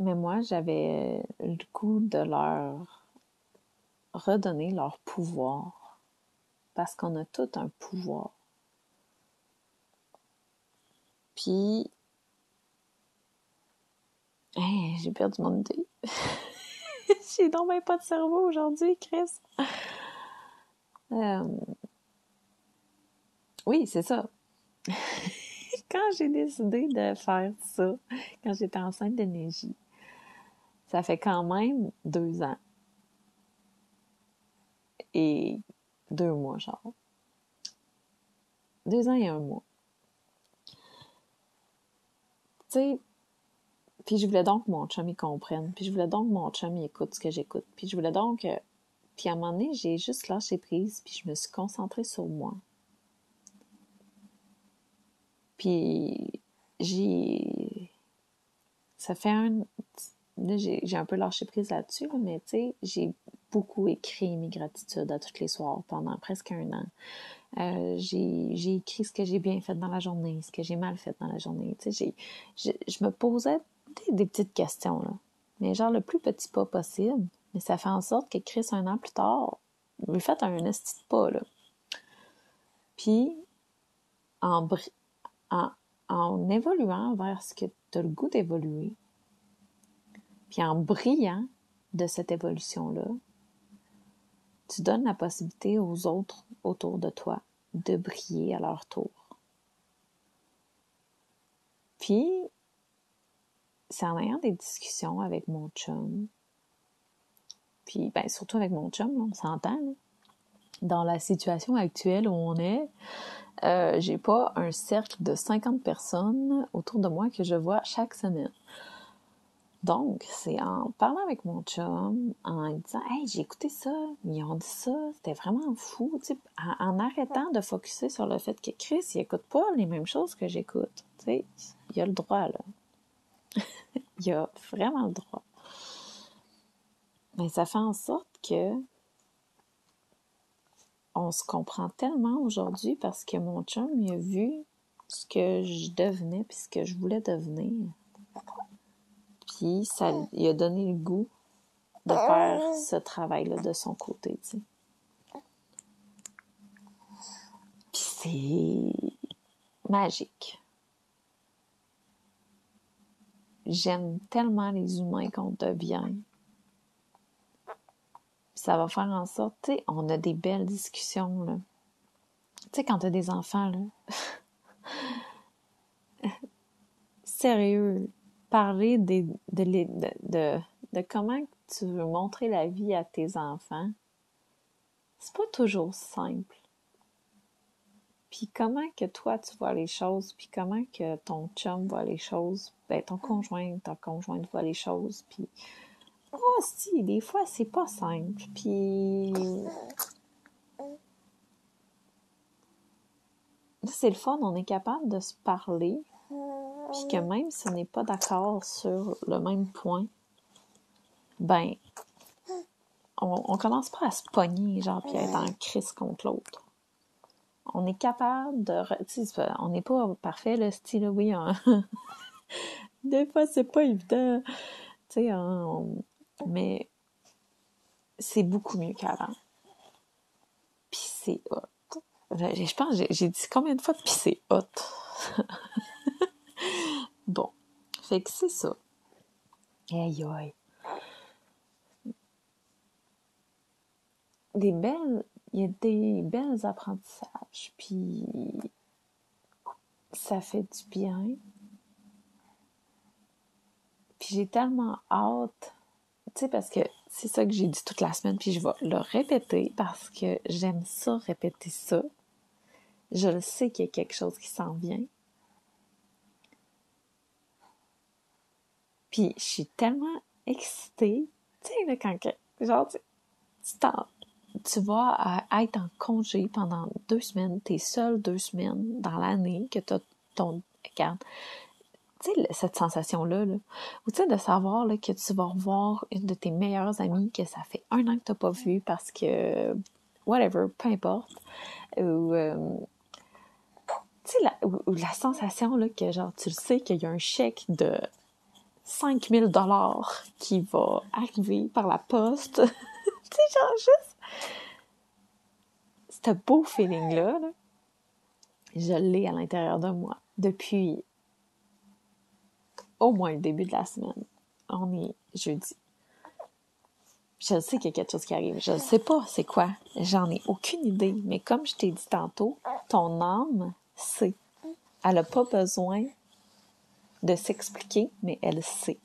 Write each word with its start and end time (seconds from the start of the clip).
Mais 0.00 0.14
moi, 0.14 0.40
j'avais 0.40 1.22
le 1.40 1.56
goût 1.72 2.00
de 2.00 2.18
leur 2.18 3.06
redonner 4.14 4.70
leur 4.70 4.98
pouvoir. 5.00 6.00
Parce 6.74 6.94
qu'on 6.94 7.16
a 7.16 7.24
tout 7.26 7.50
un 7.56 7.68
pouvoir. 7.78 8.30
Puis, 11.34 11.90
j'ai 15.02 15.12
perdu 15.12 15.42
mon 15.42 15.60
idée. 15.60 15.86
j'ai 17.36 17.48
donc 17.48 17.68
même 17.68 17.82
pas 17.82 17.98
de 17.98 18.02
cerveau 18.02 18.48
aujourd'hui, 18.48 18.96
Chris. 18.98 19.40
Euh, 21.12 21.46
oui, 23.66 23.86
c'est 23.86 24.02
ça. 24.02 24.28
quand 25.90 26.10
j'ai 26.16 26.28
décidé 26.28 26.88
de 26.88 27.14
faire 27.14 27.52
ça, 27.60 27.94
quand 28.42 28.54
j'étais 28.54 28.78
enceinte 28.78 29.14
d'énergie, 29.14 29.74
ça 30.92 31.02
fait 31.02 31.16
quand 31.16 31.42
même 31.42 31.90
deux 32.04 32.42
ans. 32.42 32.58
Et 35.14 35.58
deux 36.10 36.32
mois, 36.34 36.58
genre. 36.58 36.92
Deux 38.84 39.08
ans 39.08 39.14
et 39.14 39.26
un 39.26 39.38
mois. 39.38 39.62
Tu 40.66 40.74
sais, 42.68 43.00
puis 44.04 44.18
je 44.18 44.26
voulais 44.26 44.44
donc 44.44 44.66
que 44.66 44.70
mon 44.70 44.86
chum 44.86 45.08
y 45.08 45.16
comprenne. 45.16 45.72
Puis 45.74 45.86
je 45.86 45.90
voulais 45.90 46.08
donc 46.08 46.28
que 46.28 46.32
mon 46.34 46.50
chum 46.50 46.76
y 46.76 46.84
écoute 46.84 47.14
ce 47.14 47.20
que 47.20 47.30
j'écoute. 47.30 47.64
Puis 47.74 47.88
je 47.88 47.96
voulais 47.96 48.12
donc. 48.12 48.46
Puis 49.16 49.28
à 49.30 49.32
un 49.32 49.36
moment 49.36 49.52
donné, 49.52 49.72
j'ai 49.72 49.96
juste 49.96 50.28
lâché 50.28 50.58
prise, 50.58 51.00
puis 51.02 51.22
je 51.22 51.28
me 51.28 51.34
suis 51.34 51.50
concentrée 51.50 52.04
sur 52.04 52.26
moi. 52.26 52.54
Puis 55.56 56.42
j'ai... 56.80 57.90
Ça 58.98 59.14
fait 59.14 59.30
un 59.30 59.64
j'ai 60.38 60.96
un 60.96 61.04
peu 61.04 61.16
lâché 61.16 61.44
prise 61.44 61.70
là-dessus, 61.70 62.08
mais 62.18 62.40
tu 62.40 62.50
sais, 62.50 62.74
j'ai 62.82 63.12
beaucoup 63.50 63.88
écrit 63.88 64.36
mes 64.36 64.48
gratitudes 64.48 65.10
à 65.12 65.18
tous 65.18 65.38
les 65.40 65.48
soirs 65.48 65.82
pendant 65.88 66.16
presque 66.16 66.52
un 66.52 66.72
an. 66.72 66.86
Euh, 67.58 67.96
j'ai 67.98 68.76
écrit 68.76 69.04
ce 69.04 69.12
que 69.12 69.24
j'ai 69.24 69.38
bien 69.38 69.60
fait 69.60 69.74
dans 69.74 69.88
la 69.88 70.00
journée, 70.00 70.40
ce 70.42 70.50
que 70.50 70.62
j'ai 70.62 70.76
mal 70.76 70.96
fait 70.96 71.14
dans 71.20 71.26
la 71.26 71.38
journée. 71.38 71.76
Tu 71.78 71.92
sais, 71.92 72.14
je 72.56 73.04
me 73.04 73.10
posais 73.10 73.58
des, 74.10 74.24
petites 74.24 74.54
questions, 74.54 75.00
là. 75.00 75.12
Mais 75.60 75.74
genre 75.74 75.90
le 75.90 76.00
plus 76.00 76.18
petit 76.18 76.48
pas 76.48 76.64
possible. 76.64 77.26
Mais 77.52 77.60
ça 77.60 77.76
fait 77.76 77.90
en 77.90 78.00
sorte 78.00 78.30
qu'écrire 78.30 78.64
un 78.72 78.86
an 78.86 78.96
plus 78.96 79.12
tard, 79.12 79.58
j'ai 80.08 80.20
fait 80.20 80.42
un 80.42 80.64
esti 80.64 81.04
pas, 81.08 81.30
là. 81.30 81.42
Puis, 82.96 83.36
en, 84.40 84.66
en, 85.50 85.70
en 86.08 86.48
évoluant 86.48 87.14
vers 87.14 87.42
ce 87.42 87.54
que 87.54 87.66
tu 87.90 87.98
as 87.98 88.02
le 88.02 88.08
goût 88.08 88.30
d'évoluer, 88.30 88.94
puis 90.52 90.62
en 90.62 90.74
brillant 90.74 91.46
de 91.94 92.06
cette 92.06 92.30
évolution-là, 92.30 93.06
tu 94.68 94.82
donnes 94.82 95.04
la 95.04 95.14
possibilité 95.14 95.78
aux 95.78 96.06
autres 96.06 96.44
autour 96.62 96.98
de 96.98 97.08
toi 97.08 97.40
de 97.72 97.96
briller 97.96 98.54
à 98.54 98.58
leur 98.58 98.84
tour. 98.84 99.10
Puis, 101.98 102.28
c'est 103.88 104.04
en 104.04 104.18
ayant 104.18 104.38
des 104.40 104.52
discussions 104.52 105.22
avec 105.22 105.48
mon 105.48 105.70
chum, 105.70 106.28
puis 107.86 108.10
ben, 108.10 108.28
surtout 108.28 108.58
avec 108.58 108.72
mon 108.72 108.90
chum, 108.90 109.10
on 109.30 109.32
s'entend, 109.32 109.80
dans 110.82 111.02
la 111.02 111.18
situation 111.18 111.76
actuelle 111.76 112.28
où 112.28 112.34
on 112.34 112.56
est, 112.56 112.90
euh, 113.64 113.98
j'ai 114.00 114.18
pas 114.18 114.52
un 114.56 114.70
cercle 114.70 115.22
de 115.22 115.34
50 115.34 115.82
personnes 115.82 116.66
autour 116.74 117.00
de 117.00 117.08
moi 117.08 117.30
que 117.30 117.42
je 117.42 117.54
vois 117.54 117.82
chaque 117.84 118.12
semaine. 118.12 118.52
Donc, 119.82 120.24
c'est 120.28 120.60
en 120.60 120.92
parlant 120.98 121.24
avec 121.24 121.44
mon 121.44 121.62
chum, 121.62 122.34
en 122.44 122.70
disant 122.70 123.02
Hey, 123.10 123.26
j'ai 123.26 123.40
écouté 123.40 123.68
ça, 123.68 123.92
ils 124.24 124.44
ont 124.44 124.54
dit 124.54 124.66
ça, 124.66 124.94
c'était 125.14 125.34
vraiment 125.34 125.74
fou. 125.74 126.20
En, 126.78 127.00
arrêtant 127.00 127.50
de 127.50 127.60
focuser 127.60 128.08
sur 128.08 128.26
le 128.26 128.38
fait 128.38 128.60
que 128.60 128.70
Chris, 128.70 129.04
il 129.14 129.22
écoute 129.22 129.42
pas 129.50 129.64
les 129.76 129.86
mêmes 129.86 130.06
choses 130.06 130.36
que 130.36 130.46
j'écoute. 130.46 131.04
Il 131.26 132.00
a 132.00 132.06
le 132.06 132.12
droit, 132.12 132.48
là. 132.48 132.60
il 134.20 134.32
a 134.32 134.48
vraiment 134.70 135.06
le 135.06 135.12
droit. 135.12 135.42
Mais 137.38 137.48
ça 137.48 137.66
fait 137.66 137.78
en 137.78 137.92
sorte 137.92 138.28
que 138.48 138.72
on 141.14 141.30
se 141.32 141.44
comprend 141.44 141.88
tellement 141.90 142.40
aujourd'hui 142.40 142.96
parce 142.96 143.24
que 143.24 143.36
mon 143.36 143.64
chum, 143.64 143.88
a 144.10 144.16
vu 144.16 144.64
ce 145.08 145.26
que 145.26 145.62
je 145.64 145.90
devenais 145.90 146.44
puis 146.44 146.56
ce 146.56 146.68
que 146.68 146.84
je 146.84 146.96
voulais 146.96 147.20
devenir. 147.20 147.90
Puis 149.62 149.84
ça 149.84 150.10
il 150.32 150.48
a 150.48 150.54
donné 150.54 150.90
le 150.90 150.98
goût 150.98 151.28
de 152.04 152.14
faire 152.14 152.60
ce 152.74 152.96
travail-là 152.96 153.62
de 153.62 153.72
son 153.72 153.94
côté, 153.94 154.36
tu 154.42 154.58
sais. 154.58 154.60
Puis 157.92 158.02
c'est 158.02 158.92
magique. 159.88 160.60
J'aime 163.64 164.18
tellement 164.30 164.72
les 164.72 164.98
humains 164.98 165.30
qu'on 165.30 165.54
devient. 165.56 166.12
ça 168.56 168.76
va 168.76 168.88
faire 168.88 169.04
en 169.04 169.26
sorte, 169.26 169.54
tu 169.62 169.74
sais, 169.74 169.84
on 169.86 170.08
a 170.08 170.18
des 170.18 170.34
belles 170.34 170.66
discussions, 170.66 171.44
là. 171.44 171.56
Tu 172.62 172.68
sais, 172.72 172.84
quand 172.84 172.98
t'as 172.98 173.10
des 173.10 173.30
enfants, 173.30 173.70
là. 173.70 173.78
Sérieux, 177.22 178.10
parler 178.52 178.98
de, 178.98 179.24
de, 179.50 180.60
de, 180.92 181.00
comment 181.08 181.40
tu 181.68 181.86
veux 181.86 182.04
montrer 182.04 182.50
la 182.50 182.66
vie 182.66 182.94
à 182.94 183.02
tes 183.02 183.38
enfants, 183.38 183.90
c'est 185.18 185.34
pas 185.34 185.46
toujours 185.54 185.94
simple. 185.94 186.54
Puis 188.28 188.50
comment 188.54 188.90
que 188.94 189.06
toi 189.06 189.38
tu 189.38 189.56
vois 189.56 189.72
les 189.72 189.86
choses, 189.86 190.34
puis 190.34 190.50
comment 190.52 190.84
que 190.92 191.16
ton 191.16 191.48
chum 191.56 191.88
voit 191.88 192.04
les 192.04 192.18
choses, 192.18 192.74
ben 192.90 193.02
ton 193.02 193.16
conjoint, 193.16 193.78
ta 193.78 193.96
conjointe 193.96 194.46
voit 194.52 194.62
les 194.62 194.74
choses, 194.74 195.24
puis 195.30 195.48
oh 196.32 196.58
si, 196.60 197.02
des 197.04 197.20
fois 197.22 197.46
c'est 197.46 197.64
pas 197.64 197.86
simple, 197.86 198.42
puis 198.54 199.32
c'est 203.84 204.10
le 204.10 204.14
fun, 204.14 204.38
on 204.42 204.54
est 204.56 204.64
capable 204.64 205.08
de 205.08 205.20
se 205.20 205.34
parler, 205.42 206.02
puis 206.92 207.08
que 207.10 207.16
même 207.16 207.50
si 207.50 207.68
on 207.68 207.72
n'est 207.72 207.84
pas 207.84 208.02
d'accord 208.02 208.64
sur 208.64 209.16
le 209.26 209.38
même 209.38 209.66
point, 209.68 210.06
ben, 211.40 211.74
on, 213.20 213.56
commence 213.56 213.90
pas 213.90 214.06
à 214.06 214.10
se 214.10 214.22
pogner, 214.32 214.82
genre, 214.82 215.02
puis 215.02 215.16
à 215.16 215.22
être 215.22 215.34
en 215.34 215.52
crise 215.54 215.92
contre 215.92 216.26
l'autre. 216.26 216.64
On 217.74 217.86
est 217.86 217.98
capable 217.98 218.64
de... 218.64 218.82
On 219.60 219.68
n'est 219.68 219.82
pas 219.82 220.14
parfait, 220.20 220.56
le 220.56 220.70
style, 220.70 221.08
oui. 221.08 221.32
Des 223.04 223.26
fois, 223.26 223.46
c'est 223.46 223.64
pas 223.64 223.84
évident. 223.84 224.42
Tu 225.08 225.28
sais, 225.28 225.30
mais 226.46 226.88
c'est 228.18 228.42
beaucoup 228.42 228.78
mieux 228.78 228.94
qu'avant. 228.94 229.32
Puis 230.90 231.00
c'est 231.00 231.40
hot. 231.50 232.00
Je 232.30 232.74
pense, 232.74 232.96
j'ai 233.10 233.28
dit 233.28 233.42
combien 233.50 233.74
de 233.74 233.82
fois 233.82 233.94
puis 233.94 234.08
c'est 234.08 234.40
hot? 234.50 234.60
Bon. 237.32 237.50
Fait 238.02 238.20
que 238.20 238.30
c'est 238.30 238.50
ça. 238.50 238.76
Aïe 239.90 240.22
aïe. 240.22 240.54
Des 244.54 244.72
belles, 244.72 245.24
il 245.54 245.60
y 245.60 245.64
a 245.64 245.68
des 245.80 246.20
belles 246.20 246.66
apprentissages, 246.66 247.72
puis 247.78 248.26
ça 250.12 250.42
fait 250.42 250.62
du 250.62 250.88
bien. 250.90 251.36
Puis 254.18 254.34
j'ai 254.34 254.46
tellement 254.46 254.98
hâte, 255.10 255.74
tu 256.34 256.40
sais, 256.40 256.48
parce 256.48 256.68
que 256.68 256.80
c'est 257.08 257.28
ça 257.28 257.46
que 257.46 257.52
j'ai 257.52 257.66
dit 257.66 257.82
toute 257.82 258.02
la 258.02 258.12
semaine, 258.12 258.36
puis 258.36 258.52
je 258.52 258.60
vais 258.60 258.74
le 258.82 258.98
répéter 258.98 259.72
parce 259.74 260.10
que 260.10 260.38
j'aime 260.50 260.84
ça, 260.84 261.16
répéter 261.16 261.70
ça. 261.70 262.02
Je 263.10 263.28
le 263.28 263.40
sais 263.40 263.70
qu'il 263.70 263.86
y 263.86 263.88
a 263.88 263.90
quelque 263.90 264.14
chose 264.14 264.38
qui 264.38 264.48
s'en 264.48 264.74
vient. 264.74 265.02
Puis 269.12 269.34
je 269.36 269.44
suis 269.44 269.66
tellement 269.66 270.22
excitée. 270.46 271.28
Tu 271.62 271.70
sais, 271.86 271.96
quand 271.98 272.18
genre, 272.60 272.88
tu, 272.88 272.98
tu 274.64 274.80
vas 274.80 275.44
être 275.52 275.76
en 275.76 275.88
congé 275.98 276.48
pendant 276.48 276.88
deux 277.08 277.20
semaines, 277.20 277.60
t'es 277.60 277.78
seule 277.78 278.20
deux 278.20 278.38
semaines 278.38 279.00
dans 279.00 279.18
l'année 279.18 279.68
que 279.70 279.78
t'as 279.78 280.00
ton. 280.34 280.62
Regarde, 280.90 281.18
tu 282.22 282.32
sais, 282.32 282.46
cette 282.50 282.76
sensation-là, 282.76 283.44
là, 283.44 283.54
ou 284.06 284.10
tu 284.10 284.16
sais, 284.16 284.26
de 284.26 284.36
savoir 284.36 284.86
là, 284.86 284.96
que 284.96 285.12
tu 285.12 285.32
vas 285.32 285.44
revoir 285.44 286.06
une 286.10 286.26
de 286.26 286.34
tes 286.34 286.50
meilleures 286.50 287.00
amies 287.00 287.30
que 287.30 287.44
ça 287.44 287.60
fait 287.68 287.84
un 287.90 288.06
an 288.08 288.16
que 288.16 288.24
t'as 288.24 288.34
pas 288.34 288.50
vu 288.50 288.80
parce 288.80 289.12
que, 289.12 289.74
whatever, 290.26 290.66
peu 290.76 290.88
importe, 290.88 291.34
ou, 291.96 292.34
euh, 292.34 292.56
tu 294.24 294.32
sais, 294.32 294.38
la, 294.42 294.54
ou, 294.66 294.94
la 294.94 295.12
sensation 295.12 295.76
là, 295.76 295.88
que 295.88 296.10
genre, 296.10 296.32
tu 296.36 296.48
le 296.48 296.54
sais 296.54 296.80
qu'il 296.80 297.00
y 297.00 297.06
a 297.06 297.10
un 297.10 297.18
chèque 297.18 297.64
de 297.68 297.96
5000 298.84 299.48
dollars 299.48 300.24
qui 300.38 300.60
va 300.60 301.02
arriver 301.12 301.68
par 301.72 301.86
la 301.86 301.98
poste. 301.98 302.62
tu 302.64 303.36
sais, 303.36 303.58
genre 303.58 303.72
juste... 303.76 304.16
Ce 306.24 306.30
beau 306.30 306.62
feeling-là, 306.62 307.40
je 308.76 308.94
l'ai 308.94 309.26
à 309.26 309.32
l'intérieur 309.32 309.78
de 309.80 309.90
moi 309.90 310.18
depuis 310.38 311.02
au 313.00 313.12
moins 313.12 313.32
le 313.32 313.38
début 313.38 313.64
de 313.64 313.72
la 313.72 313.84
semaine. 313.84 314.24
On 314.68 314.92
est 314.92 315.14
jeudi. 315.34 315.74
Je 317.40 317.58
sais 317.58 317.78
qu'il 317.78 317.86
y 317.86 317.88
a 317.88 317.92
quelque 317.92 318.12
chose 318.12 318.24
qui 318.24 318.34
arrive. 318.34 318.60
Je 318.60 318.72
ne 318.72 318.78
sais 318.78 319.00
pas 319.00 319.24
c'est 319.26 319.44
quoi. 319.44 319.70
J'en 319.96 320.30
ai 320.30 320.40
aucune 320.46 320.86
idée. 320.86 321.12
Mais 321.24 321.40
comme 321.40 321.66
je 321.66 321.74
t'ai 321.74 321.90
dit 321.90 322.06
tantôt, 322.08 322.58
ton 322.88 323.20
âme 323.20 323.72
sait. 323.96 324.34
Elle 325.02 325.16
n'a 325.16 325.24
pas 325.24 325.42
besoin 325.42 326.04
de 327.22 327.36
s'expliquer, 327.36 328.10
mais 328.22 328.38
elle 328.42 328.62
sait. 328.62 328.98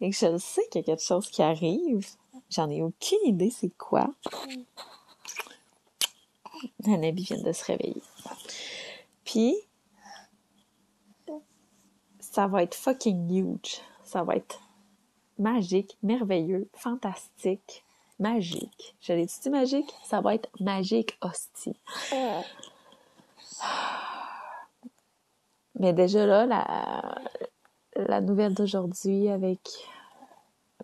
Et 0.00 0.12
je 0.12 0.36
sais 0.38 0.62
qu'il 0.70 0.82
y 0.82 0.84
a 0.84 0.86
quelque 0.86 1.02
chose 1.02 1.28
qui 1.28 1.42
arrive. 1.42 2.06
J'en 2.50 2.70
ai 2.70 2.82
aucune 2.82 3.18
idée 3.24 3.50
c'est 3.50 3.76
quoi. 3.76 4.08
Nanabi 6.86 7.24
vient 7.24 7.42
de 7.42 7.52
se 7.52 7.64
réveiller. 7.64 8.02
Puis, 9.24 9.56
ça 12.20 12.46
va 12.46 12.62
être 12.62 12.74
fucking 12.74 13.30
huge. 13.30 13.80
Ça 14.04 14.22
va 14.22 14.36
être 14.36 14.60
magique, 15.38 15.98
merveilleux, 16.02 16.68
fantastique, 16.74 17.84
magique. 18.18 18.94
Je 19.00 19.12
l'ai 19.12 19.26
dit 19.26 19.50
magique? 19.50 19.92
Ça 20.04 20.20
va 20.20 20.34
être 20.34 20.48
magique 20.60 21.18
hostie. 21.22 21.76
Mais 25.78 25.92
déjà 25.92 26.26
là, 26.26 26.46
la, 26.46 27.20
la 27.96 28.20
nouvelle 28.20 28.54
d'aujourd'hui 28.54 29.28
avec 29.28 29.60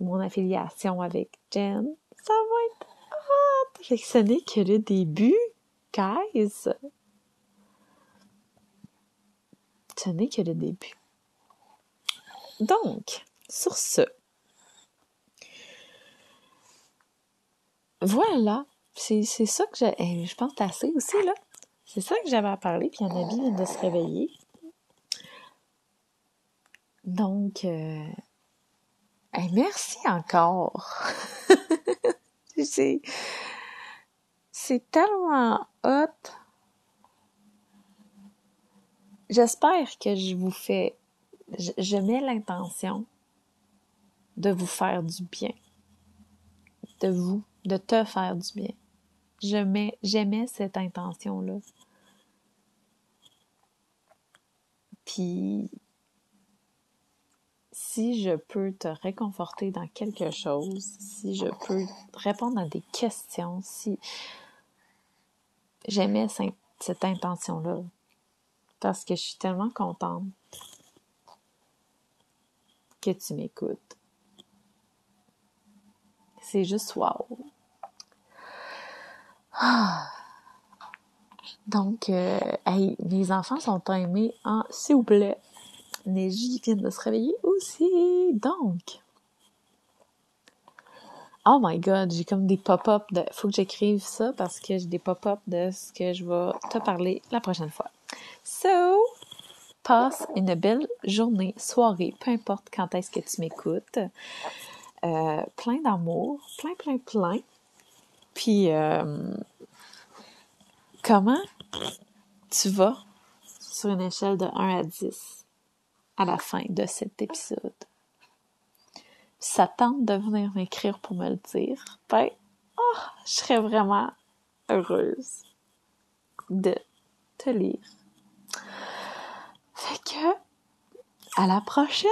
mon 0.01 0.21
affiliation 0.21 1.01
avec 1.01 1.39
Jen, 1.51 1.97
ça 2.23 2.33
va 2.33 2.57
être 2.67 2.87
hot! 3.13 3.83
Que 3.89 3.97
ce 3.97 4.19
n'est 4.19 4.41
que 4.41 4.61
le 4.61 4.79
début, 4.79 5.37
guys! 5.95 6.69
Ce 9.97 10.11
n'est 10.11 10.29
que 10.29 10.43
le 10.43 10.55
début. 10.55 10.95
Donc, 12.61 13.25
sur 13.49 13.77
ce, 13.77 14.03
voilà, 18.01 18.67
c'est 18.95 19.23
ça 19.25 19.65
que 19.67 19.77
j'ai, 19.79 19.95
eh, 19.99 20.27
je 20.27 20.35
pense 20.35 20.53
assez 20.59 20.93
aussi, 20.97 21.23
là. 21.25 21.35
C'est 21.85 22.01
ça 22.01 22.17
que 22.25 22.29
j'avais 22.29 22.49
à 22.49 22.57
parler, 22.57 22.91
puis 22.91 23.05
Annabelle 23.05 23.37
vient 23.37 23.51
de 23.51 23.65
se 23.65 23.79
réveiller. 23.79 24.31
Donc, 27.05 27.65
euh, 27.65 28.07
merci 29.53 29.99
encore. 30.07 30.89
c'est, 32.65 33.01
tellement 34.91 35.67
hot. 35.83 36.31
J'espère 39.29 39.99
que 39.99 40.15
je 40.15 40.37
vous 40.37 40.51
fais, 40.51 40.97
je, 41.59 41.97
mets 41.97 42.21
l'intention 42.21 43.05
de 44.37 44.51
vous 44.51 44.67
faire 44.67 45.03
du 45.03 45.25
bien. 45.25 45.53
De 47.01 47.09
vous, 47.09 47.43
de 47.65 47.79
te 47.79 48.05
faire 48.05 48.37
du 48.37 48.53
bien. 48.55 48.73
Je 49.43 49.57
mets, 49.57 49.99
j'aimais 50.03 50.47
cette 50.47 50.77
intention-là. 50.77 51.59
Puis 55.05 55.69
si 57.93 58.23
je 58.23 58.37
peux 58.37 58.73
te 58.73 58.89
réconforter 58.89 59.71
dans 59.71 59.87
quelque 59.89 60.31
chose, 60.31 60.83
si 60.99 61.35
je 61.35 61.47
peux 61.67 61.85
répondre 62.15 62.59
à 62.59 62.65
des 62.65 62.81
questions, 62.91 63.61
si 63.63 63.99
j'aimais 65.87 66.27
cette 66.79 67.05
intention-là, 67.05 67.81
parce 68.81 69.05
que 69.05 69.15
je 69.15 69.21
suis 69.21 69.37
tellement 69.37 69.69
contente 69.69 70.25
que 73.03 73.11
tu 73.11 73.35
m'écoutes. 73.35 73.97
C'est 76.41 76.65
juste 76.65 76.97
wow. 76.97 77.27
Ah. 79.53 80.09
Donc, 81.67 82.09
euh, 82.09 82.41
hey, 82.65 82.97
mes 83.05 83.31
enfants 83.31 83.61
sont 83.61 83.81
timés 83.81 84.35
en 84.45 84.65
s'il 84.71 84.97
vous 84.97 85.03
plaît. 85.03 85.39
Neji 86.07 86.61
vient 86.65 86.77
de 86.77 86.91
se 86.91 87.01
réveiller 87.01 87.35
aussi. 87.43 87.89
Donc, 88.35 89.01
oh 91.47 91.59
my 91.61 91.79
god, 91.79 92.13
j'ai 92.13 92.25
comme 92.25 92.47
des 92.47 92.57
pop-up 92.57 93.05
de. 93.13 93.25
Faut 93.33 93.49
que 93.49 93.55
j'écrive 93.55 94.03
ça 94.03 94.33
parce 94.37 94.61
que 94.61 94.79
j'ai 94.79 94.87
des 94.87 94.99
pop-up 94.99 95.41
de 95.47 95.71
ce 95.71 95.93
que 95.93 96.13
je 96.13 96.25
vais 96.25 96.53
te 96.71 96.79
parler 96.79 97.23
la 97.31 97.41
prochaine 97.41 97.71
fois. 97.71 97.91
So, 98.45 98.69
passe 99.83 100.27
une 100.37 100.55
belle 100.55 100.87
journée, 101.05 101.55
soirée, 101.57 102.15
peu 102.21 102.31
importe 102.31 102.69
quand 102.75 102.95
est-ce 102.95 103.11
que 103.11 103.21
tu 103.21 103.41
m'écoutes. 103.41 103.99
Euh, 105.05 105.43
plein 105.57 105.81
d'amour, 105.83 106.41
plein, 106.59 106.75
plein, 106.75 106.99
plein. 106.99 107.39
Puis, 108.35 108.71
euh, 108.71 109.35
comment 111.03 111.41
tu 112.51 112.69
vas 112.69 112.97
sur 113.61 113.91
une 113.91 114.01
échelle 114.01 114.37
de 114.37 114.47
1 114.47 114.79
à 114.79 114.83
10 114.85 115.42
à 116.17 116.25
la 116.25 116.39
fin 116.39 116.63
de 116.69 116.87
cet 116.87 117.23
épisode? 117.23 117.73
ça 119.43 119.67
tente 119.67 120.05
de 120.05 120.15
venir 120.15 120.53
m'écrire 120.55 121.01
pour 121.01 121.17
me 121.17 121.29
le 121.29 121.41
dire, 121.53 121.99
ben, 122.09 122.29
oh, 122.79 122.99
je 123.27 123.33
serais 123.33 123.61
vraiment 123.61 124.09
heureuse 124.71 125.43
de 126.49 126.75
te 127.39 127.51
lire. 127.51 127.85
Fait 129.75 129.99
que, 130.05 130.33
à 131.37 131.49
la 131.49 131.61
prochaine! 131.61 132.09